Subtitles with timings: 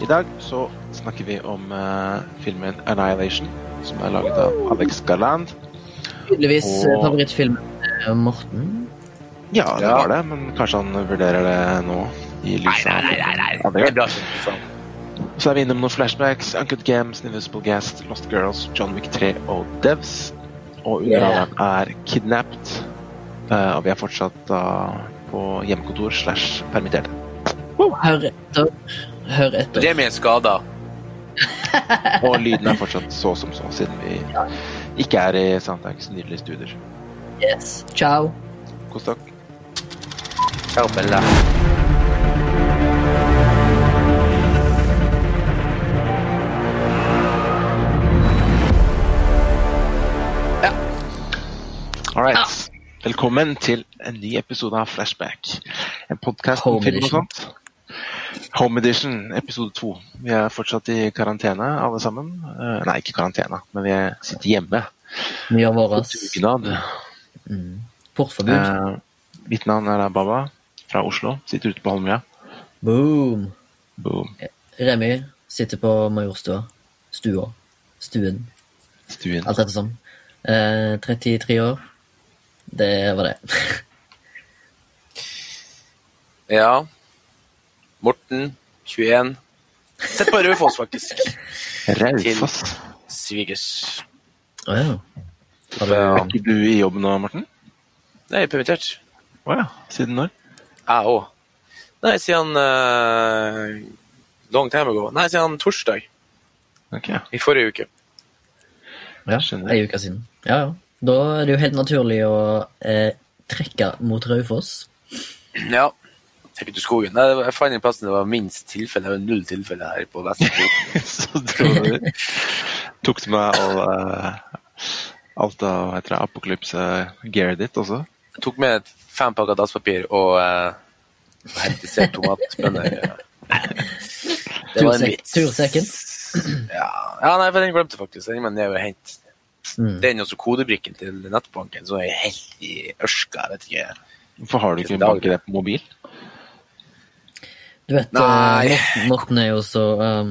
[0.00, 0.64] I dag så
[0.96, 3.48] snakker vi om uh, filmen 'Annihilation',
[3.84, 5.52] som er laget av Alex Garland.
[6.28, 7.04] Tydeligvis Og- og...
[7.04, 7.58] favorittfilmen
[8.04, 8.88] til Morten.
[9.52, 12.06] Ja, det var det, men kanskje han vurderer det nå
[12.44, 13.36] i lyset nei, nei, nei, nei.
[13.36, 13.56] nei.
[13.62, 13.72] det.
[13.72, 14.08] blir ikke
[14.46, 14.68] faen.
[15.36, 19.34] Så er vi innom noen flashbacks, Uncut Games, Invisible Guest, Lost Girls, John Wick 3
[19.48, 20.32] og Devs.
[20.84, 22.76] Og underholderen er Kidnapped.
[23.50, 24.96] Uh, og vi er fortsatt uh,
[25.30, 27.10] på hjemmekontor slash permitterte.
[28.00, 28.30] Herre...
[29.28, 29.84] Hør etter.
[29.84, 30.58] Remi er skada.
[32.26, 34.18] Og lyden er fortsatt så som så, siden vi
[35.00, 36.76] ikke er i Soundtanks nydelige studier.
[37.40, 37.84] Yes.
[37.94, 38.32] Ciao.
[38.92, 39.18] Kos takk.
[40.72, 41.22] Ciao, Bella.
[52.16, 52.70] All right.
[53.04, 55.54] Velkommen til en ny episode av Flashback.
[56.10, 57.38] En podkast om film og sånt.
[58.58, 59.94] Home Edition, episode to.
[60.22, 62.32] Vi er fortsatt i karantene, alle sammen.
[62.54, 63.94] Eh, Nei, ikke karantene, men vi
[64.26, 64.82] sitter hjemme.
[65.50, 66.02] Mye av våre.
[66.06, 66.68] dugnad.
[67.50, 67.80] Mm.
[68.14, 68.54] Portforbud.
[68.54, 68.98] Eh,
[69.50, 70.44] Mitt navn er Baba
[70.90, 71.38] fra Oslo.
[71.46, 72.20] Sitter ute på Holmlia.
[72.82, 73.48] Boom.
[73.96, 74.30] Boom.
[74.78, 76.62] Remi sitter på Majorstua.
[77.10, 77.48] Stua.
[77.98, 78.44] Stuen.
[79.10, 79.42] Stuen.
[79.46, 79.90] Alt dette sånn.
[80.46, 81.80] Eh, 33 år.
[82.70, 83.36] Det var det.
[86.50, 86.86] Ja.
[88.00, 89.34] Morten, 21.
[90.00, 91.20] Sett på Raufoss, faktisk.
[92.00, 92.62] Raufoss.
[93.10, 93.64] Svigers.
[94.68, 94.94] Å ja.
[95.84, 97.44] Er ikke du i jobb nå, Morten?
[98.32, 98.94] Nei, permittert.
[99.46, 99.66] Å ja.
[99.92, 100.32] Siden når?
[100.86, 101.28] Jeg òg.
[102.00, 103.76] Nei, siden uh,
[104.54, 105.08] Long time ago.
[105.14, 106.06] Nei, siden torsdag
[106.96, 107.10] Ok.
[107.30, 107.84] i forrige uke.
[109.28, 109.38] ja.
[109.38, 109.70] Skjønner.
[109.74, 110.24] Ei uke siden.
[110.48, 110.70] Ja, ja.
[111.06, 112.34] Da er det jo helt naturlig å
[112.84, 113.12] eh,
[113.48, 114.88] trekke mot Raufoss.
[115.70, 115.86] Ja.
[116.60, 117.16] Helt ut i skogen.
[117.16, 119.08] Jeg fant den plassen det var minst tilfelle.
[119.08, 120.74] Det var null tilfelle her på Vestfold.
[121.16, 122.10] Så dro du
[123.06, 124.90] Tok du med all, uh,
[125.40, 128.02] alt av heter det, apokalypse-gearet ditt også?
[128.36, 130.76] Jeg tok med fem pakker dasspapir og uh,
[131.62, 133.16] hentisert tomatbønner.
[134.74, 135.32] Det var en vits.
[135.34, 135.88] tursekken.
[136.70, 136.86] Ja.
[137.18, 138.28] ja, nei, for den glemte faktisk.
[138.28, 139.16] Den må jeg ned og hente.
[139.82, 139.96] Mm.
[140.04, 143.48] Den og så kodebrikken til nettbanken, så er jeg helt i ørska.
[143.48, 143.86] Jeg vet ikke.
[144.44, 145.82] Hvorfor har du ikke banket det på mobil?
[147.90, 148.70] Du vet, eh, Nei.
[148.70, 150.28] Morten, Morten er jo så um,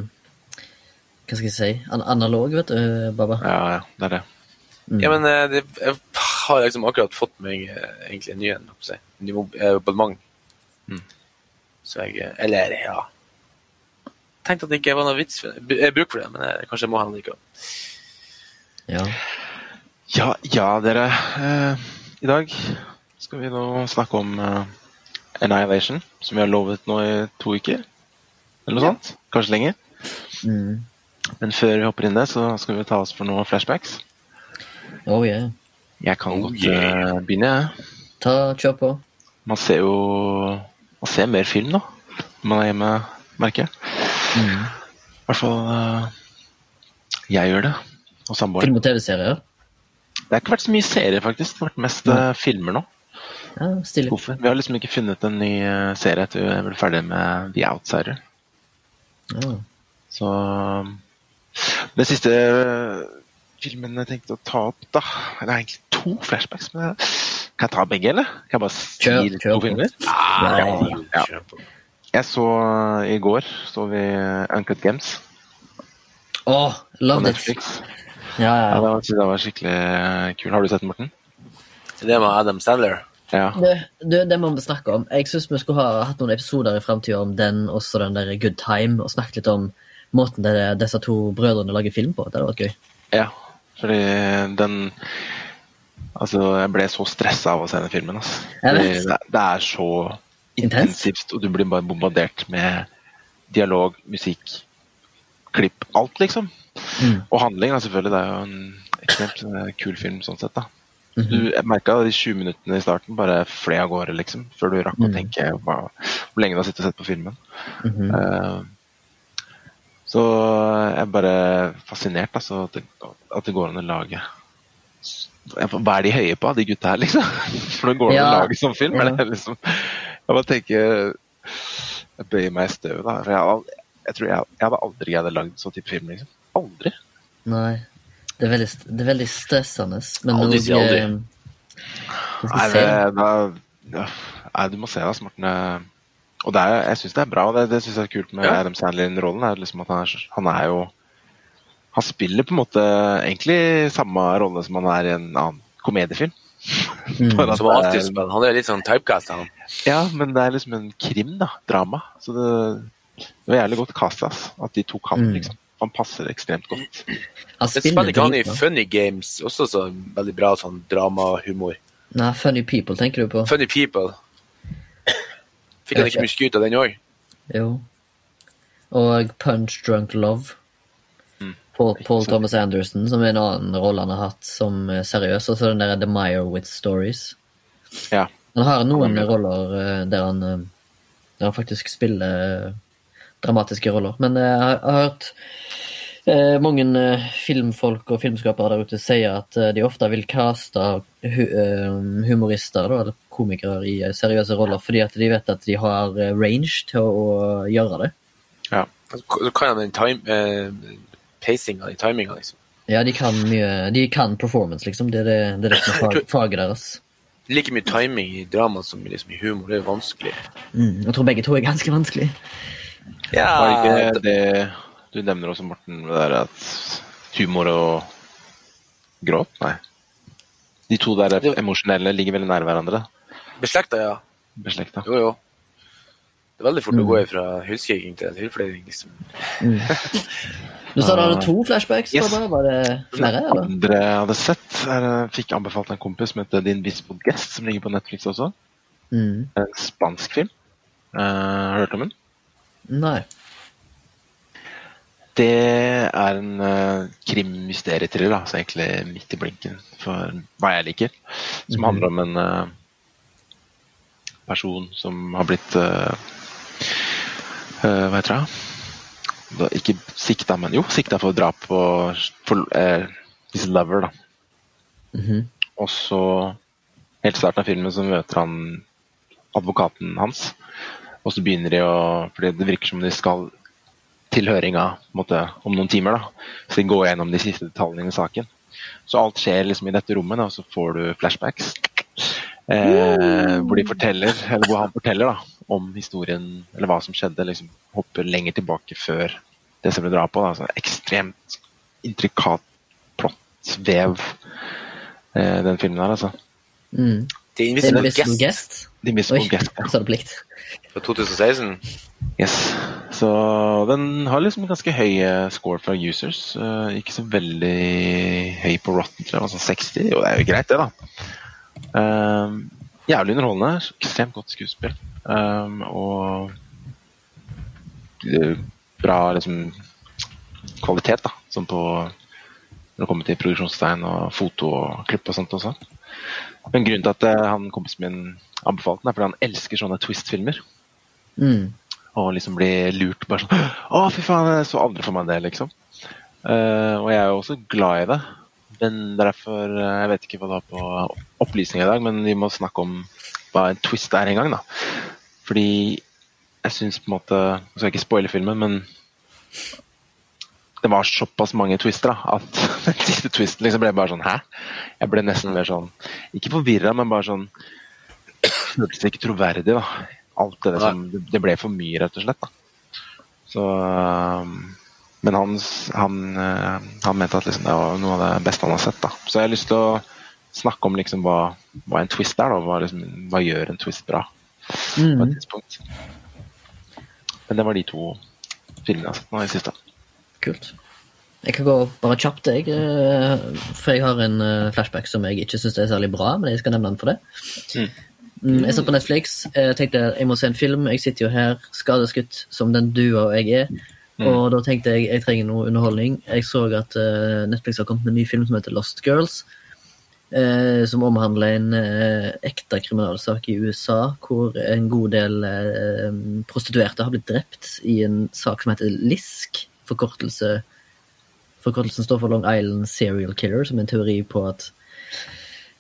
[1.28, 1.72] Hva skal jeg si?
[1.92, 3.36] An analog, vet du, Baba.
[3.44, 4.22] Ja, ja, det er det.
[4.90, 5.02] Mm.
[5.04, 8.64] Ja, men eh, det, jeg har liksom akkurat fått meg eh, egentlig en ny en.
[8.72, 8.98] holdt på å si.
[9.20, 10.16] En ny mob- eh, abonnement.
[10.90, 11.04] Mm.
[11.86, 12.98] Så jeg Eller, ja
[14.48, 15.78] Tenkte at det ikke var noe vits for det.
[15.84, 17.40] Jeg bruker for det, men jeg, kanskje jeg må ha den likevel.
[18.90, 19.04] Ja.
[20.16, 21.04] Ja, ja, dere.
[21.38, 21.90] Eh,
[22.26, 22.56] I dag
[23.22, 24.64] skal vi nå snakke om eh,
[25.46, 27.12] Annihilation, som vi har lovet nå i
[27.42, 27.84] to uker.
[28.68, 29.14] Eller noe sånt.
[29.34, 29.78] Kanskje lenger.
[30.46, 30.80] Mm.
[31.40, 34.00] Men før vi hopper inn det, så skal vi ta oss for noen flashbacks.
[35.08, 35.50] Oh yeah.
[36.04, 37.10] Jeg kan Oh, godt yeah.
[37.16, 37.88] eh, begynne, jeg.
[38.24, 38.90] Ta, kjør på.
[39.50, 39.94] Man ser jo
[41.00, 41.80] Man ser mer film nå
[42.40, 42.90] når man er hjemme,
[43.40, 43.72] merker jeg.
[44.40, 44.62] Mm.
[44.64, 46.20] I hvert fall eh,
[47.36, 47.74] jeg gjør det.
[48.30, 48.68] Og samboeren.
[48.70, 49.42] Film- og TV-serier.
[50.20, 51.56] Det har ikke vært så mye serier, faktisk.
[51.58, 52.22] Det har vært mest mm.
[52.40, 52.84] filmer nå.
[53.58, 54.10] Ja, Stilig.
[54.14, 54.38] Hvorfor?
[54.40, 57.66] Vi har liksom ikke funnet en ny eh, serie etter vi ble ferdig med The
[57.70, 58.20] Outsider.
[59.34, 59.54] Ja.
[60.10, 60.30] Så
[61.98, 63.02] Den siste eh,
[63.62, 65.02] filmen jeg tenkte å ta opp, da
[65.42, 66.70] Det er egentlig to flashbacks.
[66.74, 66.96] Men
[67.60, 68.30] kan jeg ta begge, eller?
[68.48, 69.66] Kan jeg bare si Kjør, litt kjør to på.
[69.68, 69.96] filmer?
[70.46, 71.02] Nei.
[71.14, 71.26] Ja.
[71.28, 71.66] Kjør.
[72.16, 75.12] Jeg så eh, i går så vi eh, Uncut Games
[76.50, 77.34] Å, på love it.
[77.36, 77.74] Netflix.
[78.40, 80.54] Ja, Ja, ja, det, var, det var skikkelig eh, kul.
[80.56, 81.12] Har du sett den, Morten?
[82.00, 83.02] Det var Adam Sandler.
[83.32, 83.50] Ja.
[83.54, 83.68] Du,
[84.06, 85.06] du, det må vi snakke om.
[85.14, 88.32] Jeg syns vi skulle ha hatt noen episoder i framtida om den, også den der
[88.42, 89.70] Good Time, og snakket litt om
[90.18, 92.26] måten det, disse to brødrene lager film på.
[92.26, 92.74] Det hadde vært gøy.
[93.22, 93.30] ja.
[93.80, 94.00] Fordi
[94.60, 94.82] den
[96.20, 98.18] Altså, jeg ble så stressa av å se den filmen.
[98.20, 98.42] Altså.
[98.76, 99.86] Det, det er så
[100.60, 102.90] intensivt, og du blir bare bombardert med
[103.56, 104.58] dialog, musikk,
[105.56, 105.88] klipp.
[105.96, 106.50] Alt, liksom.
[107.00, 107.22] Mm.
[107.30, 108.12] Og handling, da, selvfølgelig.
[108.12, 110.58] Det er jo en ekstremt eh, kul film sånn sett.
[110.58, 110.66] da.
[111.20, 111.30] Mhm.
[111.30, 114.46] Du, jeg merka de 20 minuttene i starten bare fløy av gårde, liksom.
[114.60, 115.14] Før du rakk å Mm.
[115.16, 115.78] tenke hva,
[116.34, 117.36] hvor lenge du har sittet og sett på filmen.
[117.84, 118.10] Mm -hmm.
[118.16, 118.64] uh,
[120.10, 120.22] så
[120.96, 122.84] jeg er bare fascinert, altså, at det,
[123.36, 124.22] at det går an å lage
[125.50, 127.24] Hva er de høye på, de gutta her, liksom?
[127.80, 128.40] For det går an å Ja.
[128.42, 128.96] lage sånn film?
[128.96, 129.10] Ja.
[129.26, 131.14] Liksom, jeg bare tenker
[132.20, 133.24] Jeg bøyer meg i støvet, da.
[133.24, 133.64] For jeg,
[134.08, 136.28] jeg tror jeg, jeg hadde aldri greid å lage sånn type film, liksom.
[136.56, 136.92] Aldri.
[137.46, 137.80] Nei.
[138.40, 140.00] Det er veldig, det er veldig stressende.
[140.24, 141.00] Men Aldri si aldri.
[141.04, 141.18] eh,
[142.50, 142.84] Nei, det,
[143.18, 143.30] da,
[143.92, 144.06] ja,
[144.56, 145.44] nei, du må se deg, Morten.
[145.50, 145.80] Eh,
[146.48, 147.44] Og det er, jeg syns det er bra.
[147.50, 148.54] og Det, det synes jeg er kult med Ja.
[148.62, 149.44] Adam Sandlin-rollen.
[149.44, 150.78] Er liksom at han, er, han er jo
[151.98, 152.84] Han spiller på en måte
[153.26, 156.32] egentlig samme rolle som han er i en annen komediefilm.
[157.20, 157.34] Mm.
[157.40, 158.30] Bare at alltid er- spiller.
[158.32, 159.50] Han er litt sånn typecast, han.
[159.88, 161.50] Ja, men det er liksom en krim, da.
[161.68, 162.00] Drama.
[162.24, 162.52] Så det,
[163.20, 164.52] det var jævlig godt casta, ass.
[164.64, 165.34] At de tok han, Mm.
[165.42, 165.58] liksom.
[165.80, 167.04] Han passer ekstremt godt.
[167.08, 168.44] Jeg Det spiller ikke han i.
[168.44, 169.86] Funny Games, også så
[170.16, 171.78] veldig bra sånn dramahumor.
[172.20, 173.46] Nei, Funny People tenker du på?
[173.48, 174.12] Funny People.
[175.90, 176.98] Fikk han ikke mye skryt av den òg?
[177.56, 177.68] Jo.
[179.00, 180.56] Og Punch Drunk Love.
[181.40, 181.54] Mm.
[181.78, 185.50] Paul, Paul Thomas Anderson, som er en annen rolle han har hatt som eh, seriøs.
[185.50, 187.24] Og så den der The Meyerwith Stories.
[188.14, 188.28] Ja.
[188.58, 190.62] Han har noen er roller eh, der han, eh,
[191.40, 192.74] der han faktisk spiller
[193.46, 194.18] dramatiske roller.
[194.20, 195.32] Men eh, jeg har, jeg har hørt
[196.30, 200.86] eh, mange eh, filmfolk og filmskapere der ute sier at eh, de ofte vil caste
[201.24, 202.00] hu eh,
[202.30, 206.86] humorister da, eller komikere i seriøse roller fordi at de vet at de har range
[206.90, 207.28] til å,
[207.72, 208.14] gjøre det.
[208.70, 208.86] Ja.
[209.10, 210.98] Så kan den time, eh,
[211.46, 212.58] pacinga, timinga, liksom.
[212.90, 215.12] Ja, de kan mye De kan performance, liksom.
[215.14, 216.86] Det er det, det, er det som er fag, faget deres.
[217.50, 219.70] Like mye timing i drama som liksom i humor.
[219.70, 220.34] Det er vanskelig.
[220.74, 222.30] Mm, jeg tror begge to er ganske vanskelig.
[223.34, 224.72] Ja, Var det ikke det
[225.14, 227.02] du nevner også, Morten, det der at
[227.38, 228.04] humor og
[229.26, 229.50] gråt?
[229.62, 229.76] Nei.
[230.90, 233.04] De to der Det- emosjonelle ligger veldig nær hverandre.
[233.62, 234.16] Beslekta, ja.
[234.58, 235.04] Beslekta.
[235.06, 235.36] Jo, jo.
[236.58, 237.08] Det er veldig fort å Mm.
[237.08, 239.10] gå fra huskikking til tilfløying, liksom.
[240.96, 242.14] Du sa du hadde to flashbacks?
[242.16, 242.32] Yes.
[242.32, 243.62] Var det, var det flere, eller?
[243.62, 247.52] andre jeg hadde sett, er, jeg fikk anbefalt en kompis som heter Din Invisible Guest,
[247.54, 248.52] som ligger på Netflix også.
[249.14, 249.48] Mm.
[249.56, 250.50] En spansk film.
[251.14, 252.12] Uh, har du hørt om den?
[252.90, 253.20] Nei.
[255.40, 261.14] Det er en uh, krim-mysterietriller, da, egentlig midt i blinken for hva jeg liker.
[261.70, 261.86] Som Mhm.
[261.86, 262.68] handler om en uh,
[264.50, 266.12] person som har blitt uh,
[267.84, 269.70] uh, Hva heter det?
[269.80, 271.80] Ikke sikta, men jo, sikta for drap på
[272.46, 272.66] for,
[273.54, 274.10] his lover, da.
[275.18, 275.48] Mhm.
[275.80, 276.20] Og så,
[277.24, 278.84] helt starten av filmen, så møter han
[279.56, 280.52] advokaten hans.
[281.24, 281.96] Og så begynner de å
[282.36, 283.50] fordi det virker som de skal
[284.34, 284.86] til høringa
[285.18, 286.18] om noen timer.
[286.18, 288.48] da, Så de går gjennom de siste detaljene i saken.
[289.10, 291.74] Så alt skjer liksom i dette rommet, da, så får du flashbacks.
[292.70, 295.38] Eh, hvor de forteller, eller hvor han forteller da,
[295.74, 296.44] om historien,
[296.76, 297.48] eller hva som skjedde.
[297.50, 299.34] liksom Hopper lenger tilbake før
[299.84, 300.44] det som ble drapet.
[300.44, 301.60] da, så Ekstremt
[302.06, 302.64] intrikat
[303.18, 304.22] plott-vev,
[305.36, 306.32] eh, den filmen her, altså.
[306.94, 307.26] Mm.
[307.60, 308.90] The The Invisible Invisible Guest Guest.
[309.04, 309.72] The Invisible Oi, Guest.
[309.78, 309.88] ja.
[309.88, 310.32] så det plikt.
[310.94, 311.76] fra 2016.
[312.40, 312.56] Yes.
[313.12, 313.30] Så
[313.90, 316.56] den har liksom en ganske høy eh, score fra users.
[316.56, 317.76] Uh, ikke så veldig
[318.64, 319.50] høy på Rotten, tror jeg.
[319.50, 320.08] Altså 60.
[320.14, 320.88] Jo, det er jo greit, det, da.
[322.00, 322.72] Um,
[323.12, 323.92] jævlig underholdende.
[324.00, 324.96] Ekstremt godt skuespill.
[325.28, 326.56] Um, og
[329.04, 329.74] bra liksom
[330.80, 331.36] kvalitet, da.
[331.52, 331.84] Sånn på
[333.00, 335.72] når det kommer til produksjonstegn og foto og klipp og sånt også.
[336.74, 338.20] Men grunnen til at eh, han kompisen min
[338.68, 340.60] anbefalte den, er fordi han elsker sånne twist-filmer
[341.40, 341.70] Mm.
[342.20, 343.62] og liksom bli lurt bare sånn
[343.96, 345.70] Å, fy faen, jeg så aldri for meg det, liksom.
[346.44, 348.18] Uh, og jeg er jo også glad i det.
[348.80, 350.84] Men derfor eh, Jeg vet ikke hva du har på
[351.44, 353.02] opplysning i dag, men vi må snakke om
[353.54, 354.62] hva en twist er en gang, da.
[355.48, 358.82] Fordi jeg syns på en måte Nå skal jeg ikke spoile filmen, men
[360.84, 364.38] det var såpass mange twister da, at den siste twisten liksom ble bare sånn Hæ?
[365.02, 365.90] Jeg ble nesten mer sånn
[366.38, 367.46] Ikke forvirra, men bare sånn
[368.76, 369.84] Føltes ikke troverdig, da.
[370.40, 372.40] Alt det som Det ble for mye, rett og slett.
[372.40, 372.50] da.
[373.50, 373.64] Så
[375.26, 375.58] Men han,
[376.00, 379.02] han, øh, han mente at liksom det var noe av det beste han har sett.
[379.04, 379.10] da.
[379.28, 380.00] Så jeg har lyst til å
[380.56, 381.40] snakke om liksom hva,
[381.92, 382.54] hva en twist er.
[382.56, 384.24] da, Hva, liksom, hva gjør en twist bra
[384.70, 385.22] på Mm.
[385.26, 385.80] et tidspunkt.
[387.50, 388.04] Men det var de to
[388.86, 389.72] filmene jeg har sett nå i siste.
[390.42, 390.74] Kult.
[391.46, 392.68] Jeg kan gå bare kjapt, jeg.
[392.68, 393.38] eh,
[393.80, 396.60] For jeg har en eh, flashback som jeg ikke syns er særlig bra, men jeg
[396.60, 397.18] skal nevne den for det.
[397.76, 397.90] Mm.
[398.42, 399.38] Mm, Jeg satt på Netflix.
[399.56, 400.88] Jeg tenkte jeg må se en film.
[400.88, 403.72] Jeg sitter jo her skadeskutt som den dua jeg er.
[404.20, 406.18] Og da tenkte jeg jeg trenger noe underholdning.
[406.28, 409.46] Jeg så at eh, Netflix har kommet med en ny film som heter Lost Girls.
[410.32, 416.12] eh, som omhandler en eh, ekte kriminalsak i USA hvor en god del eh,
[416.52, 419.69] prostituerte har blitt drept i en sak som heter LISK.
[419.90, 420.60] Forkortelse
[421.64, 424.70] Forkortelsen står for Long Island Serial Killer, som er en teori på at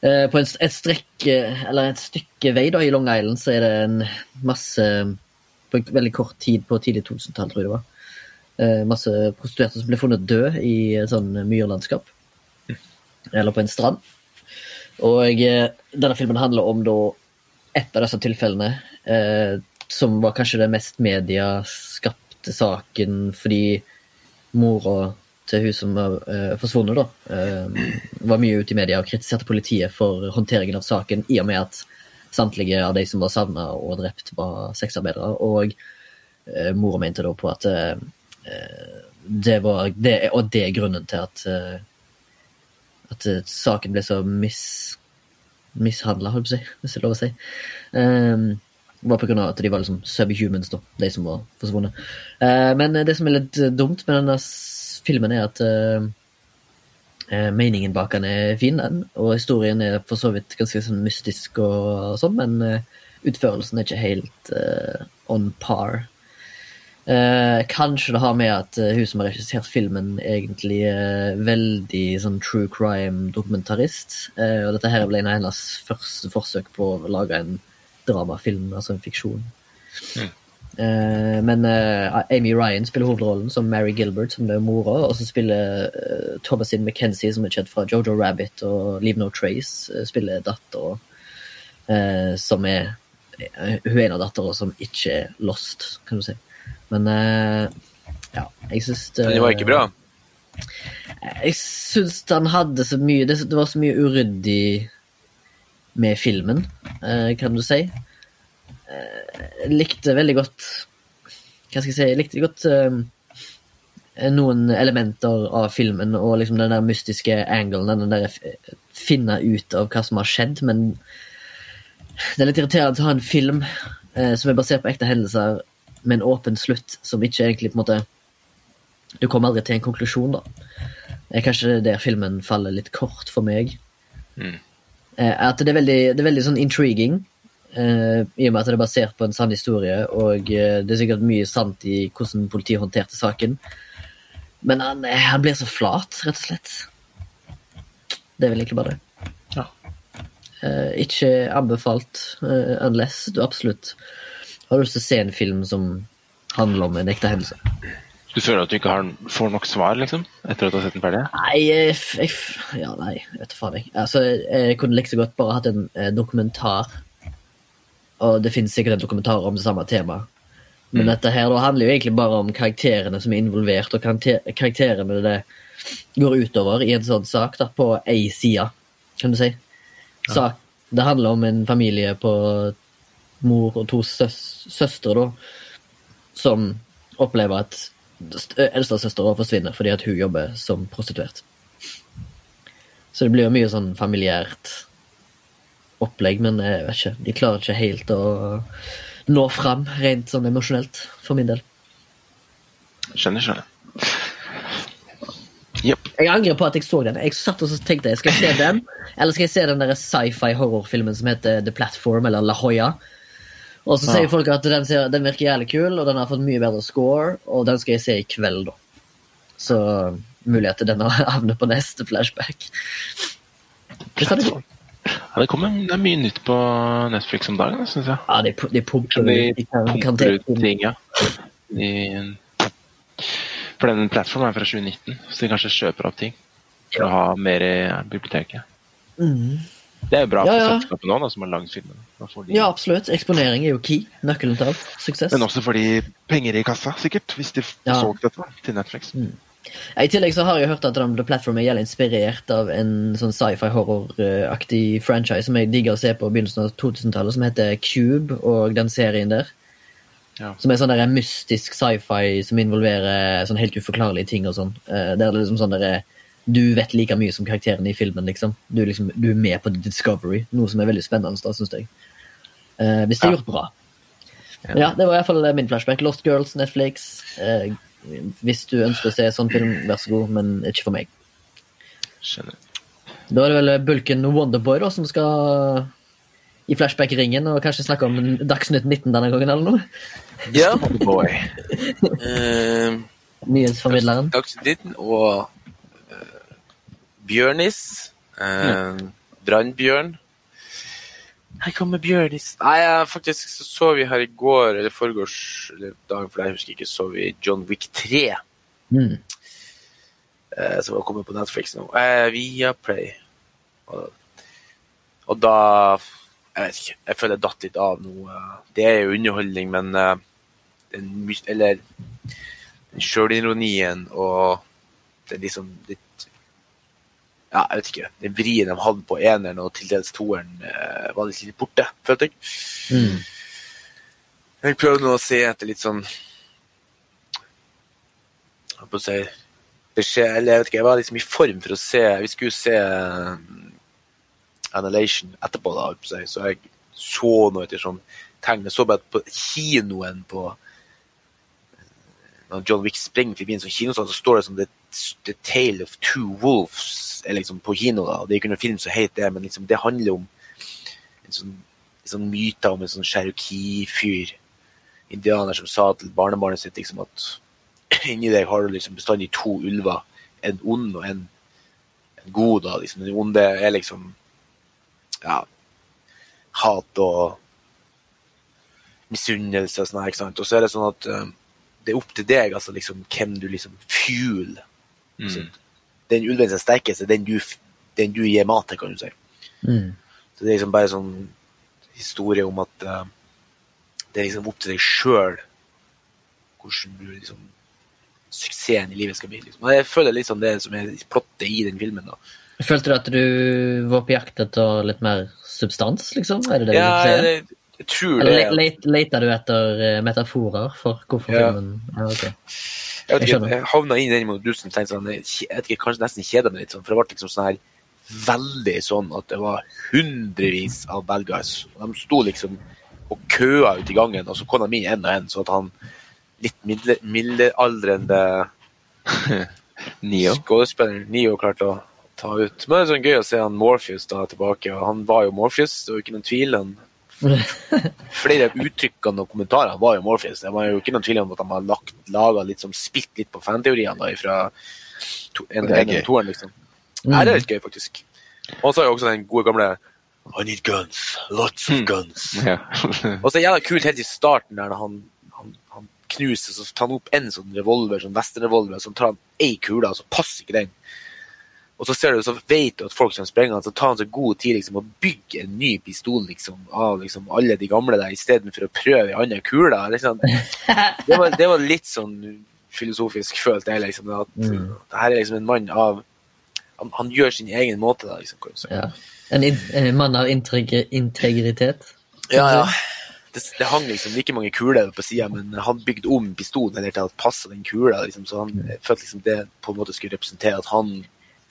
[0.04, 3.72] eh, på et strekk, eller et stykke vei da, i Long Island så er det
[3.86, 3.98] en
[4.44, 4.86] masse
[5.70, 7.84] På en veldig kort tid på tidlig 2000-tall, tror jeg det var.
[8.58, 12.10] eh, masse prostituerte som ble funnet død i et sånn myrlandskap.
[13.30, 14.00] Eller på en strand.
[15.06, 16.98] Og eh, denne filmen handler om da
[17.78, 18.72] et av disse tilfellene.
[19.06, 23.80] Eh, som var kanskje den mest medieskapte saken fordi
[24.52, 25.12] mora
[25.50, 29.48] til hun som var uh, forsvunnet, da, uh, var mye ute i media og kritiserte
[29.50, 31.82] politiet for håndteringen av saken, i og med at
[32.36, 35.32] samtlige av de som var savna og drept, var sexarbeidere.
[35.42, 37.70] Og uh, mora mente da på at
[39.30, 41.42] det var det, Og det er grunnen til at
[43.10, 44.62] at saken ble så mis,
[45.78, 47.30] mishandla, holdt på å si, hvis det er lov å si.
[47.98, 48.44] Um,
[49.02, 51.96] grunn av at de var liksom subhumans, da, de som var forsvunnet.
[52.42, 54.38] Uh, men det som er litt dumt med denne
[55.08, 56.10] filmen, er at uh,
[57.56, 59.04] meningen bak den er fin, den.
[59.16, 62.82] Og historien er for så vidt ganske sånn mystisk og sånn, men
[63.28, 64.54] utførelsen er ikke helt
[65.30, 66.08] on par.
[67.10, 72.38] Eh, kanskje det har med at hun som har regissert filmen, egentlig er veldig sånn
[72.44, 74.18] true crime-dokumentarist.
[74.38, 77.58] Eh, og dette her ble en av hennes første forsøk på å lage en
[78.10, 79.48] dramafilm, altså en fiksjon.
[80.18, 80.36] Mm.
[80.80, 85.08] Uh, men uh, Amy Ryan spiller hovedrollen som Mary Gilbert, som er mora.
[85.10, 89.30] Og så spiller uh, Thomasin McKenzie, som er kjent fra Jojo Rabbit og Leave No
[89.34, 90.98] Trace, spiller dattera,
[92.38, 92.92] som er
[93.40, 96.36] Hun er en av dattera som ikke er lost, kan du si.
[96.94, 99.80] Men ja, jeg syns det var ikke bra?
[101.42, 104.90] Jeg syns han hadde så mye Det, var så mye uryddig
[105.94, 106.66] med filmen,
[107.40, 107.84] kan du si
[108.90, 110.68] jeg likte veldig godt
[111.70, 113.00] Hva skal jeg si Jeg likte godt uh,
[114.34, 118.34] noen elementer av filmen og liksom den der mystiske angelen, den der
[118.92, 120.82] finne ut av hva som har skjedd, men
[122.36, 123.62] det er litt irriterende å ha en film
[124.12, 125.62] som er basert på ekte hendelser,
[126.04, 128.00] med en åpen slutt, som ikke egentlig på en måte
[129.24, 130.44] Du kommer aldri til en konklusjon, da.
[131.30, 133.78] Det er kanskje der filmen faller litt kort for meg.
[134.36, 134.60] Mm.
[135.20, 137.20] Uh, at det er veldig, det er veldig sånn intriguing.
[137.70, 140.96] Uh, I og med at det er basert på en sann historie, og uh, det
[140.96, 143.60] er sikkert mye sant i hvordan politiet håndterte saken.
[144.66, 146.72] Men han, eh, han, blir så flat, rett og slett.
[148.36, 149.34] Det er vel egentlig bare det.
[149.56, 149.68] Ja.
[150.60, 153.94] Uh, ikke anbefalt unless du absolutt
[154.68, 155.86] har lyst til å se en film som
[156.58, 157.56] handler om en ekte hendelse.
[158.30, 160.22] Du føler at du ikke har, får nok svar, liksom?
[160.46, 161.22] Etter at du har sett den ferdig?
[161.34, 162.34] Nei, jeg, jeg,
[162.78, 163.80] ja, nei, vet du faen.
[163.80, 163.90] Jeg.
[163.98, 166.92] Altså, jeg kunne like så godt bare hatt en dokumentar
[168.20, 170.28] og det finnes sikkert en dokumentar om det samme temaet.
[170.92, 171.10] Men mm.
[171.12, 174.02] dette her da handler jo egentlig bare om karakterene som er involvert, og
[174.58, 175.36] karakterene det
[176.20, 178.66] går utover i en sånn sak da, på ei side,
[179.22, 179.52] kan du si.
[180.30, 180.58] Sak,
[180.90, 182.34] det handler om en familie på
[183.46, 184.36] mor og to søs
[184.68, 185.30] søstre, da,
[186.36, 186.74] som
[187.22, 187.78] opplever at
[188.20, 191.44] eldstesøstera forsvinner fordi at hun jobber som prostituert.
[193.14, 194.74] Så det blir jo mye sånn familiært
[196.04, 198.22] opplegg, men jeg vet ikke, de klarer ikke helt å
[199.30, 201.62] nå fram rent sånn emosjonelt, for min del.
[203.14, 203.68] Skjønner, skjønner.
[205.80, 206.10] Yep.
[206.20, 207.20] Jeg angrer på at jeg så den.
[207.24, 208.82] Jeg satt og tenkte jeg skal se den,
[209.16, 212.94] eller skal jeg se den sci-fi horrorfilmen som heter The Platform, eller La Hoya.
[213.88, 216.44] Og så sier folk at den, ser, den, virker jævlig kul, og den har fått
[216.44, 218.76] mye bedre score, og den skal jeg se i kveld, da.
[219.60, 219.78] Så
[220.50, 222.70] mulig at den havner på neste flashback.
[224.20, 224.52] Det det
[225.10, 226.56] ja, det kommer det er mye nytt på
[227.14, 228.20] Netflix om dagen, syns jeg.
[228.28, 229.66] Ja, de, de pumper, de, de
[230.04, 230.94] pumper ut ting, ja.
[231.72, 231.90] De,
[233.80, 236.36] for den plattformen er fra 2019, så de kanskje kjøper opp ting
[236.92, 237.08] for ja.
[237.08, 237.74] å ha mer i
[238.12, 238.78] biblioteket.
[239.20, 239.60] Mm.
[240.10, 242.00] Det er jo bra ja, for selskapet nå, da, som har lagd filmen.
[242.50, 243.12] Ja, absolutt.
[243.14, 244.08] Eksponering er jo key.
[244.26, 244.88] Nøkkelen til alt.
[245.02, 245.34] Suksess.
[245.36, 246.00] Men også fordi
[246.32, 247.36] penger i kassa, sikkert.
[247.38, 248.00] Hvis de ja.
[248.00, 249.14] solgt dette til Netflix.
[249.14, 249.36] Mm.
[250.00, 253.70] I tillegg så har jeg hørt at The Platform er inspirert av en sånn sci-fi
[253.74, 258.78] horror-aktig franchise som jeg digger å se på begynnelsen av 2000-tallet, som heter Cube, og
[258.78, 259.52] den serien der.
[260.40, 260.54] Ja.
[260.62, 264.72] Som er sånn der mystisk sci-fi som involverer sånn helt uforklarlige ting og sånn.
[264.88, 266.06] Uh, der det liksom sånn der,
[266.50, 268.56] Du vet like mye som karakterene i filmen, liksom.
[268.68, 269.12] Du, liksom.
[269.14, 271.90] du, er med på Discovery, noe som er veldig spennende, da, syns jeg.
[272.80, 273.66] Uh, hvis det er gjort bra.
[274.64, 274.74] Ja.
[274.76, 276.02] ja, det var i hvert fall min flashback.
[276.04, 277.10] Lost Girls, Netflix.
[277.38, 277.76] Uh,
[278.46, 281.12] hvis du ønsker å se sånn film, vær så god, men ikke for meg.
[282.24, 282.58] Skjønner.
[283.30, 285.86] Da er det vel bulken Wonderboy da, som skal
[286.70, 289.86] i flashback-ringen og kanskje snakke om Dagsnytt 19 denne gangen, eller noe?
[290.56, 290.74] Ja.
[290.82, 291.30] Wonderboy.
[292.26, 293.00] uh,
[293.54, 294.32] Nyhetsformidleren.
[294.34, 295.48] Dagsnytt 19 og
[297.30, 297.80] Bjørnis.
[298.40, 299.12] Eh, mm.
[299.46, 300.16] Brannbjørn.
[301.60, 302.54] Her kommer Bjørnis.
[302.62, 302.78] Nei,
[303.10, 305.40] faktisk så, så vi her i går, eller foregårs,
[305.76, 308.24] eller dagen for jeg husker ikke, så vi John Wick 3.
[308.96, 309.18] Mm.
[310.58, 311.90] Eh, som har kommet på Netflix nå.
[311.98, 313.12] Eh, via Play.
[313.90, 314.10] Og,
[315.26, 315.54] og, da
[316.56, 316.98] Jeg vet ikke.
[317.08, 318.16] Jeg føler jeg datt litt av nå.
[318.30, 320.16] eh, Det er jo underholdning, men eh,
[320.96, 321.10] den,
[321.48, 321.80] Eller
[322.90, 324.66] den sjølironien og
[325.30, 326.02] det liksom litt
[327.50, 328.10] Ja, jeg vet ikke.
[328.22, 331.86] Den vrien de hadde på eneren og til dels toeren, eh, var litt, litt borte,
[332.06, 332.34] følte jeg.
[332.94, 333.18] Mm.
[334.64, 336.02] Jeg prøvde nå å se etter litt sånn
[338.80, 339.46] Jeg skal jeg si
[340.00, 342.56] beskjed, eller jeg vet ikke, jeg var liksom i form for å se Vi skulle
[342.56, 343.72] se um,
[344.76, 345.96] Annihilation etterpå, da, å
[346.28, 346.60] så jeg
[347.00, 348.02] så noe etter sånn
[348.44, 348.66] tegn.
[348.68, 350.44] Jeg så bare på kinoen på
[352.50, 354.66] når John Wick springer forbi en sånn kinosal, så står det som The,
[355.26, 358.06] The Tale of Two Wolves er liksom på kino.
[358.06, 360.28] da, Det er ikke noen film som heter det, men liksom det handler om
[361.26, 361.56] en sånn,
[362.04, 364.34] en sånn myte om en sånn cherokee-fyr,
[365.10, 367.28] indianer, som sa til barnebarnet sitt liksom at
[368.12, 370.04] inni deg har du liksom bestandig to ulver,
[370.46, 371.28] en ond og en,
[372.24, 372.64] en god.
[372.64, 374.14] da, liksom Den onde er liksom
[375.24, 375.44] ja,
[376.64, 377.38] hat og
[379.10, 380.40] misunnelse og sånn her, ikke sant.
[380.40, 381.34] Og så er det sånn at um,
[381.86, 384.58] det er opp til deg, altså liksom hvem du liksom fuel.
[385.28, 385.42] Så
[386.10, 387.36] Den ulven som er sterkest, er den du,
[387.98, 389.10] den du gir mat til, kan du si.
[389.68, 389.92] Mm.
[390.38, 391.12] Så det er liksom bare sånn
[392.00, 393.04] historie om at uh,
[394.14, 395.36] det er liksom opp til deg sjøl
[396.62, 397.38] hvordan du liksom
[398.32, 399.42] suksessen i livet skal bli.
[399.44, 399.62] Liksom.
[399.64, 402.06] Og jeg føler litt sånn det som er plottet i den filmen.
[402.08, 402.18] da.
[402.66, 406.44] Følte du at du var på jakt etter litt mer substans, liksom?
[406.52, 407.24] Er det det Ja, du sier?
[407.30, 407.46] jeg,
[407.80, 408.28] jeg tror det.
[408.28, 411.52] Eller le- le- leter du etter eh, metaforer for hvorfor Ja.
[411.54, 412.26] filmen ja, ok.
[413.10, 415.84] Jeg vet ikke, jeg havna inn i den modusen og tenkte sånn, jeg vet ikke,
[415.88, 417.62] kanskje nesten kjeda meg litt, sånn, for det ble liksom sånn her
[418.26, 421.64] veldig sånn at det var hundrevis av bad guys.
[421.78, 422.58] De sto liksom
[423.10, 425.52] og køa ute i gangen, og så kom de inn en og en, så at
[425.54, 425.72] han
[426.46, 428.22] litt middelaldrende
[430.40, 431.80] skuespilleren Nio klarte å
[432.20, 432.68] ta ut.
[432.68, 435.36] Men det er sånn gøy å se han Morpheus da tilbake, og han var jo
[435.36, 436.58] Morpheus, det var ikke noen tvil.
[436.58, 436.76] Han,
[438.24, 440.44] flere av uttrykkene og kommentarene var jo Morpheus.
[440.44, 443.12] Det var jo ikke noen tvil om at de har lagt, laga litt som spilt
[443.20, 444.38] litt på fanteoriene fra
[445.36, 446.54] to, en, Det er en toeren, liksom.
[447.04, 447.14] Mm.
[447.14, 448.04] det er litt gøy, faktisk.
[448.60, 449.70] Og han sa jo også den gode gamle
[450.38, 451.18] I need guns.
[451.34, 452.32] Lots of guns.
[452.50, 452.58] Ja.
[453.24, 455.02] Og så er det jævla kult helt i starten der han,
[455.38, 459.22] han, han knuser, så tar han opp en sånn revolver, sånn westernrevolver, så tar han
[459.42, 460.76] ei kule, og så passer ikke den.
[461.80, 464.08] Og så ser du, så vet du at folk kommer sprengende, så tar han så
[464.12, 468.12] god tid liksom, å bygge en ny pistol liksom, av liksom, alle de gamle der,
[468.12, 469.80] istedenfor å prøve en annen kule.
[469.94, 470.20] Liksom.
[470.20, 472.18] Det, var, det var litt sånn
[472.76, 473.86] filosofisk, følte jeg.
[473.88, 474.68] Liksom, at Mm.
[474.92, 476.04] det her er liksom en mann av
[476.80, 478.08] Han, han gjør sin egen måte.
[478.08, 478.40] Da, liksom.
[478.72, 478.86] Ja.
[479.36, 481.84] En in en mann av integri integritet.
[482.32, 482.62] Ja, ja.
[483.34, 486.96] Det, det hang liksom like mange kuler på sida, men han bygde om pistolen eller
[486.96, 488.06] til at passa den kula.
[488.06, 488.80] Liksom, så han mm.
[488.82, 491.04] følte liksom det på en måte skulle representere at han,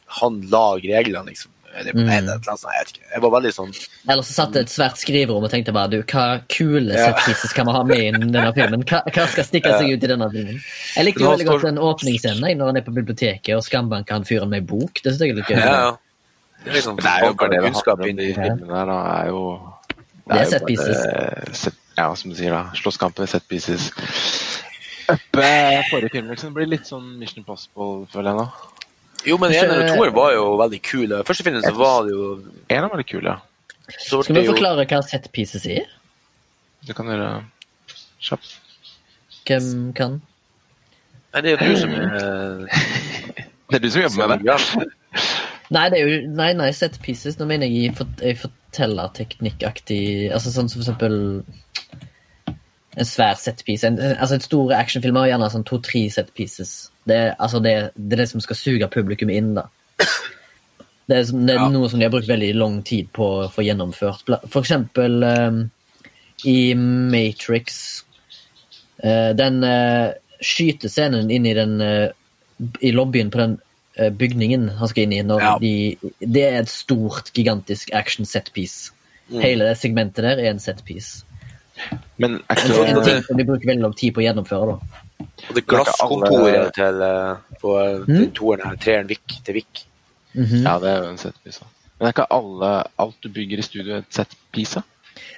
[0.09, 1.51] han lag reglene, liksom.
[1.79, 2.09] Eller, Mm.
[2.09, 3.73] jeg var veldig sånn
[4.09, 7.13] Eller så satt det et svært skriverom og tenkte bare du, hva kule Ja.
[7.13, 8.83] set pieces kan vi ha med i denne filmen?
[8.89, 10.59] Hva, hva skal stikke seg ut i denne filmen?
[10.97, 14.25] Jeg likte jo veldig godt den åpningsscenen når han er på biblioteket og skambanker han
[14.25, 14.95] fyren med ei bok.
[15.05, 15.57] Det synes jeg er litt gøy.
[15.61, 15.97] Ja, ja.
[16.65, 18.35] Det er liksom Det er jo bare det det kunnskap handler om inn i de
[18.35, 18.99] filmene der, da.
[19.23, 19.43] Er jo,
[20.27, 21.59] Det er jo set bare pieces.
[21.63, 22.65] set- ja, som du sier, da.
[22.75, 23.93] Slåsskamper, set pieces.
[25.09, 28.49] Uppe forrige film liksom, blir litt sånn Mission Impossible, føler jeg nå.
[29.27, 31.23] Jo, men en og toeren var jo veldig kule.
[31.27, 32.29] Første filmen så var det jo
[32.71, 33.03] En av de kule.
[33.03, 33.37] litt kul, ja.
[33.99, 35.87] Skal vi forklare hva set pieces er?
[36.87, 37.45] Du kan gjøre
[38.21, 38.55] kjapt.
[39.49, 40.21] Hvem kan?
[41.35, 42.69] Nei, det er jo du som er
[43.69, 44.87] Det er du som jobber med det.
[45.71, 47.37] Nei, det er jo, nei, nei, set pieces.
[47.41, 51.19] Nå mener jeg i fort- i fortellerteknikkaktig Altså sånn som for eksempel
[52.99, 53.85] en svær set piece.
[53.87, 56.91] En, altså En stor actionfilm har gjerne sånn to-tre set pieces.
[57.09, 59.67] Det, er- altså det, det er det som skal suge publikum inn, da.
[61.09, 61.69] Det er, det er Ja.
[61.73, 64.27] noe som de har brukt veldig lang tid på å få gjennomført.
[64.53, 65.63] For eksempel um,
[66.45, 67.79] i Matrix
[69.03, 70.13] uh, Den uh,
[70.45, 72.11] skytescenen inn i den uh,
[72.85, 73.57] i lobbyen på den
[74.15, 75.23] bygningen han skal inn i.
[75.27, 75.55] Når Ja.
[75.59, 75.73] de,
[76.21, 78.93] det er et stort, gigantisk action setpiece.
[79.33, 79.41] Mm.
[79.43, 81.25] Hele det segmentet der er en setpiece.
[82.19, 84.27] Men er En, ikke en ting det som de bruker veldig lang tid på å
[84.29, 84.77] gjennomføre.
[84.77, 85.03] da.
[85.21, 88.31] Og det glasskontoret til eh, på eh, Mm.
[88.35, 89.85] toeren her, treeren Vik til Vik.
[90.35, 90.63] Mhm.
[90.67, 91.67] Ja, det er jo en settpisa.
[91.99, 94.83] Men er ikke alle, alt du bygger i studio, et settpisa?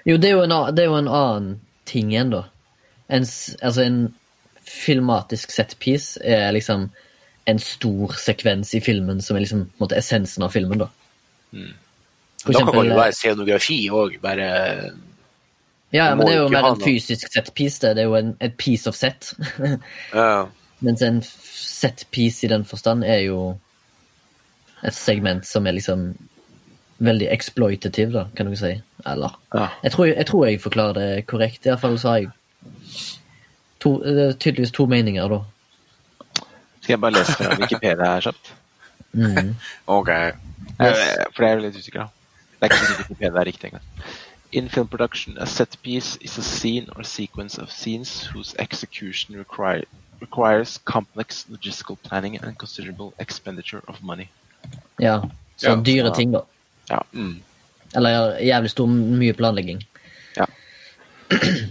[0.06, 2.42] Jo, det er jo, en, det er jo en annen ting igjen, da.
[3.08, 3.24] En,
[3.62, 4.14] altså en
[4.70, 6.90] filmatisk setpiece er liksom
[7.50, 10.90] en stor sekvens i filmen som er liksom på en måte essensen av filmen, da.
[11.52, 11.72] Mm.
[12.44, 14.50] For Da kan eksempel, det jo være scenografi òg, bare
[15.92, 17.80] ja, det men det er jo mer en fysisk setpiece.
[17.82, 17.96] Det.
[17.96, 19.32] det er jo en, et piece of set.
[20.14, 20.46] ja.
[20.80, 23.40] Mens en set-piece i den forstand er jo
[24.86, 26.14] et segment som er liksom
[27.00, 28.74] veldig exploitative, da, kan du si.
[29.06, 29.66] Eller Ja.
[29.82, 31.66] jeg tror, jeg tror jeg forklarer det korrekt.
[31.66, 32.30] Iallfall så har jeg
[33.80, 35.40] to, er tydeligvis to meninger, da.
[36.80, 38.54] Skal jeg bare lese fra Wikipedia her kjapt?
[39.12, 39.54] Mm.
[39.98, 40.08] Ok.
[40.80, 40.98] Yes.
[41.36, 42.06] For jeg er litt usikker, da.
[42.60, 43.86] Det er ikke sikkert Wikipedia er riktig engang.
[44.52, 49.36] In film production, a set piece is a scene or sequence of scenes whose execution
[49.38, 49.84] require,
[50.20, 54.28] requires complex logistical planning and considerable expenditure of money.
[54.98, 55.22] Ja,
[55.56, 55.76] så Ja.
[55.76, 56.40] dyre ting, da.
[56.90, 56.98] Ja.
[57.12, 57.40] Mm.
[57.94, 59.84] Eller jævlig stor, mye planlegging.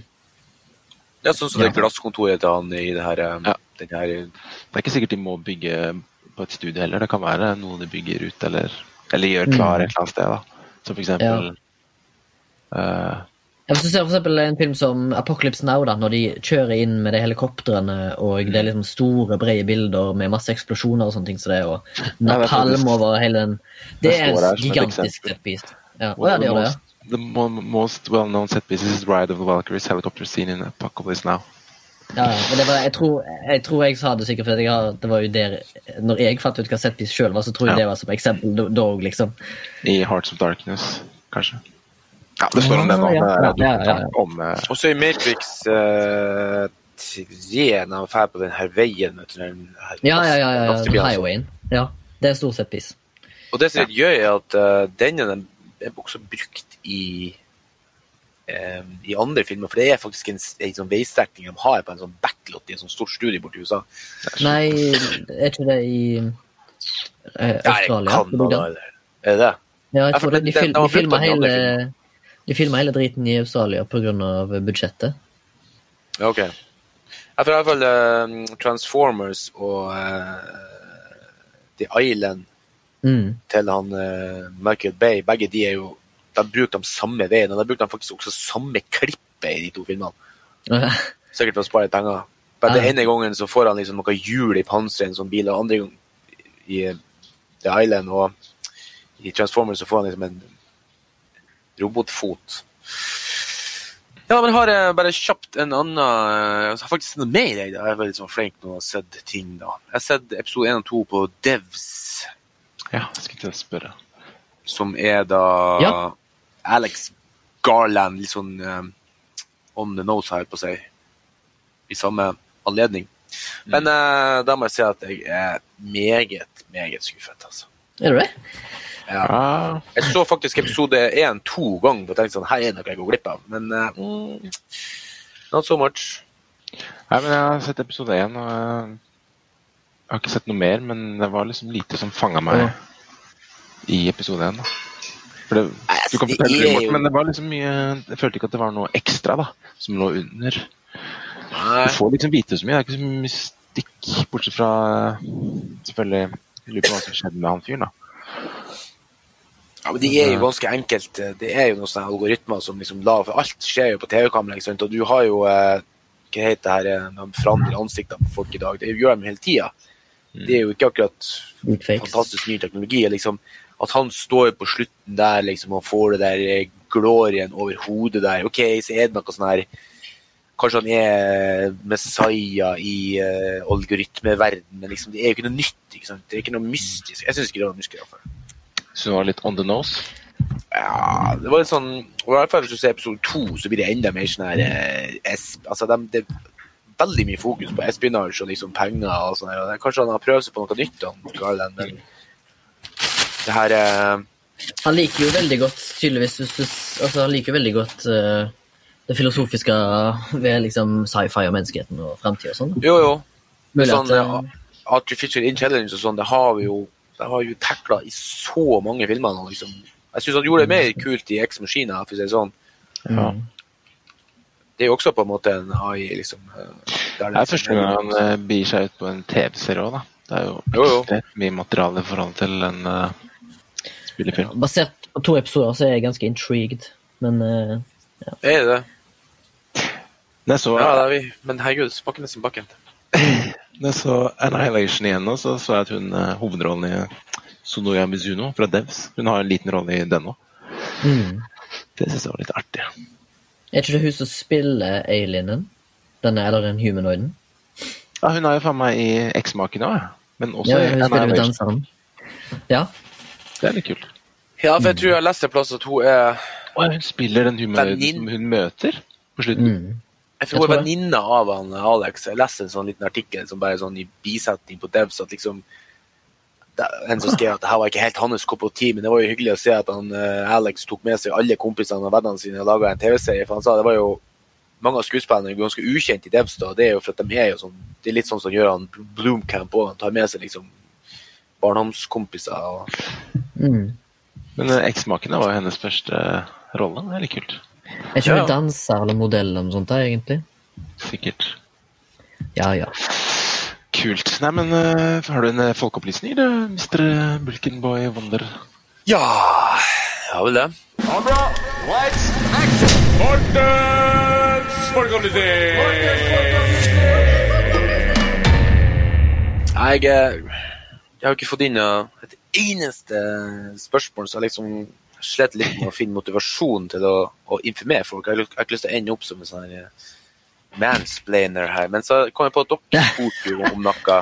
[1.22, 3.54] Det er sånn som det glasskontoret til han i det her, eh, Ja.
[3.80, 4.32] den her Det
[4.74, 6.02] er ikke sikkert de må bygge
[6.38, 7.00] på et studie heller.
[7.00, 8.72] Det kan være noe de bygger ut eller,
[9.14, 9.84] eller gjør klar Mm.
[9.84, 10.24] et eller annet sted.
[10.24, 10.40] da.
[10.86, 11.58] Som for eksempel
[12.76, 16.72] Ja, Hvis du ser for eksempel en film som Apocalypse Now, da, når de kjører
[16.82, 21.14] inn med de helikoptrene, og det er liksom store, brede bilder med masse eksplosjoner og
[21.14, 23.60] sånne ting som det, og Ja, det er napalm over hele den
[24.02, 25.76] Det er en gigantisk setpiece.
[26.02, 26.16] Ja.
[26.18, 26.80] Oh, ja, det the gjør det, most,
[27.12, 31.42] the most well-known set pieces is Ride of the Valkyries helicopter scene in Apocalypse Now.
[32.18, 32.26] ja.
[32.50, 34.66] Men det var, jeg, tror, jeg tror jeg sa det sikkert fordi
[35.02, 35.60] det var jo der
[36.02, 37.84] Når jeg fant ut hva setpiece sjøl var, så tror jeg Ja.
[37.84, 39.36] det var som eksempel da liksom.
[39.86, 41.60] I Hearts of Darkness, kanskje.
[42.40, 42.90] Ja, det står om.
[42.90, 43.96] Ja, ja, ja, ja, ja.
[44.16, 46.68] Om, eh, Og så i Matrix uh,
[47.00, 50.50] 3, når han drar på den her veien vet du, den her Ja, ja, ja.
[50.54, 51.10] ja, lastebilen, altså.
[51.20, 51.46] Highwayen.
[51.72, 51.86] Ja,
[52.22, 52.94] det er stort sett piss.
[53.52, 55.46] Og det som er litt gøy, er at eh, denne den
[55.82, 57.34] er også brukt i
[58.48, 61.92] eh, i andre filmer, for det er faktisk en, en sånn veistrekning de har på
[61.96, 63.82] en sånn backlot i en sånn stort studie borti USA.
[64.46, 64.70] Nei,
[65.30, 66.00] er ikke det i
[67.36, 67.62] Australia.
[67.64, 68.86] Der jeg kan Canada, eller
[69.24, 69.54] Er det det?
[69.92, 70.40] Ja, jeg tror det.
[70.46, 71.50] De, den- de, den de filma hele,
[72.48, 74.12] de filma hele driten i Australia pga.
[74.60, 75.14] budsjettet.
[76.20, 76.38] Ok.
[76.38, 80.36] Jeg får i hvert fall eh, Transformers og uh,
[81.80, 82.46] The Island
[83.02, 83.38] Mm.
[83.48, 85.94] til han uh, Michael Bay, begge de er jo
[86.36, 89.70] De bruker de samme veien, og de bruker de faktisk også samme klippet i de
[89.72, 90.12] to filmene.
[91.32, 92.26] Sikkert for å spare penger.
[92.60, 92.82] Bare Ja.
[92.82, 95.78] Den ene gangen så får han liksom noe hjul i panseret sånn bil, og andre
[95.78, 95.94] gang
[96.68, 96.82] i
[97.64, 98.32] The Island og
[99.24, 100.42] i Transformers så får han liksom en
[101.82, 102.64] robotfot.
[104.30, 107.72] Ja, men har jeg bare kjapt en annen eh, Jeg har faktisk noe mer, jeg.
[107.74, 107.86] da.
[107.88, 109.72] Jeg er veldig sånn flink når jeg har sett ting, da.
[109.90, 111.88] Jeg har sett episode 1 og 2 på Devs,
[112.92, 113.92] ja, jeg skulle til å spørre.
[114.70, 115.42] som er da
[115.82, 115.94] Ja.
[116.78, 117.10] Alex
[117.66, 118.92] Garland, litt sånn um,
[119.76, 120.76] on the nose, her på å si,
[121.90, 122.30] i samme
[122.70, 123.08] anledning.
[123.66, 127.66] Men uh, da må jeg si at jeg er meget, meget skuffet, altså.
[128.02, 128.30] Er du det?
[129.10, 129.82] Ja.
[129.96, 133.10] Jeg så faktisk episode 1 to ganger og tenkte sånn, her er noe jeg går
[133.14, 133.40] glipp av.
[133.50, 134.50] Men mm,
[135.54, 136.22] not so much.
[137.10, 140.84] Nei, men jeg har sett episode én, og eh, jeg har ikke sett noe mer,
[140.86, 142.70] men det var liksom lite som fanga meg Ja.
[143.90, 144.60] i episode én.
[145.50, 147.70] For det, altså, du kan fortelle er det, Morten, men det var liksom mye
[148.06, 149.48] Jeg følte ikke at det var noe ekstra da,
[149.82, 150.60] som lå under.
[150.60, 152.76] Du får liksom vite så mye.
[152.76, 154.70] Det er ikke så mye mystikk, bortsett fra
[155.16, 155.24] eh,
[155.90, 157.99] selvfølgelig Jeg lurer på hva som skjedde med han fyren, da.
[159.84, 161.22] Ja, men Det er jo ganske enkelt.
[161.40, 164.58] Det er jo noen sånne algoritmer som liksom la For alt skjer jo på TV-kamera,
[164.58, 164.84] ikke sant?
[164.84, 165.86] og du har jo eh,
[166.30, 168.80] Hva heter det her eh, de forandrer ansiktene på folk i dag?
[168.82, 169.70] Det gjør de hele tida.
[170.34, 171.30] Det er jo ikke akkurat
[171.88, 173.02] fantastisk ny teknologi.
[173.10, 173.40] Liksom,
[173.82, 178.22] at han står på slutten der liksom, og får det der eh, glorien over hodet
[178.24, 178.46] der.
[178.46, 179.66] OK, så er det noe sånn her
[180.60, 185.78] Kanskje han er Messiah i uh, algoritmeverden, men liksom, det er jo ikke noe nytt.
[185.96, 186.26] Ikke sant?
[186.28, 187.22] Det er ikke noe mystisk.
[187.24, 188.26] Jeg syns ikke det var mystisk.
[189.08, 190.04] Det var litt on the nose.
[190.72, 191.90] Ja, det var litt sånn
[192.30, 194.46] og I hvert fall hvis du ser episode to, så blir det enda mer sånn
[194.48, 195.18] her eh,
[195.66, 199.52] altså, de, Det er veldig mye fokus på espionage og liksom penger og sånn.
[199.82, 201.98] Kanskje han har prøvd seg på noe nytt, han Garland, men
[203.46, 204.22] det her eh,
[204.86, 206.64] Han liker jo veldig godt, tydeligvis hvis du,
[207.06, 208.52] altså, Han liker jo veldig godt uh,
[209.10, 209.76] det filosofiske
[210.44, 212.76] ved liksom sci-fi og menneskeheten og framtida og sånn.
[212.84, 213.14] Jo, jo.
[213.74, 216.84] Mulig Sånn, at, eh, artificial intelligence og sånn, det har vi jo
[217.20, 219.72] det har jo takla i så mange filmer nå, liksom.
[220.16, 222.52] Jeg syns han gjorde det mer kult i Ex Machina, for å si det sånn.
[223.10, 223.30] Ja.
[224.80, 226.40] Det er jo også på en måte en AI, liksom.
[226.56, 230.06] eh, Det er første gang han eh, begir seg ut på en TV-serie òg, da.
[230.30, 231.00] Det er jo Jo, jo.
[231.02, 234.52] ekstremt mye materiale i forhold til en uh, spillefilm.
[234.62, 236.88] Basert på to episoder så er jeg ganske intrigued,
[237.26, 237.76] men eh,
[238.46, 240.60] Er det det?
[240.60, 241.20] Så, Ja, det er vi.
[241.44, 242.66] Men herregud, spakken er sin bakken.
[243.88, 246.94] jeg så Annihilation igjen nå, så så jeg at hun uh, hovedrollen i
[247.64, 250.36] Sonoya Mizuno fra Devs Hun har en liten rolle i den òg.
[251.06, 251.40] mm.
[252.00, 252.86] Det syns jeg var litt artig.
[253.72, 255.68] Er ikke det hun som spiller alienen?
[256.24, 257.36] Denne, eller den humanoiden?
[258.22, 260.00] Ja, hun er jo faen meg i Eksmaken òg,
[260.42, 261.84] men også Ja, i hun jo Annihilation.
[262.72, 262.86] Ja.
[263.60, 264.08] Det er litt kult.
[264.64, 266.40] Ja, for jeg tror jeg har lest en plass at hun er
[266.76, 269.00] Og hun spiller den humanoiden som hun møter
[269.36, 269.70] på slutten.
[269.70, 270.09] Mm.
[270.40, 272.26] Jeg tror jeg er venninna av han Alex.
[272.30, 275.64] Jeg leste en sånn liten artikkel som bare sånn i bisetning på Devs at liksom
[276.80, 279.04] er En som skrev at det her var ikke helt hans kopp av te, men
[279.04, 282.08] det var jo hyggelig å se at han, eh, Alex tok med seg alle kompisene
[282.08, 283.46] og vennene sine og laga en TV-serie.
[283.46, 284.22] For han sa det var jo
[284.80, 286.56] mange av skuespillerne er ganske ukjente i Devs.
[286.56, 288.52] da, Det er jo for at de er jo sånn Det er litt sånn som
[288.52, 289.88] gjør han Bloomcamp òg.
[289.90, 290.70] Han tar med seg liksom
[291.62, 292.56] barndomskompiser.
[292.56, 292.90] og
[293.60, 293.98] Mm.
[294.56, 296.46] Men eh, Eksmakene var jo hennes første
[296.80, 297.04] rolle.
[297.10, 297.60] Det er litt kult.
[298.14, 298.44] Er ikke ja.
[298.44, 300.42] du danser eller modell eller noe sånt, da, egentlig?
[301.02, 301.48] Sikkert.
[302.58, 302.90] Ja, ja.
[303.96, 304.36] Kult.
[304.44, 307.04] Nei, men uh, har du en eh, folkeopplysning, du, Mr.
[307.44, 308.46] Bulkenboy Wonder?
[309.10, 310.68] Ja Jeg har vel det.
[311.02, 311.42] Kamera,
[311.90, 312.30] lights,
[312.62, 312.96] action!
[313.20, 313.90] Mortens
[319.80, 320.34] Jeg, eh,
[321.22, 323.20] jeg har ikke fått inn eh, et eneste
[323.80, 324.66] spørsmål, så jeg liksom
[325.22, 328.28] slet litt med å finne motivasjon til å, å informere folk.
[328.28, 330.10] Jeg har ikke lyst til å ende opp som en sånn eh,
[330.82, 331.90] mansplainer her.
[331.94, 334.20] Men så kom jeg på at dere spurte jo om noe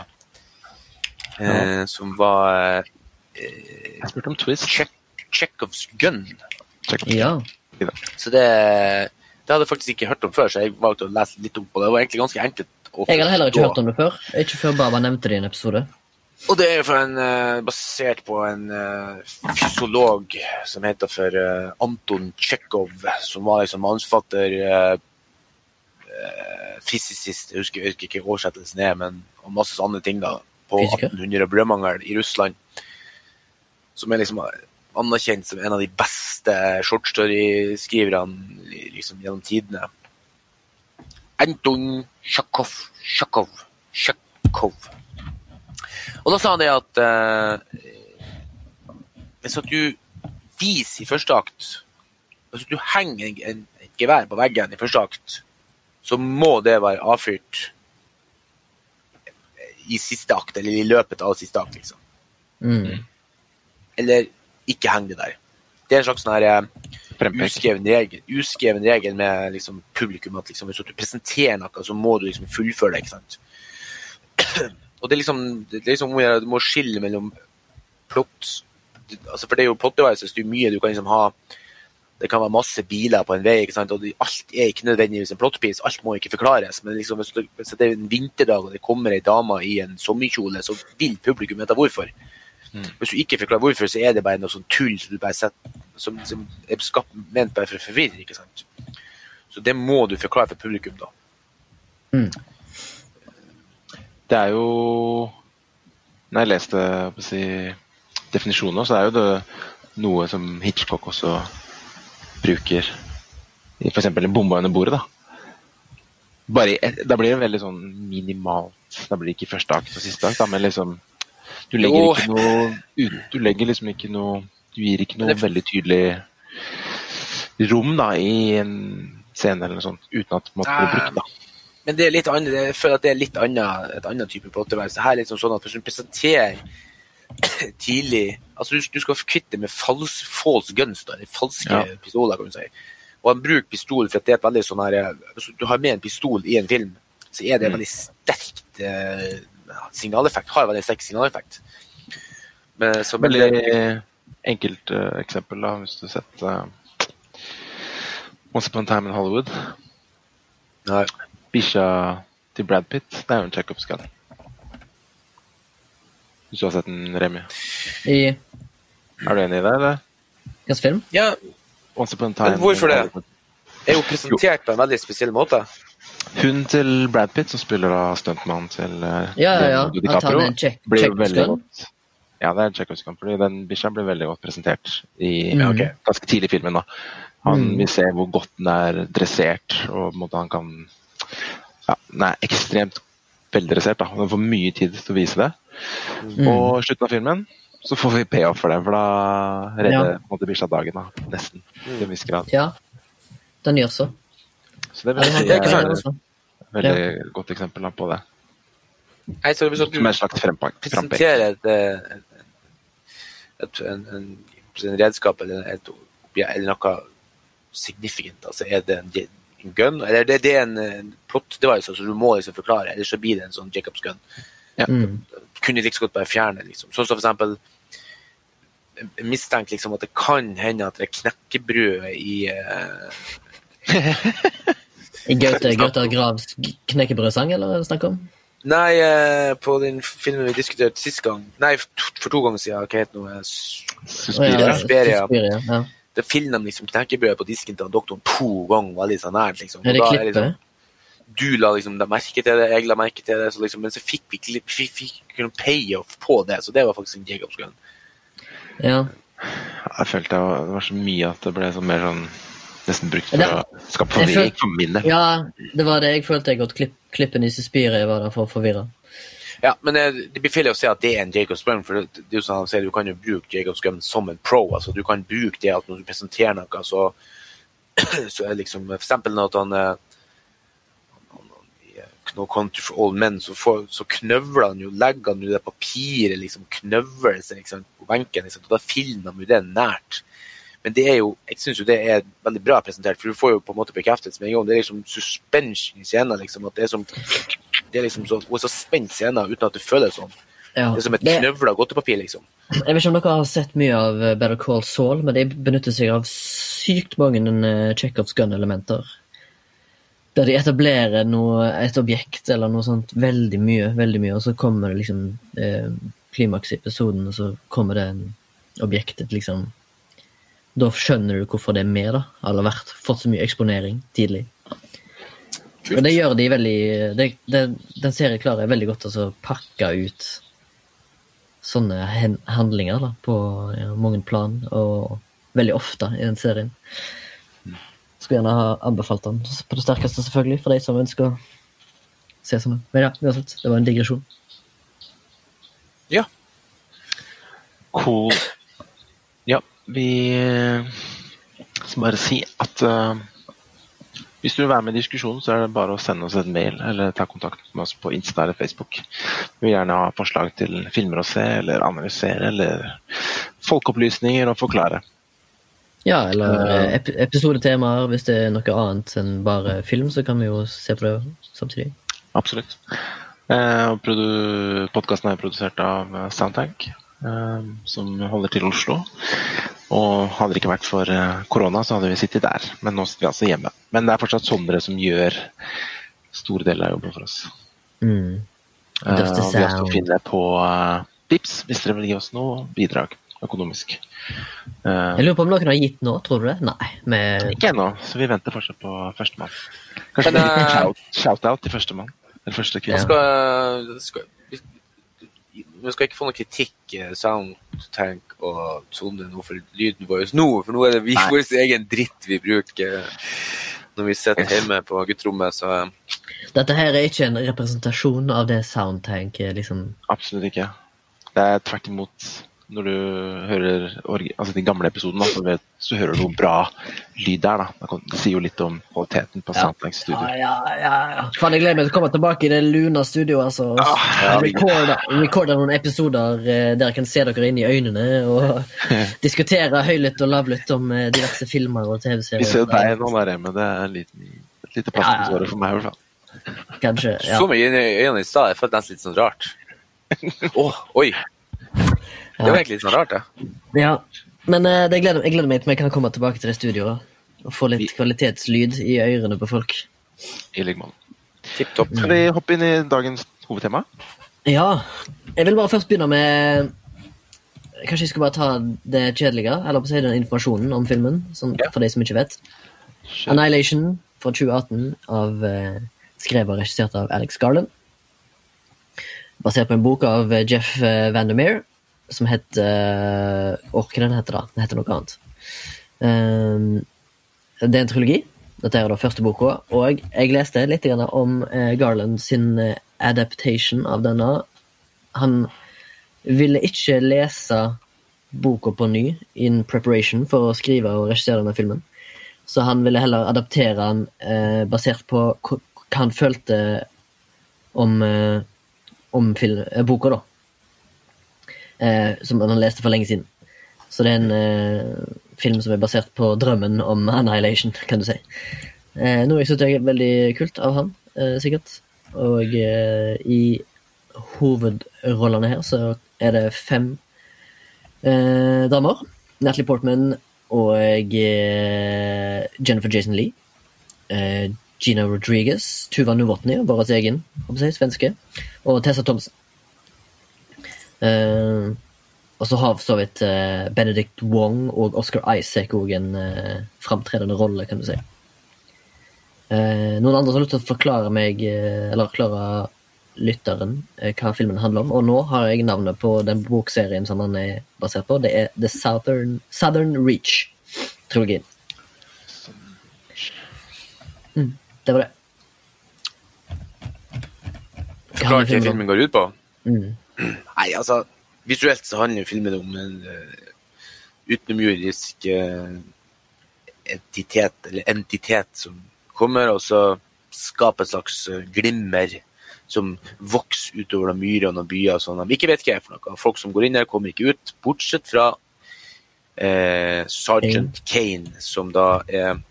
[1.40, 4.68] eh, som var eh, Jeg spurte om Twist.
[4.72, 4.94] Check,
[5.32, 6.24] Chekhovs gun.
[7.06, 7.36] Ja.
[8.16, 8.46] Så det,
[9.12, 11.68] det hadde jeg faktisk ikke hørt om før, så jeg valgte å lese litt opp
[11.74, 11.88] på det.
[11.88, 12.74] Det var egentlig ganske enkelt.
[12.94, 14.20] å Jeg hadde heller ikke hørt om det før.
[14.42, 15.84] Ikke før Baba nevnte det i en episode.
[16.46, 19.22] Og det er en, eh, basert på en eh,
[19.58, 20.36] fysiolog
[20.70, 22.94] som heter for eh, Anton Tsjekhov,
[23.26, 25.00] som var liksom mannsfatter,
[26.88, 30.38] fysicist, jeg husker, jeg husker ikke oversettelsen er, men og masse sånne ting da,
[30.70, 32.56] på 1800 brødmangel i Russland.
[33.98, 34.42] Som er liksom
[34.98, 36.56] anerkjent som en av de beste
[36.88, 39.90] shortstory-skriverne liksom, gjennom tidene.
[41.44, 42.74] Anton Tsjekhov,
[43.04, 44.97] Tsjekhov, Tsjekhov.
[46.24, 47.84] Og da sa han det at eh,
[49.44, 49.94] hvis at du
[50.60, 51.68] viser i første akt
[52.52, 55.42] Hvis du henger en, en, et gevær på veggen i første akt,
[56.02, 57.68] så må det være avfyrt
[59.88, 62.00] i siste akt, eller i løpet av siste akt, liksom.
[62.64, 63.04] Mm.
[64.00, 64.30] Eller
[64.68, 65.36] ikke heng det der.
[65.88, 70.52] Det er en slags sånn her eh, uskreven regel, uskreven regel med liksom publikum at
[70.52, 73.06] liksom, hvis du presenterer noe, så må du liksom fullføre det.
[73.06, 73.40] ikke sant?
[75.08, 77.30] Og det er liksom, det er liksom Du må skille mellom
[78.12, 78.64] plott
[79.32, 81.32] altså For det er jo plot devices, det er mye du kan liksom ha
[82.20, 83.92] Det kan være masse biler på en vei, ikke sant?
[83.96, 85.84] og det, alt er ikke nødvendigvis en plotpiece.
[85.86, 86.80] Alt må ikke forklares.
[86.84, 89.76] Men liksom, hvis, det, hvis det er en vinterdag og det kommer ei dame i
[89.84, 92.10] en sommerkjole, så vil publikum vite hvorfor.
[92.72, 95.38] Hvis du ikke forklarer hvorfor, så er det bare noe sånn tull som du bare
[95.38, 98.18] setter, som, som er skapt, ment bare for å forvirre.
[98.26, 98.66] ikke sant?
[99.54, 101.14] Så det må du forklare for publikum, da.
[104.28, 104.64] Det er jo
[106.32, 106.80] Når jeg leste
[107.24, 107.42] si,
[108.34, 109.28] definisjoner, så er jo det
[110.04, 111.38] noe som Hitchcock også
[112.44, 112.86] bruker
[113.80, 114.06] i f.eks.
[114.10, 114.98] en bombe under bordet.
[114.98, 115.06] Da
[116.54, 118.74] Bare Da blir det veldig sånn minimalt.
[119.10, 120.98] Da blir det ikke første akt og siste akt, da, men liksom
[121.72, 124.42] Du legger ikke noe ut- Du legger liksom ikke noe
[124.76, 126.22] Du gir ikke noe veldig tydelig
[127.72, 128.74] rom da i en
[129.34, 131.16] scene eller noe sånt, uten at det måtte bli brukt.
[131.16, 131.24] da
[131.88, 134.52] Men det er litt annet, jeg føler at det er litt annet, et annet type
[134.52, 134.92] plotterverk.
[134.92, 136.60] Det her er litt sånn at hvis du presenterer
[137.84, 141.84] tidlig Altså, du, du skal kvitte deg med false, false guns, da, falske Ja.
[142.02, 142.66] pistoler, kan du si.
[143.22, 144.96] Og han bruker pistol for at det er et veldig sånn her
[145.36, 146.96] Hvis du har med en pistol i en film,
[147.30, 149.38] så er det en veldig sterkt eh,
[149.94, 150.50] signaleffekt.
[150.56, 151.60] Har veldig sterk signaleffekt.
[152.82, 154.02] Men, så, det, Veldig
[154.48, 156.66] enkelt uh, eksempel, da, hvis du har sett uh,
[158.56, 159.52] Once Upon a Time in Hollywood.
[160.88, 161.06] Nei.
[161.54, 161.86] Bikkja
[162.56, 164.02] til Brad Pitt, det er jo en gun.
[166.50, 167.42] Hvis du har sett den, Remi.
[168.08, 168.20] I
[169.28, 169.98] Er du enig i det, eller?
[170.68, 171.02] hvilken film?
[171.14, 171.34] Ja,
[171.98, 172.98] Once Upon a Time Men hvorfor det?
[173.02, 173.24] Hollywood.
[173.88, 175.62] er jo presentert på en veldig spesiell måte.
[176.42, 179.84] Hun til Brad Pitt, som spiller da stuntmann til eh, Ja, ja, ja.
[179.88, 181.86] Han DiCaprio, en check, blir check veldig godt
[182.42, 182.74] Ja, det er en
[183.06, 186.74] gun, fordi den bikkja blir veldig godt presentert i Ja, okay, ganske tidlig i filmen.
[186.74, 186.84] da.
[187.48, 187.78] Han Mm.
[187.78, 190.90] vil se hvor godt den er dressert, og på en måte han kan
[191.88, 193.00] ja, Den er ekstremt
[193.54, 194.10] veldressert, da.
[194.18, 195.52] Den får mye tid til å vise det.
[196.38, 196.48] Mm.
[196.52, 197.46] Og slutten av filmen
[197.88, 199.04] så får vi payoff for det, for da
[199.78, 200.20] redder Ja.
[200.30, 200.94] måte bikkja dagen.
[200.98, 201.62] da, Nesten.
[201.86, 202.50] Til en viss grad.
[202.52, 202.72] Ja,
[203.64, 204.10] den gjør så.
[204.94, 206.04] Så det vil jeg si er et
[206.74, 208.20] veldig godt eksempel da, på det.
[209.44, 210.80] Hei, så du Som en slags frempek.
[210.82, 211.66] presenterer et,
[213.64, 214.28] et, en, en,
[214.84, 215.90] en redskap eller, et,
[216.36, 216.94] eller noe
[217.72, 218.46] signifikant.
[218.46, 219.12] altså er det en,
[219.68, 223.12] en gun, eller det, det er en, plot device, altså du må liksom forklare, ellers
[223.14, 224.20] så blir det en sånn Jacobs gun.
[224.78, 225.20] Mm.
[225.66, 226.94] Kunne like så godt bare fjerne, liksom.
[226.94, 227.58] Sånn som for eksempel
[229.22, 233.12] mistenkt liksom at det kan hende at det er knekkebrød i uh,
[235.32, 236.56] I Gaute, Gaute Gravs
[236.90, 238.18] knekkebrødsang, eller er det snakk om?
[238.68, 242.88] Nei, uh, på den filmen vi diskuterte sist gang Nei, for, for to ganger siden.
[242.90, 243.44] Hva heter det?
[243.46, 244.74] Suspiria.
[244.80, 245.22] Suspiria.
[245.28, 245.84] Suspiria, ja.
[246.18, 249.60] Det finner de liksom knekkebrød på disken til han doktoren to ganger veldig sånn nært.
[249.62, 249.86] liksom.
[249.86, 250.34] Er det Og da klippet?
[250.36, 250.56] liksom-
[251.38, 253.92] du la liksom da merke til det, jeg la merke til det, så liksom, men
[253.92, 257.26] så fikk vi klipp, fikk, fikk noen payoff på det, så det var faktisk en
[257.28, 257.74] Jacobs gun.
[258.82, 259.06] Ja.
[260.00, 262.24] Jeg følte det var, det var så mye at det ble sånn mer sånn
[262.88, 265.04] nesten brukt for Det- å skape forvirring for min del.
[265.06, 265.44] ja,
[265.76, 268.50] det var det jeg følte jeg at klipp, klippen i Suspiria var der for å
[268.50, 268.88] forvirre.
[269.62, 272.02] Ja, men eh, det blir feil å si at det er en Jacob Scrum, for
[272.02, 274.38] det, det er jo sånn han sier, du kan jo bruke Jacob Scrum som en
[274.38, 274.68] pro.
[274.76, 277.08] altså Du kan bruke det at når du presenterer noe, så,
[278.36, 279.88] så er liksom For eksempel at han i,
[282.36, 285.64] No Country for Old Men, så, får, så knøvler han jo, legger han jo det
[285.66, 290.22] papiret liksom knøvler seg liksom, på benken, liksom, og da filmer han jo det nært.
[290.86, 293.56] Men det er jo, jeg syns jo det er veldig bra presentert, for du får
[293.56, 294.68] jo på en måte bekreftelse med en gang.
[294.68, 296.40] Det er liksom suspension i scenen.
[296.40, 297.06] liksom, at Det er som,
[297.92, 300.34] det er liksom så, og så spent scenen uten at du føler det sånn.
[300.78, 300.92] Ja.
[300.94, 302.44] Det er som et knøvla godtepapir, liksom.
[302.76, 305.46] Jeg vet ikke om dere har sett mye av eh, Better Call Saul, men de
[305.50, 309.08] benytter seg av sykt mange uh, Chekhovs gun-elementer.
[310.38, 314.54] Der de etablerer noe, et objekt eller noe sånt veldig mye, veldig mye, og så
[314.60, 315.24] kommer det liksom
[315.58, 315.90] eh,
[316.36, 318.08] klimaks i episoden, og så kommer det
[318.86, 319.72] objektet, liksom
[320.78, 322.28] Da skjønner du hvorfor det er med, da.
[322.46, 324.44] Eller vært, fått så mye eksponering tidlig.
[325.96, 326.80] Og det gjør de veldig
[327.16, 327.62] det, det,
[328.04, 330.28] Den serien klarer veldig godt å pakke ut
[331.68, 333.36] sånne hen handlinger da, på
[333.76, 335.18] ja, mange plan, og
[335.58, 336.72] veldig ofte i den serien.
[338.22, 341.34] Skulle gjerne ha anbefalt den på det sterkeste, selvfølgelig, for de som ønsker å
[342.48, 342.80] se sånn.
[342.96, 344.24] Men ja, uansett, det var en digresjon.
[346.14, 346.24] Ja.
[347.92, 348.32] Cool.
[349.50, 349.60] Ja,
[349.92, 350.88] vi eh,
[351.84, 353.26] skal bare si at eh,
[354.42, 356.54] hvis du vil være med i diskusjonen, så er det bare å sende oss en
[356.54, 359.00] mail eller ta kontakt med oss på Insta eller Facebook.
[359.60, 362.86] Vi vil gjerne ha forslag til filmer å se eller analysere eller
[363.66, 365.02] folkeopplysninger å forklare.
[366.08, 368.06] Ja, eller eh, ep episodetemaer.
[368.12, 371.16] Hvis det er noe annet enn bare film, så kan vi jo se på det
[371.58, 371.90] samtidig.
[372.38, 372.78] Absolutt.
[373.52, 376.90] Eh, Podkasten er produsert av eh, Soundtank,
[377.88, 379.00] som holder til Oslo.
[379.96, 382.64] Og hadde det ikke vært for eh, korona, så hadde vi sittet der.
[382.84, 383.72] Men nå sitter vi altså hjemme.
[383.96, 385.38] Men det er fortsatt Sondre som gjør
[386.36, 387.38] store deler av jobben for oss.
[388.04, 388.44] Mm.
[388.98, 390.28] Uh, og vi har også sound.
[390.28, 393.96] på uh, Vips hvis dere vil gi oss noe bidrag økonomisk.
[394.84, 396.58] Uh, Jeg lurer på om noen har gitt nå, tror du det?
[396.66, 396.90] Nei.
[397.08, 399.54] Med ikke ennå, så vi venter fortsatt på førstemann.
[400.18, 402.12] Kanskje Men, en shout-out shout- til førstemann.
[402.44, 403.00] Eller første kvinne.
[403.04, 404.28] skal, skal,
[405.82, 410.48] vi, skal ikke få noe kritikk, eh, Soundtank og Sondre, nå for lyden vår nå,
[410.66, 413.00] for nå er det vi vår egen dritt vi bruker.
[413.98, 416.18] Når vi sitter hjemme på gutterommet, så eh,
[416.54, 419.88] Dette her er ikke en representasjon av det Soundtank er liksom.
[420.14, 420.70] Absolutt ikke.
[421.34, 422.28] Det er tvert imot
[422.68, 422.96] når du
[423.48, 423.84] hører
[424.36, 426.56] altså de gamle episodene, så, vet, så hører du hvor bra
[427.24, 427.62] lyd der.
[427.62, 427.68] Da.
[427.80, 429.62] Da Det sier jo litt om kvaliteten på Ja.
[429.62, 430.26] Soundtanks studio.
[430.36, 430.52] ja,
[430.82, 431.22] ja, ja.
[431.40, 433.46] Faen, jeg gleder meg til å komme tilbake i det luna studioet.
[433.54, 433.70] Altså.
[433.80, 433.94] ja.
[434.26, 434.34] ja.
[435.22, 438.60] Recorde noen episoder eh, der jeg kan se dere inn i øynene og
[439.24, 442.44] diskutere høylytt og lavlytt om eh, diverse filmer og TV-serier.
[442.44, 443.56] Vi ser deg nå der hjemme.
[443.56, 444.28] Det er en liten,
[444.68, 445.50] et lite plass Ja, på ja.
[445.54, 446.04] for meg, i hvert fall.
[446.84, 447.16] Kanskje.
[447.24, 447.40] Ja.
[447.40, 449.48] så mye inn i øynene i stad, jeg følte nesten litt sånn rart.
[450.52, 451.10] Å, oi!
[452.38, 453.50] Det var egentlig litt sånn rart, det.
[453.82, 453.96] ja.
[454.48, 457.46] Men uh, det gleder, jeg gleder meg til vi kan komme tilbake til det studioet
[457.48, 459.74] og få litt kvalitetslyd i ørene på folk.
[460.58, 460.96] I like måte.
[461.58, 461.92] Tipp topp.
[461.96, 463.84] Skal vi hoppe inn i dagens hovedtema?
[464.48, 464.82] Ja.
[465.36, 466.72] Jeg vil bare først begynne med
[467.78, 468.48] Kanskje jeg skal bare ta
[468.90, 471.68] det kjedelige, eller på å si den informasjonen om filmen, sånn, Ja.
[471.70, 472.34] for de som ikke vet.
[473.30, 475.78] Annihilation fra 2018, av, eh,
[476.18, 477.70] skrevet og regissert av Alex Garland.
[479.46, 481.62] Basert på en bok av eh, Jeff eh, Vandermeer,
[482.14, 484.44] som heter Åh, hva den heter da?
[484.54, 485.18] Den heter noe annet.
[486.00, 486.68] Um,
[487.62, 488.20] det er en trilogi.
[488.62, 489.60] Dette er da første boka.
[489.74, 494.30] Og jeg leste litt om eh, Garland sin eh, adaptation av denne.
[495.18, 495.44] Han
[496.28, 497.60] ville ikke lese
[498.30, 499.06] boka på ny
[499.36, 501.84] in preparation for å skrive og regissere denne filmen.
[502.48, 505.60] Så han ville heller adaptere den eh, basert på hva
[505.96, 506.60] han følte
[507.78, 508.42] om, eh,
[509.18, 510.22] om film, eh, boka, da.
[511.80, 513.26] Eh, som han leste for lenge siden.
[513.90, 518.08] Så det er en eh, film som er basert på drømmen om Annihilation, kan du
[518.08, 518.18] si.
[518.98, 520.94] Eh, noe jeg syns er veldig kult av han,
[521.42, 521.80] sikkert.
[522.18, 523.62] Og i
[524.38, 526.98] hovedrollene her så er det fem
[528.04, 529.02] damer.
[529.42, 530.14] Natalie Portman
[530.54, 530.78] og
[531.18, 533.34] Jennifer Jason Lee.
[534.78, 537.24] Gina Rodriguez, Tuva Novotny, vår egen
[537.58, 538.14] svenske,
[538.66, 539.34] og Tessa Thompson.
[541.06, 541.68] Eh,
[542.38, 546.60] og så har for så vidt uh, Benedict Wong og Oscar Isaac òg en uh,
[546.86, 547.98] framtredende rolle, kan du si.
[549.48, 552.68] Uh, noen andre som har lyst til å forklare meg, eh, eller forklare
[553.18, 554.92] lytteren, eh, hva filmen handler om.
[554.92, 558.20] Og nå har jeg navnet på den bokserien som den er basert på.
[558.22, 561.44] Det er The Southern, Southern Reach-trilogien.
[564.36, 564.52] Mm,
[564.86, 565.12] det var det.
[568.18, 569.24] Forklar hva filmen går ut på.
[569.66, 569.96] Mm.
[570.18, 571.04] Nei, altså
[571.48, 573.52] Visuelt så handler filmen om en uh,
[574.28, 575.78] utenomjordisk uh,
[576.92, 578.82] entitet, eller entitet som
[579.16, 579.82] kommer, og så
[580.34, 582.18] skaper et slags eh, glimmer
[582.68, 586.20] som vokser utover de myrene og byer som de ikke vet hva er for noe.
[586.20, 588.28] Folk som går inn der, kommer ikke ut, bortsett fra
[589.36, 592.42] eh, Sergeant Kane, som da er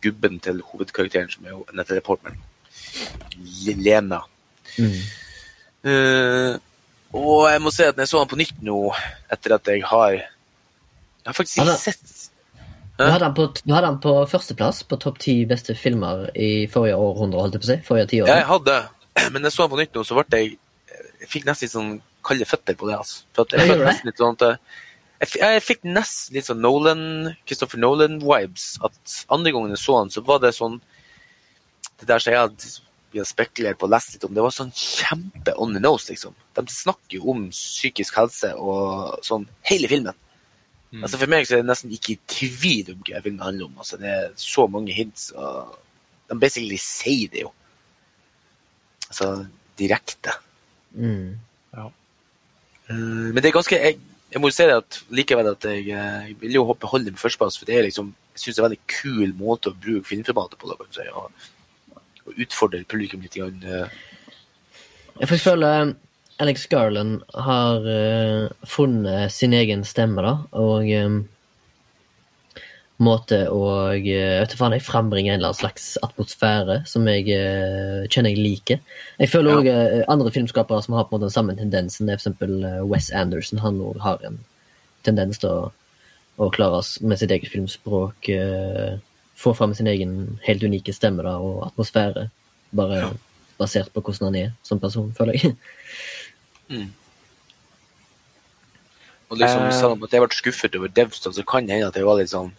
[0.00, 2.38] gubben til hovedkarakteren, som er Natalie Portman.
[3.76, 4.22] Lena.
[4.78, 4.96] Mm.
[5.84, 6.56] Eh,
[7.16, 8.76] og jeg må si at når jeg så han på nytt nå,
[9.32, 12.10] etter at jeg har Jeg har faktisk ikke sett
[13.00, 16.66] Du hadde han på, du hadde han på førsteplass på topp ti beste filmer i
[16.68, 17.78] forrige århundre, holdt jeg på å si.
[17.88, 18.28] Forrige Ja, tiår.
[18.34, 18.76] jeg hadde,
[19.32, 20.52] men når jeg så han på nytt nå, så ble jeg
[21.20, 21.90] Jeg fikk nesten litt sånn
[22.24, 22.98] kalde føtter på det.
[23.00, 23.22] altså.
[23.32, 24.60] For at Ja, jeg gjorde nesten litt sånn at eh,
[25.20, 27.02] jeg, jeg fikk nesten litt sånn Nolan,
[27.48, 28.68] Christopher Nolan-vibes.
[28.84, 30.78] At andre gangen jeg så han, så var det sånn
[32.00, 32.70] Det der som jeg hadde
[33.10, 36.06] vi har spekulert på og lest litt om, det var sånn kjempe on the nose,
[36.12, 36.34] liksom.
[36.56, 40.18] De snakker jo om psykisk helse og sånn hele filmen.
[40.98, 43.78] Altså For meg så er det nesten ikke i tvil om hva filmen handler om.
[43.78, 45.76] Altså Det er så mange hints, og
[46.30, 47.52] de basically sier det jo.
[49.08, 49.30] Altså
[49.78, 50.34] direkte.
[50.94, 51.38] Mm.
[51.76, 51.86] Ja.
[52.90, 54.00] Men det er ganske Jeg,
[54.32, 57.14] jeg må jo si det at likevel at jeg, eh, jeg vil jo beholde først
[57.14, 59.78] på førsteplass, for det er liksom jeg synes det er en veldig kul måte å
[59.78, 60.68] bruke filmformatet på.
[60.70, 61.48] Da, kan du si, og,
[62.30, 63.36] og utfordre publikum litt.
[63.36, 63.98] Grann, eh.
[65.20, 65.74] Jeg får føle
[66.40, 71.18] Alex Garland har eh, funnet sin egen stemme, da, og eh,
[73.00, 77.28] måte å eh, vet du faen, jeg frambringe en eller annen slags atmosfære som jeg
[77.34, 78.80] eh, kjenner jeg liker.
[79.20, 79.68] Jeg føler òg
[80.12, 82.08] andre filmskapere som har på en måte den samme tendensen.
[82.20, 83.60] For eh, Wes Anderson.
[83.64, 84.40] Han har en
[85.04, 85.70] tendens til å,
[86.40, 89.00] å klare oss med sitt eget filmspråk eh,
[89.40, 92.28] få fram sin egen helt unike stemme da, og atmosfære.
[92.76, 93.10] Bare Ja.
[93.58, 95.56] basert på hvordan han er som person, føler jeg.
[99.30, 99.72] Og liksom, Eh.
[99.72, 102.18] selv om at jeg ble skuffet over Devstad, så kan det hende at jeg var
[102.18, 102.52] litt sånn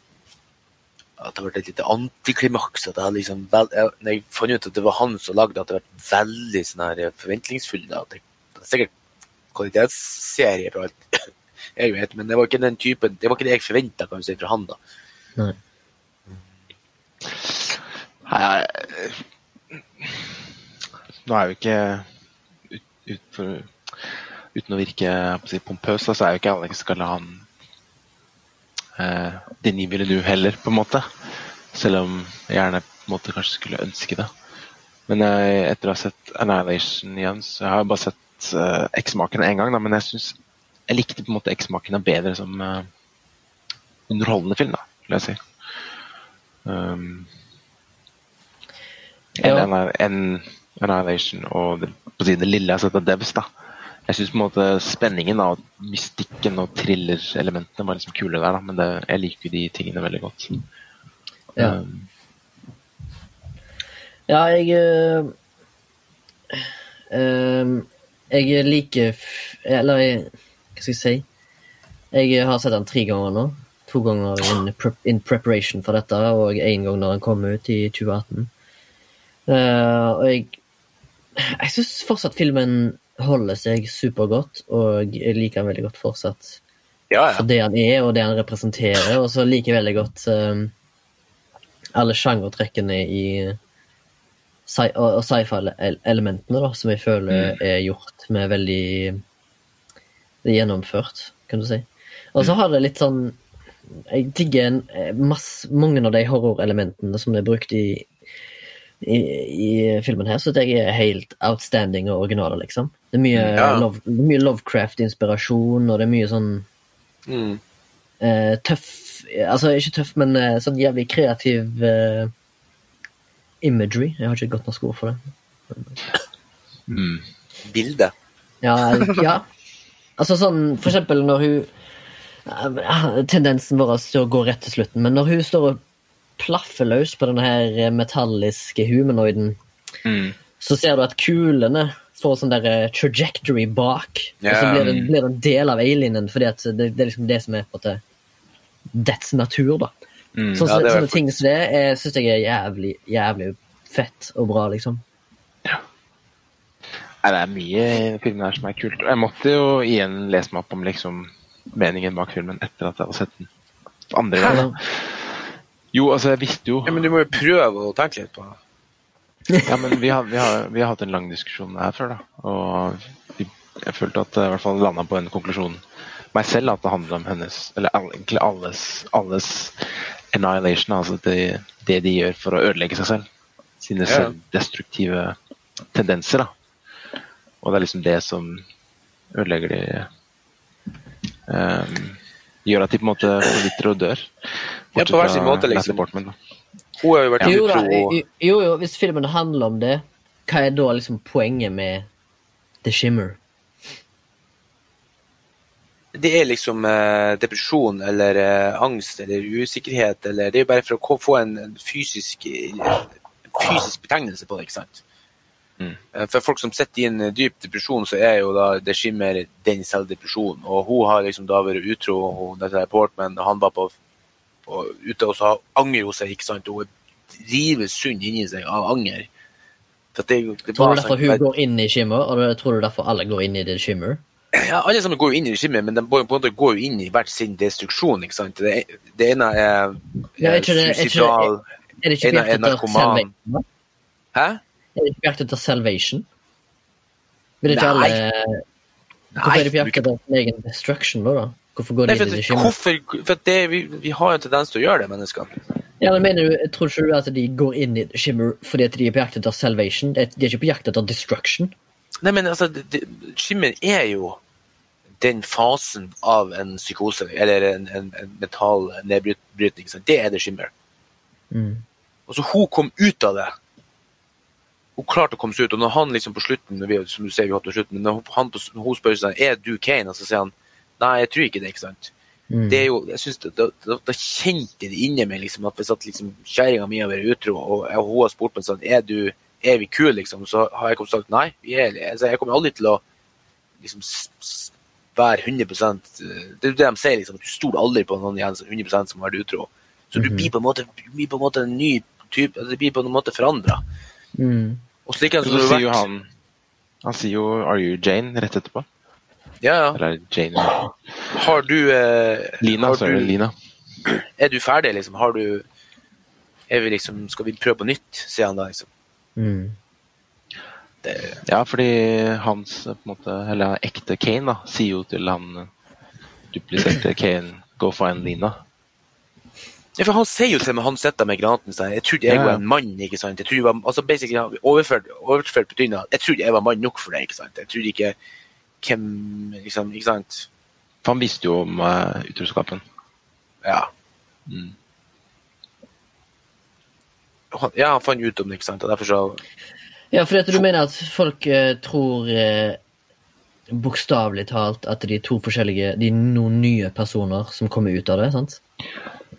[1.24, 2.88] At det ble et lite antiklimaks.
[2.88, 5.62] At jeg liksom vel, jeg, når jeg fant ut at det var han som lagde
[5.62, 7.84] at det ble veldig sånn her forventningsfull.
[7.88, 8.22] Da, at det,
[8.56, 8.90] det er sikkert
[9.54, 11.20] kvalitetsserie for alt
[11.78, 14.34] jeg vet, men det var ikke den typen Det var ikke det jeg forventa si,
[14.36, 14.66] fra han.
[14.66, 14.76] da.
[15.38, 15.54] Nei.
[18.32, 19.12] Jeg,
[21.28, 21.78] nå er jo ikke
[22.72, 23.62] ut, ut for,
[24.52, 27.28] Uten å virke jeg si, pompøs, så er jo ikke Alex Galan
[29.00, 31.00] eh, Denis Villeneuve heller, på en måte.
[31.72, 32.18] Selv om
[32.50, 34.28] jeg gjerne på en måte kanskje skulle ønske det.
[35.08, 39.48] Men jeg, etter å ha sett Annihilation igjen, så har jeg bare sett eh, X-makene
[39.48, 39.72] én gang.
[39.72, 40.28] Da, men jeg syns
[40.90, 42.84] jeg likte på en måte X-makene bedre som eh,
[44.12, 45.38] underholdende film, da, vil jeg si.
[46.64, 47.26] Um,
[49.42, 50.20] enn en,
[50.82, 53.34] Annihilation og det, på siden det lille jeg har sett av Devs.
[53.38, 53.46] da.
[54.08, 55.52] Jeg syns spenningen da,
[55.86, 60.04] mystikken og thriller-elementene var liksom kule der, da, men det, jeg liker jo de tingene
[60.04, 60.50] veldig godt.
[61.56, 61.76] Ja.
[61.82, 62.10] Um,
[64.32, 65.26] Ja, jeg eh,
[67.12, 67.72] eh,
[68.32, 69.18] Jeg liker
[69.66, 71.16] Eller jeg, hva skal jeg si?
[72.12, 73.44] Jeg har sett den tre ganger nå.
[73.92, 77.70] To ganger in, prep, in preparation for dette, og én gang når den kom ut
[77.72, 78.50] i 2018.
[79.50, 80.48] Uh, og jeg
[81.32, 86.50] Jeg syns fortsatt filmen holder seg supergodt, og jeg liker den veldig godt fortsatt
[87.12, 89.18] Ja, for det han er, og det han representerer.
[89.20, 90.66] Og så liker jeg veldig godt um,
[92.00, 93.26] alle sjangertrekkene i
[94.72, 98.86] sci- og og sci-fi-elementene, da, som jeg føler er gjort med veldig
[100.42, 101.78] Det er gjennomført, kan du si.
[102.34, 103.28] Og så har det litt sånn
[104.12, 108.06] Jeg digger en, eh, masse, mange av de horrorelementene som er brukt i,
[109.02, 112.90] i, i filmen her, så jeg er helt outstanding og original, liksom.
[113.12, 113.72] Det er mye, Ja.
[113.80, 116.52] love, mye Lovecraft-inspirasjon, og det er mye sånn
[117.28, 117.60] Mm.
[118.20, 118.98] eh, tøff
[119.48, 122.26] Altså ikke tøff, men eh, sånn jævlig kreativ eh,
[123.62, 124.16] imagery.
[124.20, 125.78] Jeg har ikke et godt norsk ord for det.
[126.88, 127.20] mm.
[127.74, 128.10] Bilde.
[128.66, 128.76] Ja,
[129.22, 129.36] ja.
[130.20, 131.56] Altså sånn for eksempel når hun
[132.46, 135.02] tendensen vår til å gå rett til slutten.
[135.06, 135.80] Men når hun står og
[136.42, 139.56] plaffer løs på denne her metalliske humanoiden,
[140.06, 140.34] Mm.
[140.60, 144.22] så ser du at kulene får sånn der eh, trajectory bak.
[144.42, 147.10] Og så blir det, blir det en del av alienen, fordi at det, det er
[147.12, 148.02] liksom det som er på en måte
[149.12, 149.78] dets natur.
[149.78, 149.90] da.
[150.38, 150.56] Mm.
[150.56, 153.56] så, Ja, det er sånne faktisk- ting som det er, syns jeg er jævlig, jævlig
[153.92, 155.00] fett og bra, liksom.
[157.24, 157.84] Nei, det er mye
[158.16, 158.98] i filmen her som er kult.
[159.00, 161.20] Jeg måtte jo igjen lese meg opp om liksom
[161.78, 163.50] meningen bak filmen etter at jeg hadde sett den
[164.18, 164.74] andre gang.
[165.96, 168.46] Jo, altså, jeg visste jo Ja, men du må jo prøve å tenke litt på
[168.48, 168.58] det.
[169.68, 172.20] Ja, men vi har, vi, har, vi har hatt en lang diskusjon her før, da.
[172.48, 173.08] Og
[173.40, 173.48] vi,
[173.86, 175.76] jeg følte at jeg i hvert fall landa på en konklusjon
[176.38, 178.84] meg selv, at det handler om hennes Eller egentlig alles,
[179.18, 179.48] alles
[180.38, 180.96] annihilation.
[180.96, 181.60] Altså det,
[181.90, 183.32] det de gjør for å ødelegge seg selv.
[183.82, 184.30] Sine Ja.
[184.54, 185.26] destruktive
[185.98, 187.20] tendenser, da.
[187.62, 188.48] Og det er liksom det som
[189.36, 189.82] ødelegger de
[191.54, 192.10] ehm,
[192.62, 194.24] Gjør at de på en måte forvitrer og dør.
[194.94, 195.98] Ja, på hver sin måte, liksom.
[197.02, 199.96] Hun har jo vært Jo, da, utro jo, jo, hvis filmen handler om det,
[200.52, 202.04] hva er da liksom poenget med
[202.86, 203.38] The Shimmer?
[206.12, 210.84] Det er liksom eh, depresjon eller eh, angst eller usikkerhet eller Det er jo bare
[210.86, 212.84] for å få en fysisk, en
[213.56, 215.06] fysisk betegnelse på det, ikke sant?
[215.82, 215.92] Mm.
[216.14, 218.96] Eh, For folk som sitter i en eh, dyp depresjon, så er jo da det
[218.98, 220.64] skimmer den selvdepresjonen.
[220.66, 223.90] Og hun har liksom da vært utro, hun, Portman, han var på,
[224.66, 226.68] på ute, og så angrer hun seg, ikke sant?
[226.68, 226.90] Hun
[227.52, 229.28] rives sund inni seg av anger.
[230.18, 233.08] Det, det Tror du derfor sånn- hun går inn i skimmer, og tror du derfor
[233.08, 234.18] alle går inn i det skimmer?
[234.52, 236.82] Ja, alle sammen går jo inn i regimet, men de på en måte går jo
[236.90, 238.24] inn i hvert sin destruksjon.
[238.28, 238.58] ikke sant?
[238.60, 238.84] Det,
[239.18, 239.96] det ene er,
[240.38, 241.62] Ja, er ikke det- suicidal
[242.04, 243.34] Er det ikke er narkoman.
[244.36, 244.48] Hæ?
[244.96, 246.26] Er det ikke på jakt etter Salvation?
[247.62, 248.12] Vil ikke Nei.
[248.12, 248.62] alle
[249.32, 251.36] Hvorfor er de på jakt etter sin egen destruction, da?
[251.38, 251.46] da?
[251.80, 254.44] Hvorfor går de inn i det at, hvorfor, for det, vi, vi har jo en
[254.44, 255.78] tendens til å gjøre det, menneskene.
[256.02, 258.98] Ja, men mener du, Tror ikke du at de går inn i Shimmer fordi at
[258.98, 260.16] de er på jakt etter Salvation?
[260.18, 261.72] De er ikke på jakt etter destruction?
[262.22, 263.06] Nei, men altså, det,
[263.40, 264.34] Skimmer er jo
[265.22, 269.88] den fasen av en psykose, eller en, en, en mental nedbrytning.
[270.08, 270.74] Det er det Skimmer.
[271.54, 271.76] Mm.
[272.28, 273.48] Og så hun kom ut av det.
[275.02, 277.34] Hun klarte å komme seg ut, og når han liksom på slutten vi, som du
[277.34, 280.18] ser vi har på slutten, når han på, hun spør seg er du Kane, og
[280.18, 280.52] så sier han
[281.02, 281.72] nei, jeg tror ikke det.
[281.74, 282.12] ikke sant?
[282.52, 282.66] Mm.
[282.70, 285.90] Det er jo, jeg synes da, da, da kjente det inni meg liksom, at hvis
[285.94, 289.02] at liksom, kjerringa mi har vært utro, og, og hun har spurt meg sånn er,
[289.08, 289.32] du,
[289.64, 291.48] er vi kule, liksom, så har jeg kommet sagt nei.
[291.66, 292.98] Vi er, altså, jeg kommer aldri til å
[293.82, 294.06] liksom,
[295.18, 298.20] være 100 eh, Det er jo det de sier, liksom, at du stoler aldri på
[298.22, 299.68] noen igjen som 100 som har vært utro.
[300.12, 300.38] Så du Mhm.
[300.38, 302.92] blir på en måte, du blir på en måte en ny type, altså, det blir
[302.92, 303.80] på en måte forandra.
[304.38, 304.78] Mm.
[305.12, 306.18] Og slik er det Så som sier har jo han
[307.04, 308.86] Han sier jo 'Are you Jane?' rett etterpå.
[309.62, 309.94] Ja, ja.
[309.96, 310.58] Eller Jane
[311.46, 313.20] Har du, eh, Lina, har sorry.
[313.20, 313.52] du Lina.
[314.38, 315.16] Er du ferdig, liksom?
[315.16, 315.64] Har du
[316.70, 318.88] er vi liksom, Skal vi prøve på nytt, sier han da, liksom.
[319.36, 319.72] Mm.
[321.04, 321.16] Det,
[321.50, 325.66] Ja, fordi hans på en måte, eller ekte Kane da, sier jo til han eh,
[326.54, 328.54] dupliserte Kane 'Go find Lina'.
[330.00, 332.36] Ja, for Han sier jo til meg, han sitter med granaten sin, Jeg trodde jeg
[332.36, 332.44] Ja.
[332.44, 333.00] var en mann.
[333.00, 333.40] ikke sant?
[333.40, 336.80] Jeg trodde jeg var, altså basically, Overført, overført betydning at jeg trodde jeg var mann
[336.80, 337.22] nok for det.
[337.22, 337.58] ikke sant?
[337.58, 338.14] Jeg trodde ikke
[338.88, 340.50] hvem liksom, Ikke sant?
[341.04, 342.82] For han visste jo om uh, utroskapen.
[343.66, 343.82] Ja.
[344.48, 344.76] Mm.
[347.60, 348.84] Han, ja, han fant ut om det, ikke sant?
[348.84, 349.20] og derfor så
[350.12, 352.76] Ja, at du mener at folk uh, tror uh,
[353.72, 358.10] bokstavelig talt at de er to forskjellige De er noen nye personer som kommer ut
[358.10, 358.62] av det, sant?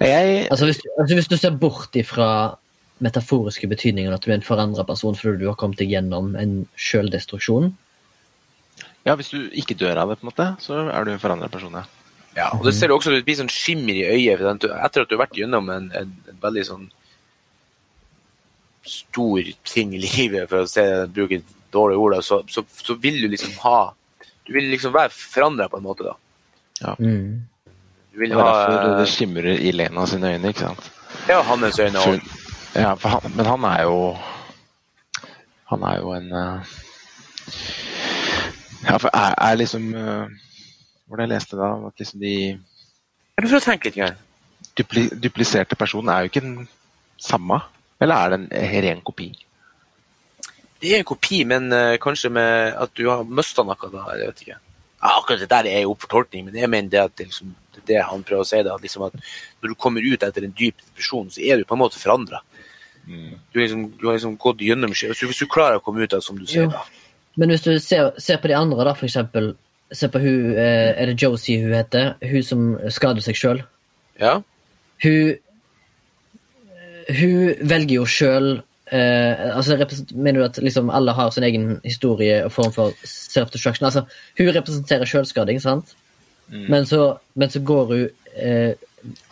[0.09, 2.29] Jeg, Altså hvis, altså hvis du ser bort ifra
[3.03, 6.67] metaforiske betydninger, at du er en forandra person fordi du har kommet deg gjennom en
[6.77, 7.73] sjøldestruksjon
[9.03, 11.51] ja, hvis du ikke dør av det, på en måte, så er du en forandret
[11.51, 11.83] person, ja.
[12.37, 14.39] ja, og det ser du også det blir sånn skimmer i øyet.
[14.39, 16.85] for den- Etter at du har vært gjennom en, en, en veldig sånn
[18.87, 20.85] stor ting i livet, for å se,
[21.15, 21.41] bruke
[21.75, 23.93] dårlige ord, da, så, så, så vil du liksom ha
[24.47, 26.15] Du vil liksom være forandra på en måte, da.
[26.99, 27.43] mm.
[28.13, 30.91] Du vil er ha derfor det eh, skimrer i Lena sine øyne, ikke sant?
[31.29, 32.21] ja, hans øyne For, òg.
[32.75, 34.17] ja, han, men han er jo
[35.71, 36.73] Han er jo en eh,
[38.85, 40.27] Ja, for er, er liksom uh,
[41.07, 42.35] Hvor det jeg leste da, at liksom de
[43.41, 43.97] Du får tenke litt.
[43.97, 44.19] Grann.
[44.79, 46.69] dupli, dupliserte personen er jo ikke den
[47.19, 47.61] samme.
[48.01, 49.31] Eller er det en ren kopi?
[50.83, 54.05] Det er en kopi, men uh, kanskje med at du har mista noe da.
[54.19, 54.59] Jeg vet ikke.
[55.03, 57.55] Ja, akkurat det der er jo opp for men jeg mener det at det, liksom,
[57.89, 58.63] det han prøver å si.
[58.65, 59.17] Da, at, liksom at
[59.63, 62.43] når du kommer ut etter en dyp depresjon, så er du på en måte forandra.
[63.07, 66.13] Du, er liksom, du har liksom gått gjennom så Hvis du klarer å komme ut
[66.13, 66.85] av det, som du sier, da.
[67.35, 69.55] Men hvis du ser, ser på de andre, da, for eksempel
[69.93, 72.15] se på hun eh, Er det Josie hun heter?
[72.23, 73.63] Hun som skader seg sjøl.
[74.21, 74.41] Ja.
[75.05, 75.35] Hun
[77.09, 78.53] Hun velger jo sjøl
[78.93, 79.77] eh, altså,
[80.15, 83.89] Mener du at liksom alle har sin egen historie og form for self-destruction?
[83.91, 84.07] Altså,
[84.39, 85.97] hun representerer sjølskading, sant?
[86.53, 88.03] Men, så, men så går hun
[88.37, 88.75] eh,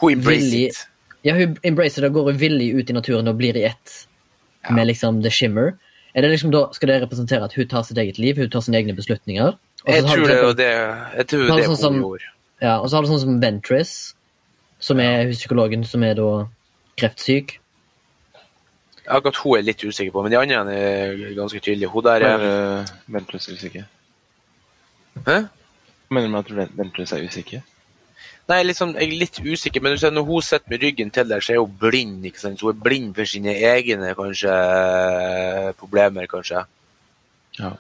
[0.01, 0.87] Hun embracer Villig- it.
[1.25, 4.07] Ja, hun embracer det og går hun villig ut i naturen og blir i ett
[4.71, 5.75] med liksom The Shimmer.
[6.15, 8.61] Er det liksom da, Skal det representere at hun tar sitt eget liv, hun tar
[8.65, 9.53] sine egne beslutninger?
[9.53, 10.71] Og så Jeg har tror det er eksempel- det,
[11.17, 12.33] jeg tror det, det sånn hun gjorde.
[12.63, 13.93] Ja, og så har du sånn som Ventris,
[14.81, 15.31] som er ja.
[15.33, 16.27] psykologen som er da
[17.01, 17.59] kreftsyk.
[19.09, 21.89] Akkurat hun er litt usikker på, men de andre er ganske tydelige.
[21.93, 23.85] Hun der Er er uh, Ventress usikker?
[25.27, 25.39] Hæ?
[26.11, 27.61] Mener du med at Ven- Ventress er usikker?
[28.51, 31.29] Nei, liksom, jeg er litt usikker, men du ser, når hun sitter med ryggen til
[31.31, 32.25] der, så er hun blind.
[32.27, 32.61] ikke sant?
[32.61, 34.55] Hun er blind for sine egne kanskje,
[35.79, 36.65] problemer, kanskje.
[37.61, 37.71] Ja.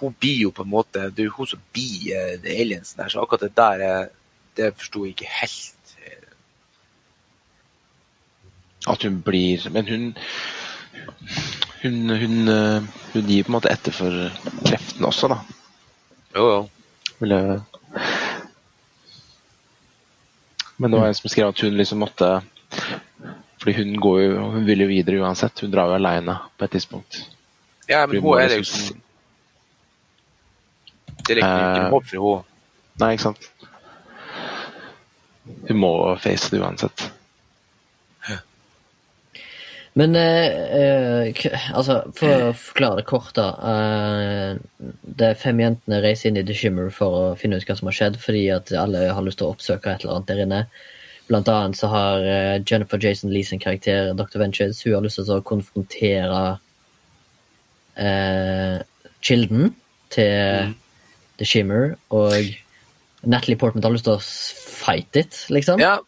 [0.00, 3.08] Hun blir jo på en måte Det er hun som blir uh, det aliensen der,
[3.10, 4.06] så akkurat det der eh,
[4.56, 5.76] det forsto jeg ikke helt.
[8.88, 10.14] At hun blir Men hun
[11.82, 14.30] hun, hun, hun, hun gir på en måte etter for
[14.66, 15.38] kreftene også, da.
[16.36, 16.60] Jo, jo.
[17.20, 17.60] Vil jeg...
[20.80, 22.28] Men det var en som skrev at hun liksom måtte
[23.60, 25.60] Fordi hun går jo Hun vil jo videre uansett.
[25.60, 27.18] Hun drar jo aleine på et tidspunkt.
[27.90, 29.02] Ja, men hun, hun er det jo liksom- som
[31.26, 32.44] Det er ikke ikke Eh, håp for henne.
[33.00, 33.50] Nei, ikke sant?
[35.68, 37.10] Hun må face det uansett.
[39.98, 40.46] Men eh,
[41.26, 43.48] eh, altså, for å forklare det kort, da.
[43.72, 47.90] eh, de fem jentene reiser inn i The Shimmer for å finne ut hva som
[47.90, 50.60] har skjedd, fordi at alle har lyst til å oppsøke et eller annet der inne.
[51.30, 54.38] Blant annet så har eh, Jennifer Jason Lee sin karakter, Dr.
[54.42, 56.42] Ventures, hun har lyst til å konfrontere
[57.98, 58.78] eh,
[59.26, 59.74] kilden
[60.14, 60.74] til
[61.40, 62.38] The Shimmer, og
[63.26, 65.82] Natalie Portman har lyst til å fight it, liksom.
[65.82, 65.98] Ja.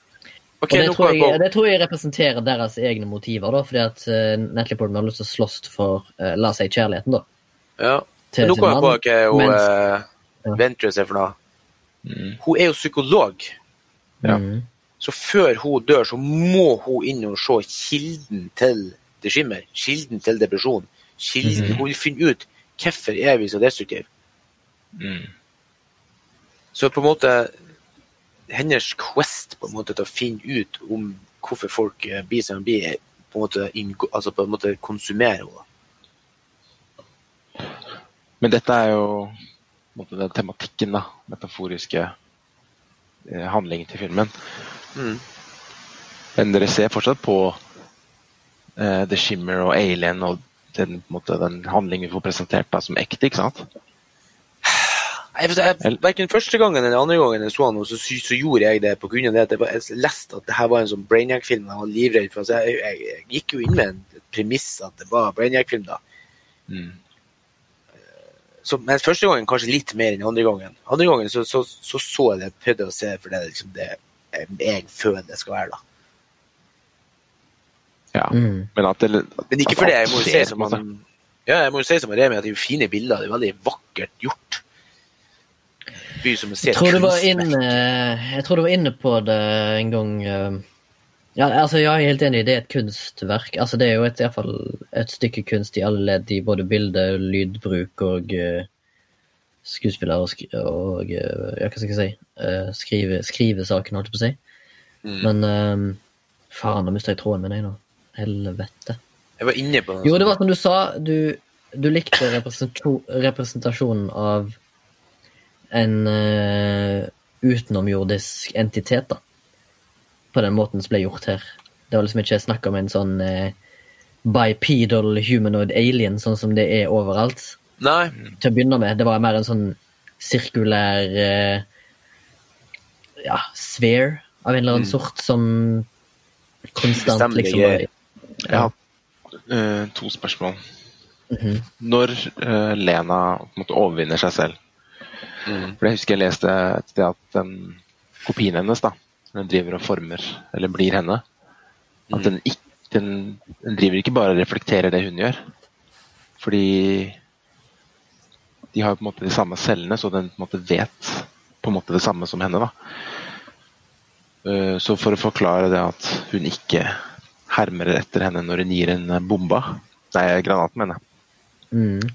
[0.63, 4.05] Ok, Og det tror, jeg det tror jeg representerer deres egne motiver, da, fordi at
[4.07, 7.23] uh, Natalie Portman har lyst til å slåss for, uh, la oss si, kjærligheten, da.
[7.83, 7.97] ja.
[8.33, 10.09] til Men nå kommer jeg på hva hun mens- eh,
[10.43, 10.55] Ja.
[10.59, 11.35] Ventress er for noe.
[12.03, 12.31] Mm.
[12.43, 13.45] Hun er jo psykolog.
[14.25, 14.39] Ja.
[14.39, 14.63] Mm.
[14.99, 18.93] Så før hun dør, så må hun inn og se kilden til
[19.23, 19.63] det skimmer.
[19.75, 20.87] Kilden til depresjon.
[21.19, 21.77] Kilden, mm.
[21.79, 22.47] Hun vil finne ut
[22.83, 24.09] hvorfor er vi så destruktive.
[24.99, 25.29] Mm.
[26.73, 27.33] Så på en måte
[28.53, 32.61] hennes quest på en måte til å finne ut om hvorfor folk eh, blir som
[32.61, 32.96] de blir,
[33.32, 33.70] på en måte,
[34.12, 35.68] altså på en måte konsumerer henne.
[38.42, 39.05] Men dette er jo
[39.94, 41.05] måte, den tematikken, da.
[41.30, 44.32] Metaforiske eh, handlingen til filmen.
[44.96, 45.18] Mm.
[46.36, 50.40] Men dere ser fortsatt på eh, The Shimmer og Alien og
[50.76, 53.64] den, måte, den handlingen vi får presentert da, som ekte, ikke sant?
[55.43, 58.68] Jeg, jeg, hverken første gangen eller andre gangen jeg så han, så, så, så gjorde
[58.68, 60.90] jeg det på grunn av det at jeg, jeg leste at det her var en
[60.93, 62.47] sånn Brainiac-film jeg var livredd for.
[62.47, 65.99] Så jeg, jeg, jeg gikk jo inn med en premiss at det var Brainiac-film da.
[66.70, 66.90] Mm.
[68.62, 70.76] Så, men første gangen kanskje litt mer enn andre gangen.
[70.86, 73.90] Andre gangen så så, så, så jeg det, prøvde å se for det liksom det
[74.62, 75.72] jeg føler det skal være.
[75.74, 75.80] da.
[78.14, 78.26] Ja.
[78.30, 78.68] Mm.
[78.76, 79.11] Men at det
[79.51, 80.93] Men ikke for det, jeg må jo si som han
[81.43, 83.18] ja, jeg må jo si som Remi at det er jo fine bilder.
[83.18, 84.61] Det er veldig vakkert gjort.
[86.23, 87.62] By som Jeg tror, du var inne,
[88.37, 89.39] jeg tror du var inne på det
[89.81, 90.61] en gang eh,
[91.39, 93.57] ja, altså, Jeg er helt enig, det er et kunstverk.
[93.57, 94.53] Altså, det er jo et, i hvert fall
[95.01, 98.66] et stykke kunst i alle ledd, i både bilde, lydbruk og uh,
[99.64, 104.16] skuespiller og, skri og uh, ja, hva skal jeg si uh, skrive, skrivesaken, holdt jeg
[104.16, 104.33] på å si.
[105.09, 105.16] Mm.
[105.25, 105.87] Men um,
[106.53, 107.73] faen, nå mista jeg tråden min, jeg nå.
[108.20, 108.99] Helvete.
[109.41, 111.33] Jeg var inne på Jo, det var som du sa, du,
[111.73, 114.53] du likte representasjonen av
[115.73, 117.09] en uh,
[117.43, 119.18] utenomjordisk entitet, da.
[120.33, 121.45] På den måten som ble gjort her.
[121.89, 123.53] Det var liksom ikke snakk om en sånn uh,
[124.23, 127.43] bipedal humanoid alien, sånn som det er overalt.
[127.83, 128.07] Nei.
[128.41, 129.01] Til å begynne med.
[129.01, 129.64] Det var mer en sånn
[130.23, 131.64] sirkulær uh,
[133.25, 135.43] ja, sphere av en eller annen sort som
[136.73, 138.73] konstant Bestemmer liksom var, bare Jeg har
[139.53, 140.57] uh, to spørsmål.
[141.33, 141.61] Mhm.
[141.89, 142.12] Når
[142.45, 144.59] uh, Lena på en måte overvinner seg selv
[145.47, 145.72] Mm.
[145.78, 147.55] For jeg husker jeg leste et sted at den
[148.22, 148.93] kopien hennes, da,
[149.32, 150.22] den driver og former,
[150.55, 151.18] eller blir henne,
[152.12, 153.09] at den, ikke, den,
[153.64, 155.38] den driver ikke bare og reflekterer det hun gjør.
[156.43, 156.66] Fordi
[158.72, 161.12] de har jo på en måte de samme cellene, så den på en måte vet
[161.62, 162.59] på en måte det samme som henne.
[162.62, 162.70] da.
[164.51, 166.82] Eh, Så for å forklare det at hun ikke
[167.53, 169.61] hermer etter henne når hun gir en bomba,
[170.16, 171.05] nei, granaten, mener jeg,
[171.72, 172.12] mm.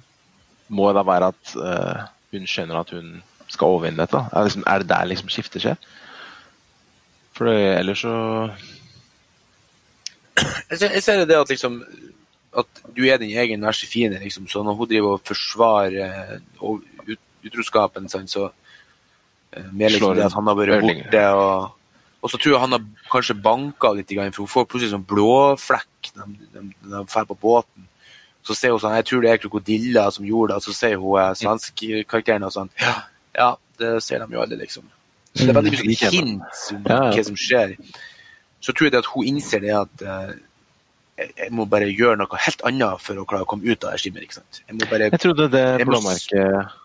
[0.74, 2.06] må da være at eh,
[2.38, 3.22] hun skjønner at hun
[3.52, 4.24] skal overvinne dette?
[4.32, 5.88] Er, det liksom, er det der liksom skiftet skjer?
[7.38, 8.14] For det, ellers så
[10.70, 11.82] Jeg ser, jeg ser det at liksom
[12.58, 14.18] at du er din egen verste fiende.
[14.20, 14.48] Liksom.
[14.50, 18.48] Så når hun driver og forsvarer eh, og ut, utroskapen, sånn, så
[19.72, 21.74] med liksom det at han har vært borte og
[22.18, 26.10] og så tror jeg han har kanskje banka litt, for hun får plutselig sånn blåflekk
[26.18, 27.86] når de drar på båten.
[28.48, 31.20] Så ser hun sånn Jeg tror det er krokodiller som gjorde det, så sier hun
[31.20, 32.94] eh, svenskkarakteren og sånn Ja,
[33.36, 33.50] ja,
[33.82, 34.86] det ser de jo alle, liksom.
[35.36, 37.76] Så det er veldig mye sånn hint om hva som skjer.
[38.64, 40.32] Så tror jeg det at hun innser det at eh,
[41.18, 44.02] jeg, må bare gjøre noe helt annet for å klare å komme ut av det
[44.02, 44.26] skimmet.
[44.26, 44.62] ikke sant?
[44.64, 46.76] Jeg må bare Jeg trodde det blåmerket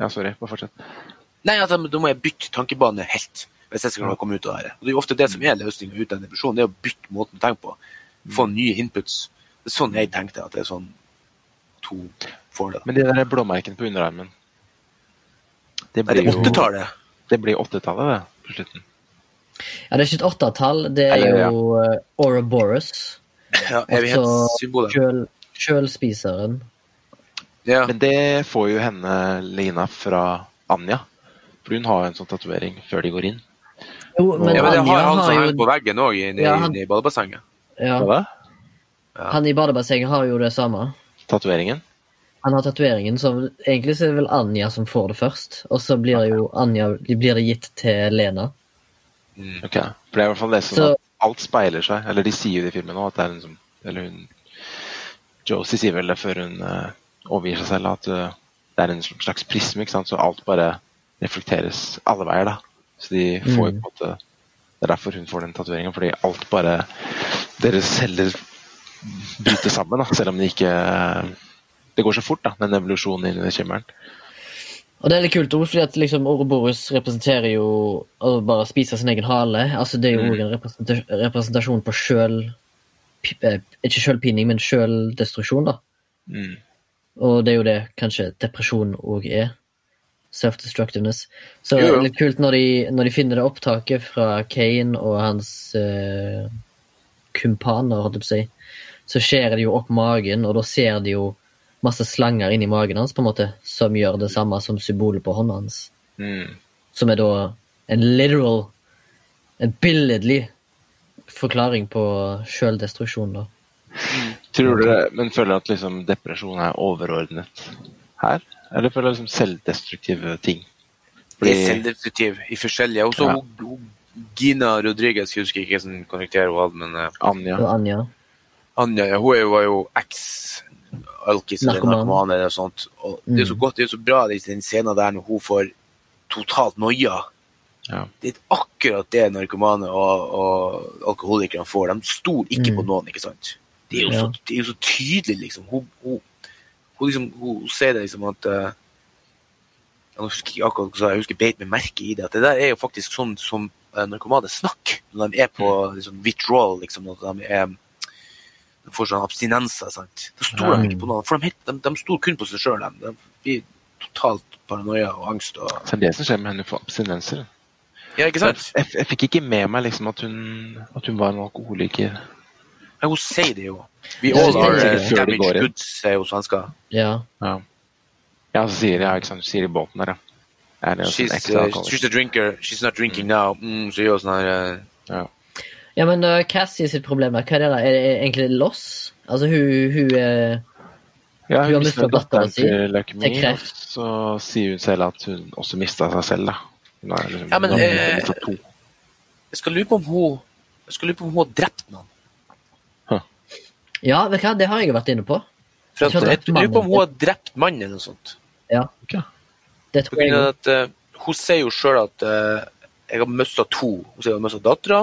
[0.00, 0.34] Ja, sorry.
[0.40, 0.84] Bare fortsett.
[1.46, 3.46] Nei, altså, da, må jeg bytte tankebane helt.
[3.70, 4.72] Hvis jeg skal klare å komme ut av det.
[4.78, 6.78] Og Det er jo ofte det som er løsninga ut av depresjon, det er å
[6.86, 7.74] bytte måten å tenke på.
[8.34, 9.20] Få nye inputs.
[9.60, 10.88] Det er sånn jeg tenkte at det er sånn
[11.90, 11.98] to
[12.56, 12.80] får det.
[12.86, 14.30] Men de der blåmerkene på underarmen
[15.94, 16.86] Det Nei, det blir er jo 80-tallet.
[17.30, 18.82] Det blir 80-tallet, det, på slutten.
[19.90, 21.88] Ja, det er ikke et åttetall, det er Eller, jo ja.
[21.98, 22.90] uh, Ouroboros.
[23.68, 25.26] Ja, kjøl,
[25.58, 26.60] kjølspiseren.
[27.68, 27.82] Ja.
[27.90, 29.14] Men det får jo henne
[29.44, 30.22] Lina fra
[30.70, 31.00] Anja.
[31.66, 33.40] For hun har jo en sånn tatovering før de går inn.
[34.16, 36.42] Jo, men, ja, men det Anja har han som har henger på veggen òg, inne
[36.46, 37.40] Ja, i- han- i badebassenget.
[37.78, 38.24] ja?
[39.34, 40.92] Han i badebassenget har jo det samme.
[41.30, 41.80] Tatoveringen?
[42.44, 43.30] Han har tatoveringen, så
[43.66, 45.58] egentlig så er det vel Anja som får det først.
[45.70, 48.46] Og så blir det jo Anja blir det gitt til Lena.
[49.36, 49.58] Mm.
[49.68, 49.76] Ok.
[49.76, 52.06] For det er i hvert fall det som Så- at alt speiler seg.
[52.08, 54.28] Eller de sier jo det i filmen nå, at det er en som Eller hun
[55.48, 56.90] Josie sier vel det før hun uh,
[57.32, 58.32] overgir seg selv, at uh,
[58.76, 60.08] det er en slags prisme, ikke sant.
[60.08, 60.74] Så alt bare
[61.22, 62.58] reflekteres alle veier, da.
[63.00, 63.76] Så de får jo på Mm.
[63.76, 64.10] en måte
[64.80, 66.84] Det er derfor hun får den tatoveringen, fordi alt bare
[67.60, 68.30] Deres celler
[69.44, 70.70] bryter sammen, da, selv om det ikke
[71.96, 73.84] Det går så fort, da, den evolusjonen inn i den skimmeren.
[75.00, 77.66] Og det er litt kult ord, fordi at liksom Ouroboros representerer jo
[78.20, 79.66] å bare spise sin egen hale.
[79.76, 80.40] Altså Det er jo Mm.
[80.40, 82.36] en representa- representasjon på sjøl...
[83.42, 85.78] eh, Ikke sjølpining, men sjøldestruksjon, da.
[86.28, 86.56] Mm.
[87.20, 89.54] Og det er jo det kanskje depresjon òg er.
[90.32, 91.26] Self-destructiveness.
[91.62, 91.96] Så Jo, det jo.
[91.98, 96.46] er litt kult når de, når de finner det opptaket fra Kane og hans eh,
[97.34, 98.48] kumpaner, holdt jeg på å si.
[99.10, 101.30] Så skjærer de jo opp magen, og da ser de jo
[101.82, 105.34] masse slanger inni magen hans, på en måte, som gjør det samme som symbolet på
[105.34, 105.80] hånda hans.
[106.20, 106.52] Mm.
[106.94, 107.30] Som er da
[107.90, 108.66] en literal,
[109.58, 110.44] en billedlig
[111.30, 112.04] forklaring på
[112.50, 113.46] sjøldestruksjon, da.
[114.54, 117.64] Tror dere, men føler du at liksom depresjon er overordnet
[118.22, 118.44] her?
[118.70, 120.62] Eller føler du liksom selvdestruktive ting?
[121.40, 123.06] Det er selvdestruktiv i forskjellige.
[123.10, 123.78] Også Ja.
[124.36, 127.58] Gina Rodriguez, jeg husker ikke hvilken karakter hun hadde, men eh, Anja.
[127.74, 127.98] Anja.
[128.76, 132.30] Anja ja, hun var jo eks-alkis eller Narkoman.
[132.30, 132.86] eller noe sånt.
[133.04, 133.60] Og det er så Mm.
[133.60, 135.70] godt, det er så bra i den scenen der når hun får
[136.30, 137.24] totalt noia.
[137.88, 138.06] Ja.
[138.22, 141.94] Det er akkurat det narkomane og, og alkoholikerne får.
[141.94, 142.76] De stoler ikke Mm.
[142.76, 143.56] på noen, ikke sant?
[143.90, 144.20] Det er jo, Ja.
[144.20, 145.64] så, det er jo så tydelig, liksom.
[145.70, 146.20] Hun, hun,
[146.98, 148.72] hun, liksom, hun ser det liksom at uh,
[150.16, 152.24] Jeg husker ikke akkurat hva jeg husker beit meg merke i det.
[152.24, 155.94] At det der er jo faktisk sånn som eh, narkomane snakker når de er på
[155.94, 157.04] liksom, withdrawal, liksom.
[157.04, 157.66] Når de er
[158.94, 159.92] får sånn abstinenser.
[159.94, 160.30] sant?
[160.38, 161.26] Da stoler de ikke på noen.
[161.28, 162.84] For de, de, de stoler kun på seg sjøl.
[163.00, 163.14] De.
[163.44, 163.62] blir
[164.00, 165.58] totalt paranoia og angst.
[165.60, 167.44] Og, Så det er det som skjer med henne for abstinenser.
[168.18, 168.70] ja, ikke sant?
[168.76, 170.36] Jeg, jeg fikk ikke med meg liksom at hun,
[170.96, 172.16] at hun var en alkoholiker.
[173.00, 173.80] Ja, hun sier det jo.
[174.22, 176.70] We Ja, all are uh, damaged goods, sier jo svensker.
[176.92, 177.20] Ja.
[177.44, 177.54] Ja,
[178.54, 180.36] ja så sier ja, ikke sant, sier i båten der, ja.
[180.80, 183.52] Er det She's, sånn uh, she's a drinker, she's not drinking now.
[183.60, 184.78] Mm, så gjør hun sånn her uh,
[185.10, 185.26] Ja.
[186.00, 187.78] Ja, men uh, Cassie sitt problem hva er det da?
[187.84, 188.84] Er det egentlig loss?
[189.28, 190.62] Altså, hun, hun er
[191.50, 194.06] ja, Hun hun mistet datteren sin til leukemi, til og så
[194.40, 196.54] sier hun selv at hun også mista seg selv, da.
[197.02, 198.54] Hun er liksom, Ja, men, hun eh, to.
[199.50, 200.38] Jeg skal lure på om hun
[200.86, 202.08] Jeg skal lure på om hun har drept noen.
[204.00, 205.36] Ja, vet du hva, det har jeg vært inne på.
[205.98, 208.36] For at, jeg, jeg, lurer på om hun har drept mannen eller noe sånt.
[208.72, 209.20] Ja, Okay.
[209.92, 210.92] det tror jeg at uh,
[211.24, 212.62] Hun sier jo sjøl at uh,
[213.10, 213.90] jeg har mista to.
[214.14, 215.02] Hun sier hun har mista dattera,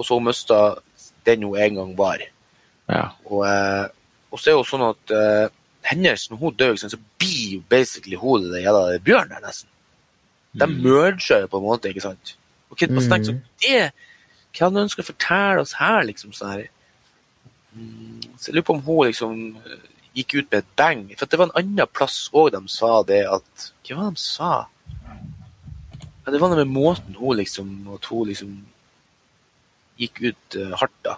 [0.00, 0.60] og så mista
[1.28, 2.22] den hun en gang var.
[2.88, 3.10] Ja.
[3.28, 3.86] Og, eh,
[4.32, 5.46] og så er det jo sånn at eh,
[5.90, 9.68] hennes, når hun dør, så blir jo basically hun det gjelder bjørnen der, nesten.
[10.52, 10.80] De Mm.
[10.82, 12.34] merger på en måte, ikke sant?
[12.70, 13.10] Og hva, mm.
[13.10, 13.92] tenker så det,
[14.56, 16.32] hva hadde ønsker å fortelle oss her, liksom?
[16.34, 16.64] sånn her?
[17.76, 19.36] Mm, Så jeg lurer på om hun liksom
[20.16, 21.04] gikk ut med et bang.
[21.18, 24.22] For det var en annen plass òg de sa det at Hva var det de
[24.24, 24.66] sa?
[26.26, 28.66] Ja, det var noe med måten hun liksom At hun liksom
[30.00, 31.16] gikk ut eh, hardt, da.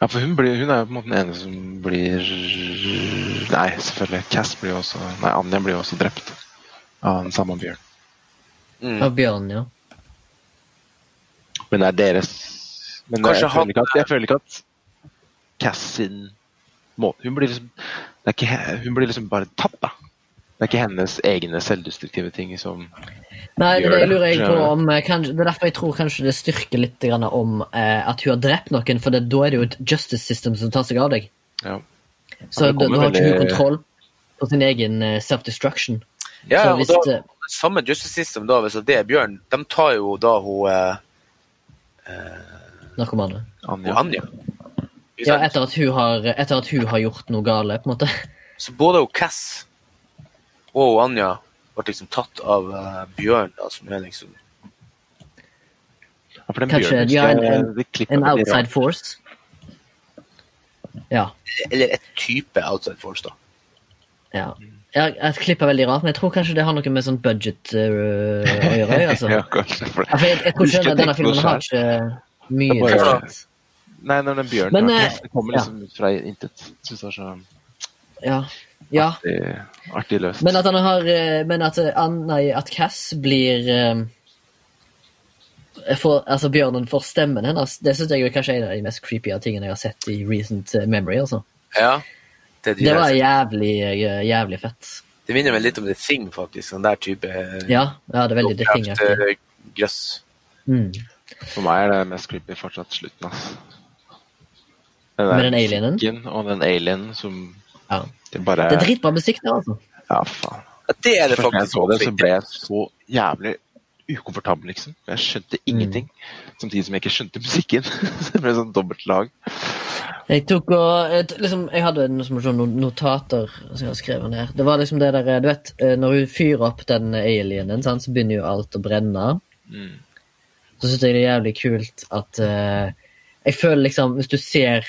[0.00, 2.24] ja, for hun, blir, hun er jo på en måte den ene som blir
[3.50, 4.22] Nei, selvfølgelig.
[4.30, 6.32] Cass blir jo også Nei, Anja blir jo også drept.
[7.02, 7.80] av den samme bjørn.
[8.80, 8.98] Mm.
[9.04, 9.62] Av bjørnen, ja.
[11.70, 12.30] Men det er deres
[13.10, 14.60] Men Kanskje jeg, føler at, jeg føler ikke at
[15.60, 16.22] Cass sin
[17.00, 17.68] måte Hun blir liksom
[18.24, 19.92] det er ikke, Hun blir liksom bare tatt, da.
[20.60, 22.82] Det er ikke hennes egne selvdestruktive ting som
[23.56, 25.94] Nei, det, Gjør det lurer jeg på om eh, kanskje, Det er derfor jeg tror
[25.96, 29.40] kanskje det styrker litt grann om eh, at hun har drept noen, for det, da
[29.46, 31.30] er det jo et justice system som tar seg av deg.
[31.64, 31.80] ja.
[32.48, 33.74] Så da, har ikke hun kontroll
[34.40, 35.98] på sin egen eh, self-destruction.
[36.48, 37.16] Ja, Så og hvis da,
[37.52, 42.14] samme Justice System, da, hvis det er Bjørn, de tar jo da hun, eh,
[43.00, 43.42] Narkomane.
[43.68, 43.96] Anja.
[44.00, 44.22] Anja.
[45.20, 48.08] Ja, etter at, hun har, etter at hun har gjort noe gale, på en måte.
[48.60, 49.66] Så både hun Cass
[50.74, 51.30] og Anja
[51.76, 54.28] ble liksom tatt av uh, Bjørn, da, som er liksom
[56.36, 59.16] Ja, for den Kanskje de har en- en- outside force.
[61.10, 61.30] Ja.
[61.70, 63.34] Eller et type outside force, da.
[64.34, 64.52] ja.
[64.90, 67.20] Ja, et klipp er veldig rart, men jeg tror kanskje det har noe med sånn
[67.22, 68.96] budget uh, å gjøre.
[69.12, 69.28] Altså.
[69.30, 69.86] ja, kanskje.
[69.94, 71.82] For Ja, for jeg, jeg tror Husker ikke denne filmen har ikke
[72.50, 73.30] mye Det er bare-.
[74.10, 76.64] Nei, når den bjørnen Men, eh, det kommer liksom ut fra intet.
[76.88, 77.28] Syns jeg så
[78.24, 78.40] Ja.
[78.90, 79.08] Ja.
[79.14, 79.36] artig,
[79.94, 80.42] artig løst.
[80.42, 83.68] Men at han har eh, Men at, eh, nei, at Cass blir
[85.96, 89.02] for, Altså Bjørnen får stemmen hennes, det syns jeg er kanskje en av de mest
[89.04, 91.20] creepy tingene jeg har sett i recent eh, memory.
[91.20, 91.42] altså.
[91.76, 92.00] Ja.
[92.64, 94.90] Det, Det var jævlig, eh, jævlig fett.
[95.26, 96.74] det minner meg litt om The Thing, faktisk.
[96.74, 99.30] Den der type eh, Ja, ja det er veldig Lovecraft, definert.
[99.30, 100.22] eh, grøss.
[100.66, 100.92] Mm.
[101.54, 103.56] For meg er det mest creepy fortsatt slutten, altså.
[105.20, 106.26] Den Med den alienen?
[106.26, 107.54] Og den alienen som
[107.90, 108.02] Ja.
[108.32, 109.78] Det bare Det er dritbra musikk der, altså.
[110.10, 110.62] Ja, faen.
[111.04, 111.74] Det er det Første gang jeg faktisk.
[111.76, 112.80] så det, så ble jeg så
[113.14, 113.54] jævlig
[114.10, 114.94] ukomfortabel, liksom.
[115.06, 116.08] Jeg skjønte ingenting.
[116.58, 117.84] Samtidig som jeg ikke skjønte musikken.
[118.24, 119.28] Så det ble sånn dobbeltlag.
[120.30, 123.94] Jeg tok og et- liksom, Jeg hadde noe som sånn no- notater som jeg har
[124.00, 124.50] skrevet ned.
[124.58, 128.02] Det var liksom det der Du vet, eh, når hun fyrer opp den alienen, sant,
[128.02, 129.40] så begynner jo alt å brenne.
[129.70, 129.92] Mm.
[130.80, 132.90] Så syns jeg det er jævlig kult at uh,
[133.46, 134.86] Jeg føler liksom Hvis du ser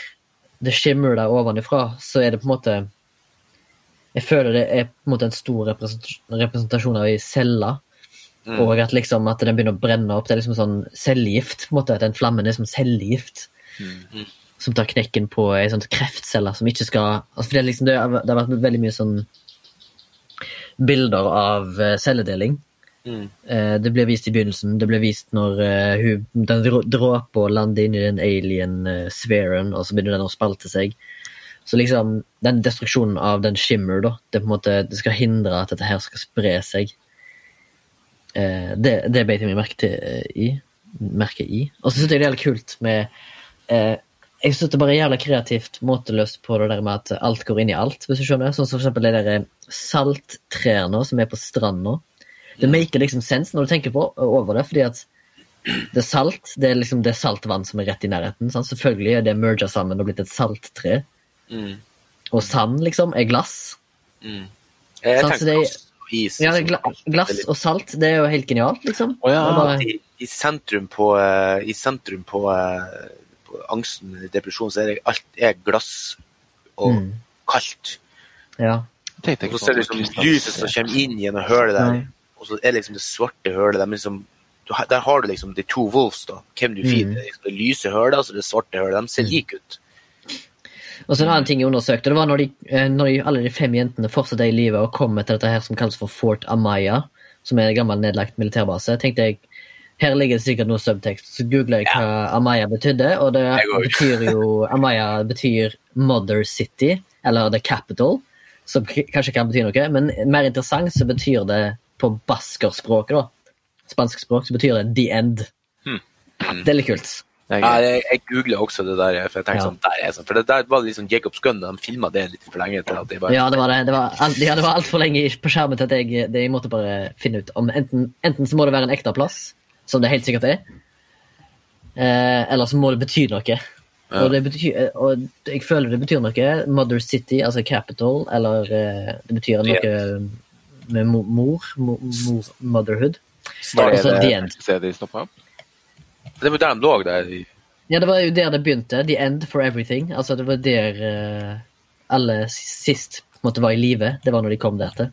[0.63, 2.75] det skimmer der ovenifra, så er det på en måte
[4.17, 7.77] Jeg føler det er på en måte en stor representasjon, av ei celle.
[8.45, 8.57] Mm.
[8.63, 10.27] Og at liksom at den begynner å brenne opp.
[10.27, 11.67] Det er liksom sånn cellegift.
[11.69, 13.47] på en måte, Den flammen er som cellegift.
[13.79, 14.25] Mm.
[14.61, 18.19] Som tar knekken på ei sånn kreftcelle som ikke skal altså det, liksom, det, har,
[18.21, 19.15] det har vært veldig mye sånn
[20.81, 22.59] bilder av eh, celledeling.
[23.05, 23.23] Mm.
[23.47, 24.77] Eh, det ble vist i begynnelsen.
[24.81, 29.85] Det ble vist når eh, hun, den drå- dråpa lander inn i den alien-sfæren, og
[29.85, 30.93] så begynner den å spalte seg.
[31.71, 35.61] Så liksom, den destruksjonen av den shimmer, da, det, på en måte, det skal hindre
[35.61, 36.89] at dette her skal spre seg.
[38.35, 40.49] Eh, det, det beit jeg meg merke, eh, i,
[40.99, 41.61] merke i.
[41.79, 43.21] Og så syns jeg det er jævlig kult med
[43.71, 43.93] eh,
[44.43, 47.63] Jeg syns det er bare jævla kreativt måteløst på det der med at alt går
[47.63, 48.51] inn i alt, hvis du skjønner.
[48.51, 51.95] Sånn som for eksempel de der eh, salttrærne som er på stranda.
[52.59, 55.05] Det maker liksom sens når du tenker på over det, fordi at
[55.63, 56.57] det er salt.
[56.59, 58.51] Det er liksom det er saltvann som er rett i nærheten.
[58.51, 58.67] Sant?
[58.67, 60.99] Selvfølgelig er det merga sammen og blitt et salttre.
[61.51, 61.77] Mm.
[62.31, 63.77] Og sand, liksom, er glass.
[64.23, 64.45] Mm.
[65.03, 66.39] Jeg sånn, så tenkte det er- glass og is.
[66.39, 66.51] Ja,
[67.11, 69.17] glass og salt, det er jo helt genialt, liksom.
[69.21, 69.41] Oh, ja.
[69.57, 73.09] Bare, I, I sentrum på, eh, i sentrum på, eh,
[73.47, 76.15] på angsten, depresjon, så er det alt er glass
[76.77, 77.11] og Mm.
[77.47, 77.97] kaldt.
[78.59, 78.83] ja.
[79.21, 82.07] Og så ser du liksom lyset som kommer inn gjennom hølet der,
[82.39, 83.77] og så er det liksom det svarte hølet.
[83.77, 83.85] der.
[83.85, 84.25] liksom,
[84.89, 86.39] der har du liksom de to wolves, da.
[86.57, 87.05] Hvem du feeder.
[87.05, 87.13] Mm.
[87.13, 89.01] Det, er liksom det lyse hølet og så det svarte hølet.
[89.01, 89.77] De ser like ut.
[91.07, 93.43] Og så en annen ting jeg undersøkte, det var når, de, eh, når de, alle
[93.45, 96.11] de fem jentene fortsatt er i livet og kom til dette her som kalles for
[96.11, 97.03] Fort Amaya,
[97.47, 99.39] som er en gammel nedlagt militærbase, tenkte jeg
[100.01, 101.27] her ligger det sikkert noe subtekst.
[101.29, 106.95] Så googler jeg hva Amaya betydde, og det betyr jo Amaya betyr Mother City,
[107.27, 108.17] eller The Capital,
[108.65, 111.61] som kanskje kan bety noe, men mer interessant så betyr det
[112.01, 113.53] på baskerspråket, da,
[113.91, 115.45] spansk språk, så betyr det The End.
[115.85, 116.01] Hmm.
[116.63, 117.11] Det er litt kult.
[117.51, 117.83] Det Ja, gøy.
[117.83, 119.65] jeg, jeg googla også det der, for jeg tenkte Ja.
[119.67, 122.29] sånn, der er sånn, for det der var liksom sånn Jacobs Gun, de filma det
[122.31, 123.79] litt for lenge til at de bare Ja, det var det.
[123.89, 126.51] Det var, alt, ja, det var altfor lenge på skjermen til at jeg, det, jeg
[126.53, 129.53] måtte bare finne ut om enten, enten så må det være en ekte plass,
[129.85, 130.63] som det helt sikkert er,
[131.99, 133.59] eh, eller så må det bety noe.
[134.11, 136.47] Og, det betyr, og jeg føler det betyr noe.
[136.67, 140.29] Mother City, altså capital, eller eh, det betyr noe
[140.91, 143.19] med mo- mor, mo- mor motherhood.
[143.75, 145.40] Var det det, det stedet de stoppa opp?
[146.41, 147.31] Det var der de lå der.
[147.91, 149.03] Ja, det var jo der det begynte.
[149.07, 150.11] The end for everything.
[150.13, 151.59] Altså, det var der uh,
[152.09, 154.17] alle sist måtte være i live.
[154.23, 155.11] Det var når de kom der til.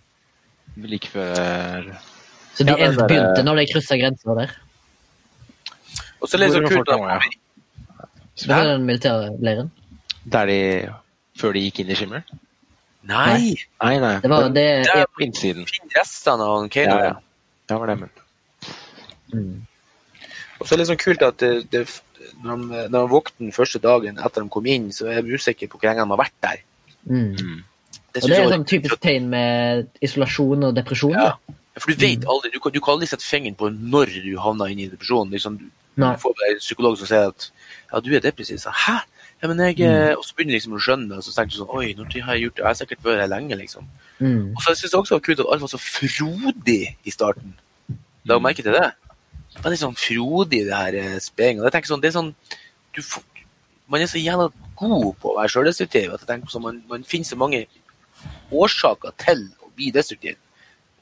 [0.77, 1.89] Like før
[2.55, 4.51] Så The Ja, end bare- begynte når de kryssa grensa der.
[6.21, 7.19] Og så er det så kult folk nå, ja?
[8.39, 9.71] Det den militære leiren.
[10.33, 10.59] Der de
[11.39, 12.23] Før de gikk inn i Shimmer?
[13.07, 13.55] Nei!
[13.83, 14.15] Nei, nei.
[14.21, 15.67] Det var det Det er på innsiden.
[15.71, 16.91] Finn restene av Kano.
[16.91, 17.15] Ja, Ja, ja.
[17.71, 18.11] Ja, var det men.
[19.33, 19.67] mm.
[20.59, 21.85] Og så er det litt sånn kult at det, det,
[22.43, 25.39] når, de, når de våkner den første dagen etter de kom inn, så er de
[25.39, 26.63] usikker på hvor lenge de har vært der.
[27.09, 27.35] Mm.
[27.35, 27.59] Mm.
[28.15, 31.15] Det Og det er sånn typisk tegn med isolasjon og depresjon.
[31.15, 31.35] Ja.
[31.79, 34.73] For du vet aldri, du kan, du kan aldri sette fingeren på når du havner
[34.73, 35.31] inn i depresjon.
[35.31, 35.69] Liksom, du,
[36.03, 36.17] Nei.
[36.19, 37.49] får bare en psykolog som sier at
[37.93, 38.59] ja, du er depressiv.
[38.63, 38.99] Så, Hæ?
[39.39, 40.19] Ja, men jeg, mm.
[40.19, 42.17] Og så begynner du liksom å skjønne det, og så tenker du sånn Oi, når
[42.27, 42.63] har jeg gjort det?
[42.65, 43.91] Jeg har sikkert vært her lenge, liksom.
[44.19, 44.41] Mm.
[44.57, 47.53] Og så syns jeg også det var kult at alt var så frodig i starten.
[48.27, 48.89] La du merke til det?
[49.59, 51.19] Veldig sånn frodig, det her eh,
[51.73, 52.35] tenker sånn, det er sånn
[52.95, 53.03] du
[53.89, 57.05] Man er så jævla god på å være sjøldestruktiv at jeg tenker sånn, man, man
[57.09, 57.65] finner så mange
[58.53, 60.37] årsaker til å bli destruktiv.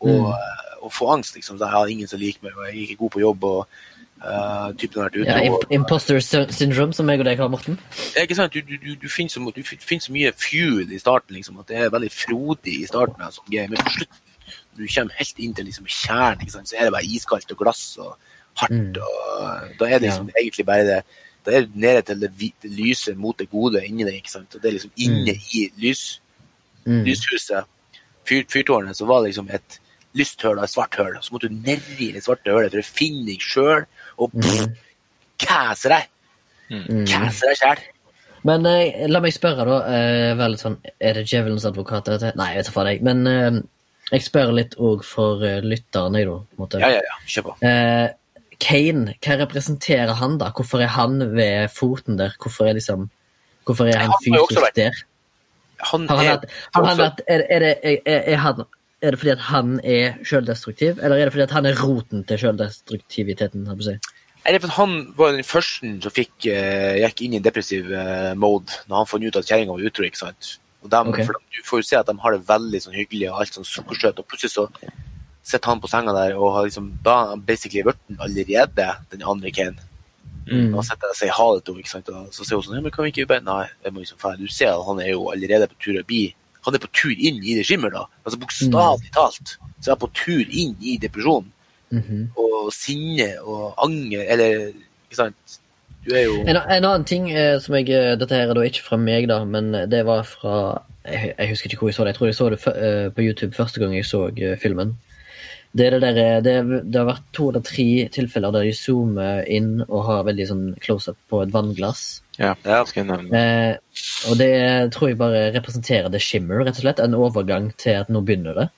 [0.01, 0.31] Og, Mm.
[0.31, 1.59] eh, og få angst, liksom.
[1.59, 3.45] Jeg har ingen som liker meg, og jeg er ikke god på jobb.
[3.45, 3.67] og
[4.25, 7.49] uh, typen har vært ute Ja, imp imposter sy- syndrome, som jeg og deg har,
[7.49, 7.79] Morten.
[8.17, 8.53] ja, ikke sant?
[8.53, 9.41] Du, du, du, du, finner så,
[10.01, 13.21] så mye fuel i starten, liksom, at det er veldig frodig i starten.
[13.51, 13.69] game.
[13.75, 14.23] Men på slutten,
[14.77, 17.99] når du kommer helt inn til liksom, kjernen, så er det bare iskaldt og glass
[17.99, 18.17] og
[18.61, 18.73] hardt.
[18.73, 18.97] Mm.
[19.03, 20.99] og Da er det liksom egentlig bare det
[21.47, 24.15] Da er du nede til det, hvite, det lyse mot det gode inni deg.
[24.19, 24.55] ikke sant?
[24.55, 26.21] Og det er liksom inne i lys,
[26.87, 27.03] Mm.
[27.05, 27.65] lyshuset,
[28.27, 29.79] fyr, fyrtårnet, så var det liksom et
[30.15, 31.17] lyst høl og et svart høl.
[31.23, 33.85] Så måtte du nedi det svarte hølet for å finne deg sjøl
[34.19, 34.67] og pff,
[35.39, 36.07] kæse deg.
[36.71, 37.07] Mm.
[37.07, 37.83] Kæse deg sjæl.
[38.47, 39.79] Men eh, la meg spørre, da.
[39.91, 42.05] Eh, veldig sånn, Er det djevelens advokat?
[42.07, 42.33] dette?
[42.39, 43.03] Nei, jeg vet ikke hva det er.
[43.03, 43.61] Men eh,
[44.13, 46.39] jeg spør litt òg for lytterne, lytteren, jeg, da.
[46.39, 46.79] på en måte.
[46.83, 47.17] Ja, ja, ja.
[47.27, 47.57] Kjør på.
[47.67, 48.09] Eh,
[48.63, 50.51] Kane, hva representerer han, da?
[50.57, 52.37] Hvorfor er han ved foten der?
[52.43, 53.11] Hvorfor er liksom
[53.67, 55.05] Hvorfor er han Han fysisk der?
[55.91, 56.45] Han Har han er, hatt,
[56.75, 58.63] han hatt er, er, det, er, han,
[59.03, 62.25] er det fordi at han er sjøldestruktiv, eller er det fordi at han er roten
[62.25, 63.99] til på si?
[64.47, 68.33] er det han var den første som fikk, uh, gikk inn i en depressiv uh,
[68.39, 70.07] mode når han fant ut at kjerringa var utro.
[70.07, 70.53] ikke sant?
[70.85, 71.25] Og dem, Ok.
[71.27, 73.67] for Du får jo se at de har det veldig sånn hyggelig og alt sånn
[73.67, 74.69] sukkersøtt, og plutselig så
[75.47, 79.51] sitter han på senga der og har liksom, da basically basically blitt allerede den andre
[79.51, 79.85] Kane.
[80.47, 80.73] Mm.
[80.75, 83.07] Da sitter og sier ha det til henne, så sier hun sånn ja, men kan
[83.07, 84.39] vi ikke bare Nei, jeg må liksom fære.
[84.39, 86.25] Du ser at han er jo allerede på tur å bli
[86.67, 88.09] Han er på tur inn i det skimmer, da.
[88.25, 89.57] Altså bokstavelig talt.
[89.79, 91.53] Så er han på tur inn i depresjon.
[91.91, 92.27] -hmm.
[92.35, 94.73] Og sinne og anger, eller
[95.07, 95.61] Ikke sant?
[96.07, 98.61] Du er jo En, en annen ting eh, som jeg eh, Dette her er da
[98.67, 102.05] ikke fra meg, da, men det var fra Jeg, jeg husker ikke hvor jeg så
[102.05, 102.09] det.
[102.09, 104.97] Jeg tror jeg så det eh, på YouTube første gang jeg så uh, filmen.
[105.77, 108.77] Det, er det, der, eh, det, det har vært to eller tre tilfeller der de
[108.77, 112.07] zoomer inn og har veldig sånn close-up på et vannglass.
[112.41, 113.43] Ja, det skal jeg nevne.
[113.43, 114.01] Eh,
[114.31, 114.55] og det
[114.97, 117.03] tror jeg bare representerer The Shimmer, rett og slett.
[117.05, 118.69] En overgang til at nå begynner det.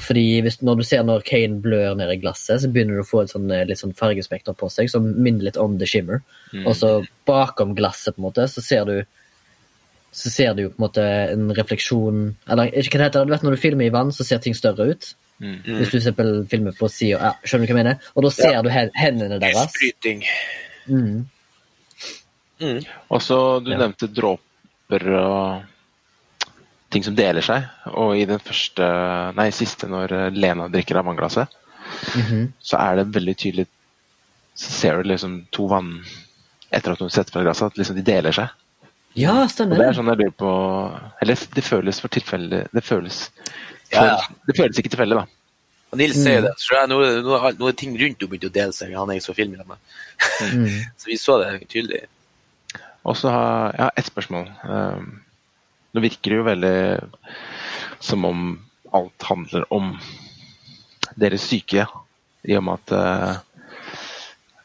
[0.00, 3.08] Fordi hvis, når du ser når Kane blør ned i glasset, så begynner du å
[3.08, 6.22] få et sånn, eh, litt sånn fargespekter på seg som minner litt om The Shimmer.
[6.54, 6.66] Mm.
[6.66, 6.92] Og så
[7.28, 9.00] bakom glasset, på en måte, så ser du
[10.10, 12.16] så ser du jo på en måte en refleksjon
[12.50, 14.56] Eller ikke hva det heter, du vet når du filmer i vann, så ser ting
[14.58, 15.12] større ut.
[15.40, 15.60] Mm.
[15.64, 18.08] Hvis du ser på filmer på sida ja, Skjønner du hva jeg mener?
[18.14, 18.62] Og da ser Ja.
[18.62, 19.70] du hendene deres.
[19.72, 20.24] Spryting.
[20.86, 21.28] Mm.
[22.60, 22.80] Mm.
[23.08, 23.78] Og så du Ja.
[23.78, 25.62] nevnte dråper og
[26.90, 27.64] ting som deler seg.
[27.94, 28.84] Og i den første,
[29.34, 31.48] nei, siste, når Lena drikker av vannglasset,
[31.90, 32.52] -hmm.
[32.60, 33.66] så er det veldig tydelig
[34.54, 36.04] Så ser du liksom to vann
[36.70, 38.48] etter at hun setter fra glasset, at liksom de deler seg.
[39.18, 40.50] Ja, Og det er sånn jeg lurer på
[41.22, 43.30] Eller det føles for tilfelle Det føles
[43.92, 44.16] Ja, ja.
[44.46, 45.26] Det føles ikke tilfeldig, da.
[45.90, 46.22] Og Nils Mm.
[46.22, 46.52] sier det.
[46.62, 48.94] Så jeg, nå, nå, nå er ting rundt henne begynt å dele seg.
[48.94, 49.78] Han jeg så film med.
[50.54, 50.68] Mm.
[51.00, 52.04] Så vi så det tydelig.
[53.02, 54.50] Og så har jeg ja, ett spørsmål.
[54.68, 55.22] Um,
[55.96, 56.74] nå virker det jo veldig
[58.04, 58.42] som om
[58.92, 59.94] alt handler om
[61.18, 61.86] deres syke,
[62.46, 63.40] i og med at eh,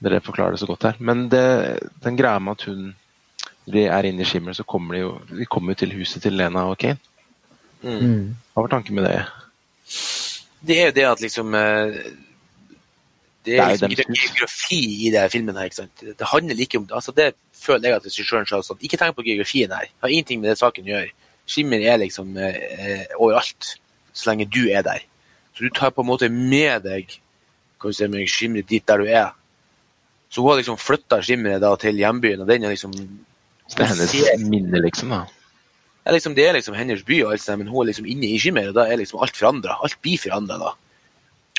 [0.06, 1.00] dere forklarer det så godt her.
[1.00, 1.44] Men det,
[2.04, 2.94] den greia med at hun
[3.66, 6.38] de er inne i skimmel, så kommer de jo de kommer jo til huset til
[6.38, 7.02] Lena og Kane.
[7.82, 8.36] Mm.
[8.56, 9.18] Hva var tanken med det?
[10.66, 11.98] Det er jo det at liksom eh,
[13.46, 15.68] Det Det er liksom geografi i denne filmen her.
[15.68, 16.02] ikke sant?
[16.02, 19.28] Det handler ikke om altså Det føler jeg at regissøren sa sånn Ikke tenk på
[19.28, 19.92] geografien her.
[20.02, 21.12] Har ingenting med det saken å gjøre.
[21.46, 23.76] Skimmer er liksom eh, overalt,
[24.16, 25.04] så lenge du er der.
[25.54, 27.20] Så du tar på en måte med deg
[27.80, 29.36] kan du si, med skimmeret dit der du er.
[30.30, 34.46] Så hun har liksom flytta skimmeret til hjembyen, og den er liksom det er hennes
[34.46, 35.14] minne, liksom.
[35.14, 35.26] da.
[36.06, 38.28] Ja, liksom, det er liksom hennes by, og alt sånt, men hun er liksom inne
[38.30, 39.80] i skimmeret, og da er liksom alt forandra.
[39.82, 40.74] Alt blir forandra da.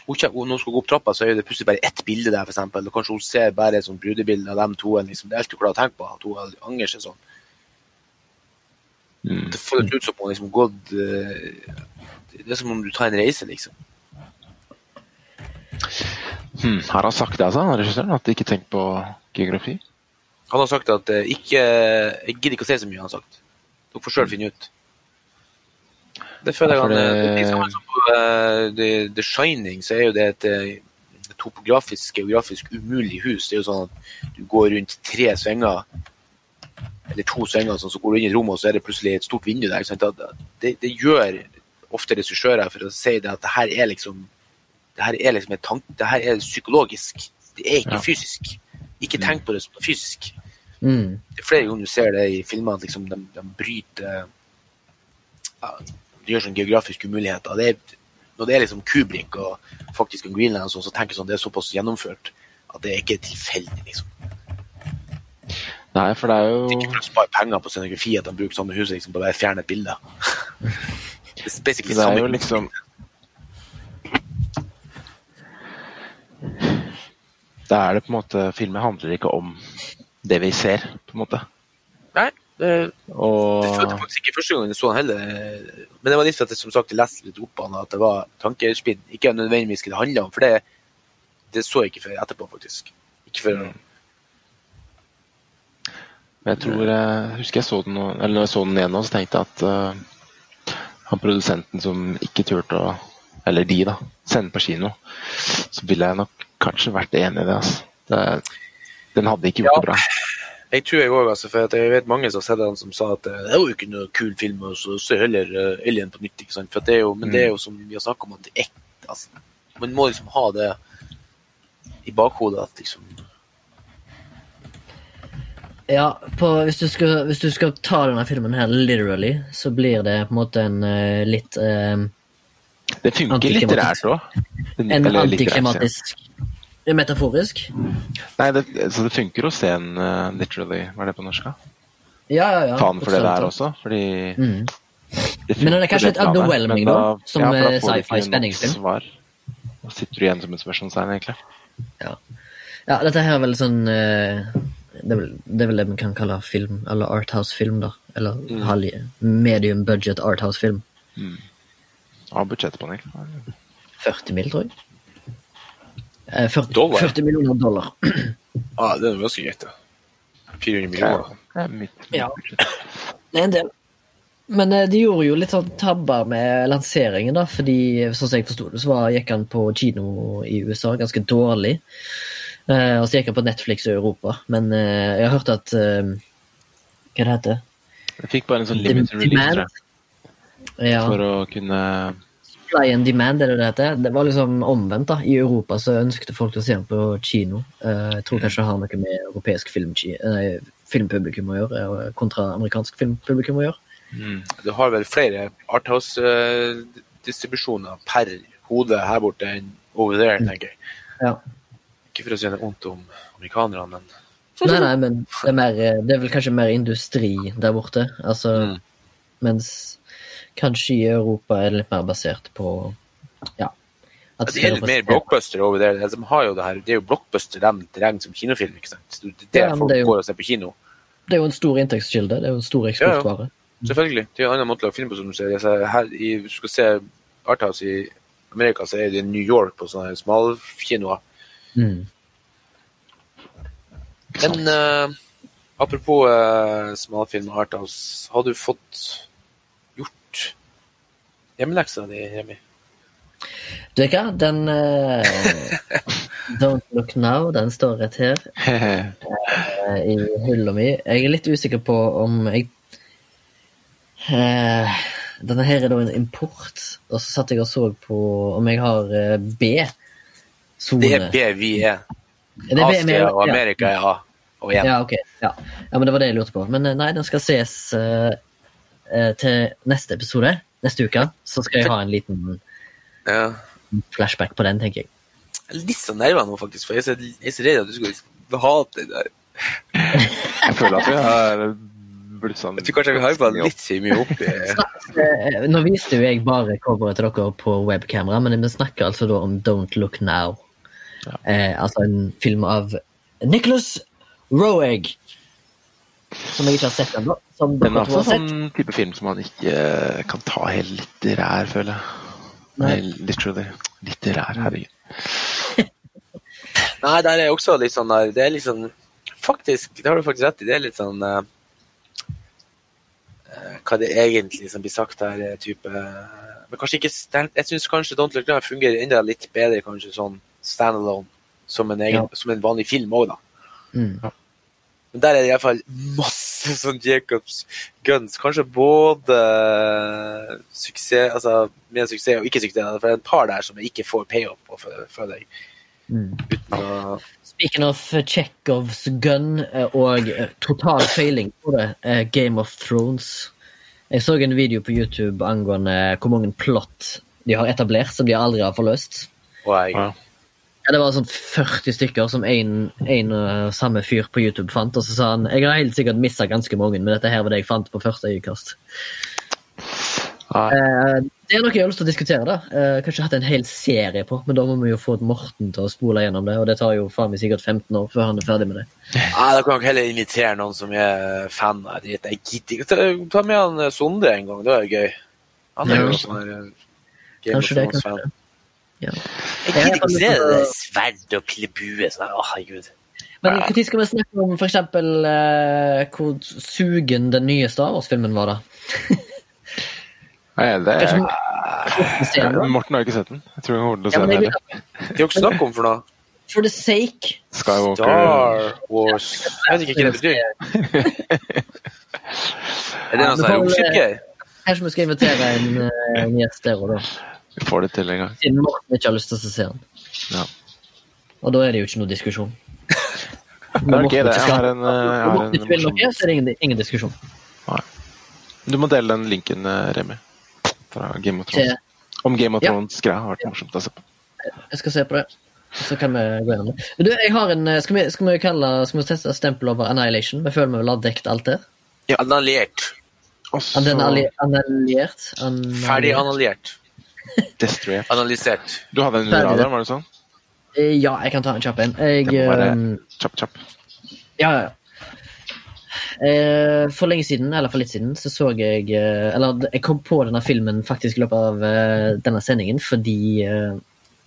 [0.06, 2.46] Hun, når hun skal gå opp trappa, så er det plutselig bare ett bilde der,
[2.46, 2.86] eksempel.
[2.86, 4.92] Og kanskje hun ser bare et sånt brudebilde av dem to.
[5.02, 5.30] Liksom.
[5.30, 6.06] Det er alt du klarer å tenke på.
[6.12, 7.18] At hun angrer seg sånn.
[9.26, 9.48] Mm.
[9.50, 11.72] Det føles ut som hun liksom gått eh,
[12.36, 13.74] Det er som om du tar en reise, liksom.
[16.62, 16.78] Hmm.
[16.86, 18.14] Har han sagt det, altså, regissøren?
[18.14, 18.84] At de ikke tenker på
[19.34, 19.74] geografi?
[20.54, 23.16] Han har sagt at eh, ikke Jeg gidder ikke å se så mye, han har
[23.18, 23.42] sagt.
[23.96, 24.66] Dere får sjøl finne ut.
[26.44, 30.12] Det føler jeg han det- det, som på eh, The, The Shining, så er jo
[30.12, 30.82] det et eh,
[31.38, 33.48] topografisk, geografisk umulig hus.
[33.48, 35.82] Det er jo sånn at du går rundt tre svinger,
[37.10, 38.84] eller to svinger, sånn, så går du inn i et rom, og så er det
[38.84, 39.82] plutselig et stort vindu der.
[40.60, 41.40] Det, det gjør
[41.96, 44.26] ofte regissører for å si det at det her er liksom
[44.96, 47.16] det her er liksom en tank, det her er psykologisk.
[47.56, 48.00] Det er ikke Ja.
[48.00, 48.56] fysisk.
[49.00, 50.32] Ikke tenk på det som fysisk.
[50.86, 51.18] Mm.
[51.34, 56.34] Er flere ganger du ser det i filmer at liksom de, de bryter ja, De
[56.34, 57.58] gjør sånn geografiske umuligheter.
[57.58, 57.96] Det er,
[58.38, 61.38] når det er liksom Kubrick og faktisk en Greenland, sånn, så tenker jeg sånn, det
[61.38, 62.30] er såpass gjennomført
[62.74, 63.82] at det er ikke tilfeldig.
[63.88, 64.12] liksom.
[65.96, 68.26] Nei, for det er jo Det er ikke for å spare penger på scenografi at
[68.26, 69.94] de bruker samme huset liksom, på å fjerne et bilde.
[71.36, 72.68] Det er basically Det er jo liksom
[77.70, 79.52] Da er det på en måte Filmen handler ikke om
[80.26, 81.40] det vi ser, på en måte.
[82.16, 85.24] Nei, det, det følte jeg faktisk ikke første gang jeg så den heller.
[86.00, 88.00] Men det var litt for at jeg som sagt leste litt opp han, at det
[88.00, 89.02] var tankespinn.
[89.12, 90.62] Ikke nødvendigvis hva det handla om, for det,
[91.52, 92.94] det så jeg ikke før etterpå, faktisk.
[93.28, 93.60] Ikke før
[96.46, 99.00] Men jeg tror jeg husker jeg så den Eller når jeg så den igjen nå,
[99.02, 100.76] så tenkte jeg at uh,
[101.10, 102.94] han produsenten som ikke turte å
[103.46, 103.96] Eller de, da.
[104.26, 104.94] Sende på kino.
[105.70, 107.58] Så ville jeg nok kanskje vært enig i det.
[107.60, 107.84] altså.
[108.10, 108.20] Det,
[109.16, 109.80] den hadde ikke gjort Ja.
[109.80, 109.98] det bra.
[110.72, 112.92] Jeg tror jeg òg, altså, for at jeg vet mange som har sett den som
[112.92, 115.84] sa at eh, det er jo ikke noe kul film, og så se heller uh,
[115.86, 116.42] Alien på nytt.
[116.42, 116.72] ikke sant?
[116.72, 118.48] For at det er jo, men det er jo som vi har snakka om, at
[118.48, 119.06] det er ekte.
[119.08, 119.44] altså.
[119.80, 120.72] Man må liksom ha det
[122.06, 123.06] i bakhodet at liksom
[125.86, 130.02] Ja, på, hvis, du skal, hvis du skal ta denne filmen her literally, så blir
[130.02, 132.02] det på en måte en uh, litt uh,
[133.04, 134.40] Det funker litterært òg.
[134.82, 136.16] En antiklimatisk
[136.94, 137.64] Metaforisk?
[138.38, 138.62] Nei, det,
[138.94, 141.48] så det funker å se en uh, literally Hva er det på norsk?
[142.30, 142.76] Ja, ja, ja.
[142.78, 144.02] Ta den for det der også, fordi
[144.36, 144.66] Mm.
[145.48, 148.72] det Men den er kanskje litt underwhelming da, da, som, da eh, sci-fi-spenningsfilm?
[148.78, 149.04] Svar.
[149.82, 151.36] Da sitter du igjen som et spørsmålstegn, egentlig.
[152.02, 154.50] Ja, dette her er vel sånn uh,
[154.96, 157.92] det, er vel, det er vel det vi kan kalle film, eller arthouse-film, da.
[158.16, 158.62] Eller Mm.
[158.66, 160.82] halv- medium budget arthouse-film.
[162.30, 163.54] På den, egentlig?
[164.02, 164.70] 40 mil, tror jeg.
[166.26, 166.98] Eh, 40, Dollar?
[167.00, 167.90] 40 millioner dollar.
[168.76, 169.74] ah, Det er ganske greit, det.
[170.64, 171.36] 400 millioner.
[171.54, 172.28] Det er Ja.
[173.32, 173.70] Det er en del.
[174.48, 177.78] Men eh, de gjorde jo litt sånn tabber med lanseringen, da, fordi
[178.14, 181.76] sånn som jeg forsto det, så var, gikk han på kino i USA ganske dårlig.
[182.70, 184.36] Eh, og så gikk han på Netflix i Europa.
[184.50, 186.14] Men eh, jeg har hørt at eh,
[187.16, 187.60] Hva det heter
[188.22, 191.02] Jeg fikk bare en sånn limited release tror jeg, Ja.
[191.06, 191.80] for å kunne
[192.66, 193.90] Supply and demand, er det det heter?
[194.02, 195.16] Det var liksom omvendt, da.
[195.22, 197.62] I Europa så ønsket folk å se den på kino.
[197.80, 200.58] Eh, jeg tror kanskje det har noe med europeisk film, nei,
[200.90, 203.78] filmpublikum å gjøre, kontra amerikansk filmpublikum å gjøre.
[204.12, 208.26] mm, Du har vel flere Arthouse-distribusjoner per
[208.68, 210.76] hode her borte enn over there, tenker jeg.
[211.22, 211.36] Ja.
[212.10, 213.00] Ikke for å si noe vondt om
[213.38, 214.02] amerikanerne, men
[214.56, 218.08] Nei, nei, men det er, mer, eh, det er vel kanskje mer industri der borte.
[218.24, 218.80] Altså, Mm.
[219.44, 219.98] Mens
[220.56, 222.94] kanskje i Europa er det litt mer basert på
[223.58, 223.68] Ja.
[224.38, 225.94] At det er litt mer blockbuster over der.
[225.94, 228.74] De det det er jo blockbuster de trenger som kinofilm.
[228.76, 229.20] ikke sant?
[229.22, 230.74] Det er det Ja, folk det er jo- går og ser på kino.
[231.26, 232.40] Det er jo en stor inntektskilde.
[232.40, 233.50] Det er jo en stor eksportvare.
[233.50, 234.26] Ja, Selvfølgelig.
[234.36, 235.52] Det er en annen måte å finne på, som du ser.
[235.52, 237.00] Altså, her, i, du skal se
[237.46, 238.08] Arthouse i
[238.52, 241.20] Amerika, så er det New York på sånne smalkinoer.
[241.76, 242.06] Mm.
[244.42, 245.14] Men uh,
[245.78, 249.25] apropos uh, smalfilm og Arthouse, har du fått
[251.58, 252.56] hjemmeleksa di, Remi?
[253.96, 255.24] Du vet hva, den uh,
[256.60, 258.42] Don't Look Now, den står rett her.
[258.68, 260.16] uh, i
[260.46, 260.90] hylla mi.
[260.92, 262.68] Jeg er litt usikker på om jeg
[264.28, 264.98] uh,
[265.46, 266.80] Denne her er da en import,
[267.10, 268.18] og så satt jeg og så på
[268.56, 269.10] om jeg har
[269.60, 271.02] B-sone.
[271.02, 272.06] Det er B vi er.
[272.70, 273.42] Er Asia og.
[273.44, 274.14] Amerika er A
[274.64, 274.88] og igjen.
[274.88, 275.12] Ja, ok.
[275.42, 275.50] Ja.
[275.60, 276.64] ja, men det var det jeg lurte på.
[276.72, 280.54] Men nei, den skal ses til neste episode.
[280.86, 281.26] Neste uke.
[281.48, 282.60] Så skal jeg ha en liten
[283.26, 283.42] Ja.
[284.14, 285.10] flashback på den, tenker jeg.
[285.66, 288.60] Jeg er litt så nerva nå, faktisk, for jeg er så, redd at du skal
[288.62, 289.30] hate det der.
[289.96, 291.62] Jeg føler at vi har
[292.42, 294.50] blitt sånn Jeg tror kanskje vi har hypa litt så mye opp i
[295.16, 299.28] Eh, Nå viste jo jeg bare coveret til dere på webkamera, men vi snakker altså
[299.30, 300.56] da om Don't Look Now.
[301.46, 302.92] Eh, altså en film av
[303.46, 303.94] Nicholas
[304.52, 305.08] Roeg.
[306.52, 307.38] Som jeg ikke har sett ennå.
[307.56, 310.22] Som Den dere er to har også en sånn type film som man ikke eh,
[310.28, 312.24] kan ta helt litterær, føler jeg.
[312.82, 313.64] Nei, literally.
[314.04, 314.92] Litterær, herregud.
[317.06, 318.88] Nei, der er også litt sånn der Det er litt sånn
[319.46, 320.66] Faktisk, det har du faktisk rett i.
[320.66, 321.38] Det er litt sånn eh,
[323.54, 327.88] eh, hva det egentlig som blir sagt her, er type Men kanskje ikke Jeg syns
[327.92, 331.28] kanskje Don't Look Now fungerer enda litt bedre kanskje sånn standalone,
[331.70, 332.36] som en, egen, Ja.
[332.36, 333.36] som en vanlig film òg, da.
[333.94, 334.16] Mm.
[335.16, 335.78] Men der er det iallfall
[336.18, 337.62] masse sånn Jacobs
[338.04, 338.36] guns.
[338.36, 339.38] Kanskje både
[340.76, 341.54] suksess, altså
[341.94, 342.84] med suksess og ikke suksess.
[343.00, 345.48] For det er et par der som jeg ikke får payoff på, fø- føler jeg.
[346.12, 346.28] Mm.
[346.52, 347.16] Uten å
[347.56, 353.30] Speaking of Chekhovs gun eh, og eh, total feiling på det, eh, Game of Thrones.
[354.12, 357.16] Jeg så en video på YouTube angående hvor mange plott
[357.48, 359.24] de har etablert som de aldri har forløst.
[359.64, 359.96] Jeg,
[360.86, 360.92] Ja.
[360.94, 362.74] Det var sånn 40 stykker som en,
[363.10, 363.32] en
[363.74, 364.94] samme fyr på YouTube fant.
[364.96, 367.50] Og så sa han jeg har helt sikkert mista ganske mange, men dette her var
[367.50, 368.76] det jeg fant på første øyekast.
[370.56, 371.16] Eh,
[371.50, 372.44] det er noe jeg har lyst til å diskutere.
[372.46, 372.54] da.
[372.70, 375.84] Eh, kanskje hatt en hel serie på, men da må vi jo få Morten til
[375.84, 376.54] å spole gjennom det.
[376.62, 378.86] Og det tar jo faen meg sikkert 15 år før han er ferdig med det.
[379.18, 382.20] Nei, da kan dere heller invitere noen som er fan av det.
[382.22, 382.88] Jeg gidder ikke.
[382.94, 385.08] Ta- Ta med han eh, Sondre en gang, det er gøy.
[385.82, 386.72] Han er jo sånn
[387.44, 388.32] Game of Thrones-fan.
[389.04, 389.12] Ja.
[389.66, 392.08] Jeg gidder ikke se det sverd og pillebue.
[392.12, 392.88] Sånn, å, herregud.
[393.44, 398.34] Men når skal vi snakke om for eksempel eh, hvor sugen den nye Star Wars-filmen
[398.36, 398.56] var, da?
[400.56, 401.20] Nei, det er,
[402.72, 403.42] Morten har ikke sett den.
[403.58, 404.52] Jeg tror han kommer til å se den heller.
[404.96, 405.98] Det er jo ikke snakk om for noe.
[406.46, 408.04] For the sake Skywalker.
[408.06, 410.36] Star Wars Jeg vet ikke hva det betyr.
[413.10, 414.14] Er det noe sånn oppskikker?
[414.66, 417.00] Kanskje vi skal invitere en, eh, en gjest der og da.
[417.56, 418.36] Vi får det til en gang.
[418.42, 419.80] Siden Morten ikke har lyst til å se den.
[420.34, 420.44] Ja.
[421.42, 422.52] Og da er det jo ikke noe diskusjon.
[423.76, 424.32] Det er ok, det.
[424.32, 427.10] Jeg har en, eh, jeg har noe, så er det ingen, ingen diskusjon.
[428.66, 430.16] Du må dele den linken, eh, Remi.
[430.90, 432.22] Fra Game of Til, Thrones.
[432.24, 432.72] Om Game of Ja.
[432.72, 434.02] Thrones-greia har vært morsomt å se på.
[434.72, 435.24] jeg skal se på det.
[435.76, 436.86] Så kan vi gå gjennom det.
[436.96, 439.68] Men du, jeg har en, eh, skal vi, skal vi kalle skal vi teste stempel
[439.74, 440.42] over Annihilation?
[440.44, 441.58] Jeg føler vi vil ha dekket alt der.
[442.08, 442.16] Ja,
[443.52, 443.84] Også...
[443.84, 444.26] Den alli-
[445.84, 446.72] Ferdig annullert.
[447.60, 448.02] Destroy.
[448.12, 448.80] Analysert.
[448.94, 450.04] Du hadde en under radaren, var det sånn?
[450.76, 451.94] Eh, Ja, jeg kan ta en kjapp en.
[451.98, 453.62] Jeg, Det må være eh, kjapp, kjapp.
[454.40, 454.72] Ja, ja.
[456.16, 460.22] Eh, for lenge siden, eller for litt siden, så så jeg Eller jeg kom på
[460.24, 463.44] denne filmen faktisk i løpet av denne sendingen fordi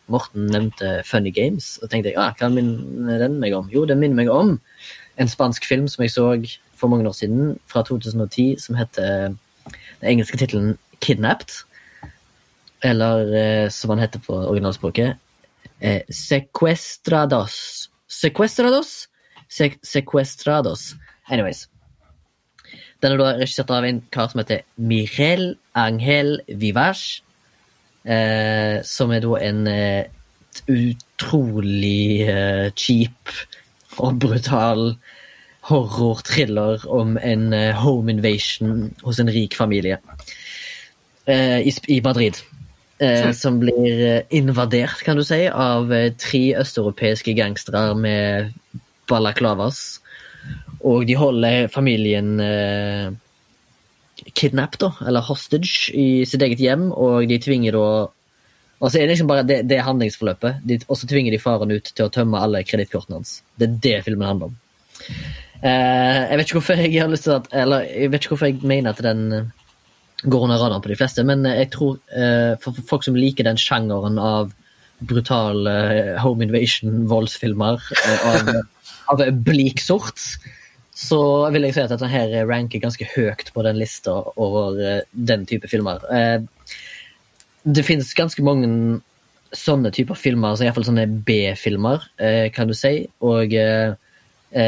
[0.09, 1.77] Morten nevnte Funny Games.
[1.83, 3.69] Og tenkte jeg ah, hva minner den meg om?
[3.73, 4.57] Jo, den minner meg om
[5.19, 6.25] en spansk film som jeg så
[6.79, 9.35] for mange år siden, fra 2010, som heter
[9.99, 11.51] Den engelske tittelen Kidnapped.
[12.83, 15.17] Eller eh, som han heter på originalspråket,
[15.79, 17.89] eh, Sequestrados.
[18.07, 19.07] Sequestrados?
[19.49, 20.95] Se sequestrados.
[21.29, 21.67] Anyways.
[23.01, 27.21] Den er da regissert av en kar som heter Mirel Angel Vivas.
[28.03, 30.09] Eh, som er da en eh,
[30.71, 33.33] utrolig eh, cheap
[33.99, 34.93] og brutal
[35.69, 39.99] horror-thriller om en eh, home invasion hos en rik familie
[41.29, 42.39] i, i Madrid.
[42.99, 48.51] Eh, som blir eh, invadert, kan du si, av eh, tre østeuropeiske gangstere med
[49.07, 50.01] balaklavas.
[50.83, 53.09] Og de holder familien eh,
[54.35, 57.89] kidnapped, da, eller hostage, i sitt eget hjem, og de tvinger da
[58.79, 61.71] Og så er det liksom bare det, det handlingsforløpet, De- og så tvinger de faren
[61.71, 63.41] ut til å tømme alle kredittkortene hans.
[63.59, 64.53] Det er det filmen handler om.
[65.59, 68.47] Eh, jeg vet ikke hvorfor jeg har lyst til at Eller jeg vet ikke hvorfor
[68.47, 69.49] jeg mener at den eh,
[70.23, 73.47] går under radaren på de fleste, men eh, jeg tror eh, for folk som liker
[73.47, 74.53] den sjangeren av
[74.99, 77.85] brutale eh, home invasion-voldsfilmer
[78.31, 78.49] av,
[79.13, 80.19] av bleak sort,
[80.99, 81.21] så
[81.53, 85.69] vil jeg si at dette her ranker ganske høyt på den lista over den type
[85.71, 86.03] filmer.
[87.63, 88.67] Det finnes ganske mange
[89.55, 92.03] sånne typer filmer, altså iallfall sånne B-filmer,
[92.51, 93.07] kan du si.
[93.23, 93.55] Og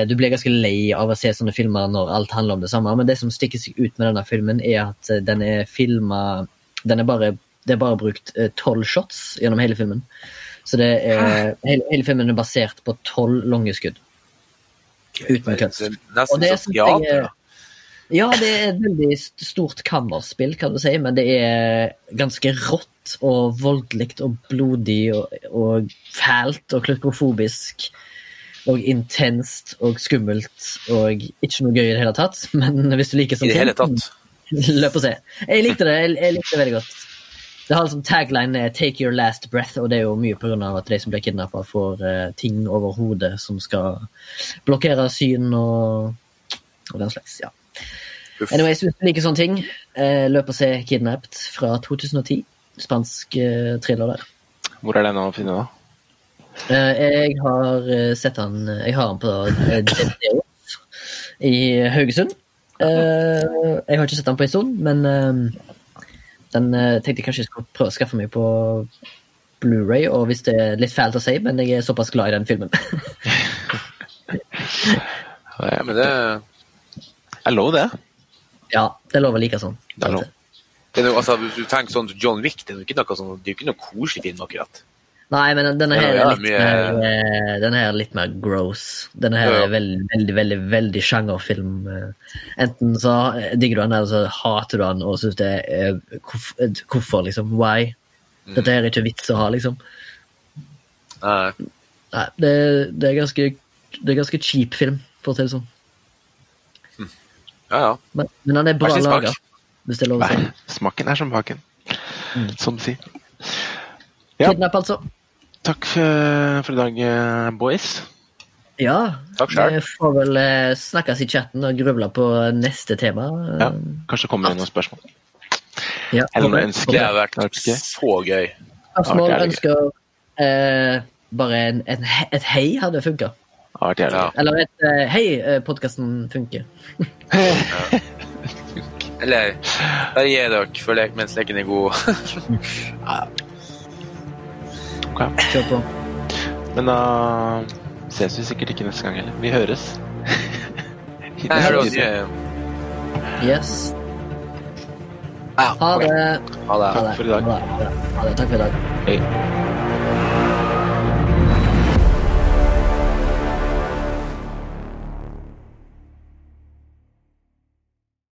[0.06, 2.94] du blir ganske lei av å se sånne filmer når alt handler om det samme.
[3.00, 6.46] Men det som stikker seg ut med denne filmen, er at eh, den er filma
[6.84, 10.06] Det er bare brukt tolv shots gjennom hele filmen.
[10.66, 13.98] Så det er, hele, hele filmen er basert på tolv lange skudd.
[15.22, 17.06] Uten Og Nesten som teater.
[17.06, 17.30] er- da.
[18.12, 23.14] Ja, det er et veldig stort kammerspill, kan du si, men det er ganske rått
[23.24, 27.88] og voldelig og blodig og, og fælt og klaustrofobisk
[28.70, 32.44] og intenst og skummelt og ikke noe gøy i det hele tatt.
[32.60, 34.10] Men hvis du liker I sånn det hele tatt.
[34.84, 35.16] løp og se.
[35.48, 35.96] Jeg likte det.
[35.98, 37.00] Jeg, jeg likte det veldig godt.
[37.68, 40.78] Det har liksom tagline er 'Take your last breath', og det er jo mye pga.
[40.78, 43.96] at de som blir kidnappa, får uh, ting over hodet som skal
[44.66, 46.14] blokkere syn og,
[46.94, 47.40] og den slags.
[47.44, 47.48] ja.
[48.42, 48.52] Uff.
[48.52, 49.66] Anyways, hvis du liker sånne ting,
[49.98, 52.46] uh, løp og se 'Kidnapped' fra 2010.
[52.78, 54.28] Spansk uh, thriller der.
[54.82, 55.81] Hvor er den å finne, da?
[56.70, 60.42] Eh, jeg har eh, sett han Jeg har han på eh, DDO
[61.42, 61.56] i
[61.90, 62.36] Haugesund.
[62.82, 63.42] Eh,
[63.88, 65.42] jeg har ikke sett han på en stund, men eh,
[66.54, 68.44] den eh, tenkte jeg kanskje jeg skulle prøve å skaffe meg på
[69.62, 72.38] Blu-ray, og hvis det er litt fælt å si, men jeg er såpass glad i
[72.38, 72.72] den filmen.
[75.62, 76.06] Ja, Men det,
[77.46, 77.84] er lov, det.
[78.72, 79.76] ja, det er lov å like sånn.
[79.94, 80.24] Det er lov.
[80.96, 83.18] det er noe, altså, hvis du tenker sånn John Wick, det er jo ikke noe,
[83.20, 84.82] sånn, det er ikke noe koselig film, akkurat.
[85.32, 88.28] Nei, men denne her er ja, litt, mye- mer, eh, denne her er litt mer
[88.44, 88.82] gross.
[89.16, 89.64] Denne her Ja, ja.
[89.64, 91.88] er veldig, veldig, veldig veldig sjangerfilm.
[91.88, 92.34] eh.
[92.66, 93.14] Enten så
[93.56, 97.54] digger du den, eller så hater du den og syns det er eh, Hvorfor, liksom?
[97.56, 97.94] Why?
[98.48, 98.56] Mm.
[98.58, 99.78] Dette her er ikke vits å ha, liksom.
[101.24, 101.52] Nei.
[102.12, 102.52] Nei, det,
[103.00, 103.46] det er ganske
[104.02, 105.68] Det er ganske cheap film, for å si det sånn.
[107.72, 107.92] Ja, ja.
[108.20, 109.32] Men, men den er bra laga,
[109.88, 110.50] hvis det er lov å si.
[110.76, 111.62] Smaken er som baken,
[112.36, 112.50] Mm.
[112.60, 112.98] som de sier.
[114.40, 114.52] Ja.
[114.54, 115.00] Kidnapp, altså.
[115.62, 118.02] Takk for, for i dag, eh, boys.
[118.82, 118.98] Ja.
[119.38, 119.54] Takk.
[119.54, 122.28] Vi får vel eh, snakkes i chatten og gruble på
[122.58, 123.28] neste tema.
[123.60, 123.70] Ja.
[124.10, 125.04] Kanskje det kommer inn noen spørsmål.
[126.12, 126.26] Ja.
[126.36, 127.76] Eller noe vært Det har vært gøy.
[127.78, 128.50] så gøy.
[128.92, 129.78] Spørsmål, Ja, er ønsker
[130.44, 130.96] eh,
[131.32, 133.30] Bare en, en, et hei hadde funka.
[133.82, 134.26] Ja.
[134.38, 136.66] Eller et eh, hei, eh, podkasten funker.
[139.22, 139.54] Eller
[140.16, 141.94] bare gi dere for lek mens leken er god.
[145.12, 145.24] Ok.
[145.52, 145.82] Kjør på.
[146.76, 146.98] Men da
[148.12, 149.34] ses vi sikkert ikke neste gang heller.
[149.44, 149.88] Vi høres.
[151.44, 152.06] Jeg hører også.
[153.46, 153.96] Yes.
[155.58, 155.66] Ha
[156.00, 156.12] det.
[156.68, 156.94] Ha det.
[156.96, 157.16] Ha det.
[157.16, 157.44] for i dag.
[157.44, 157.62] Ha det.
[157.62, 157.92] Ha det.
[158.18, 158.38] Ha det.
[158.38, 158.72] Takk for i dag.
[159.08, 159.20] Hei.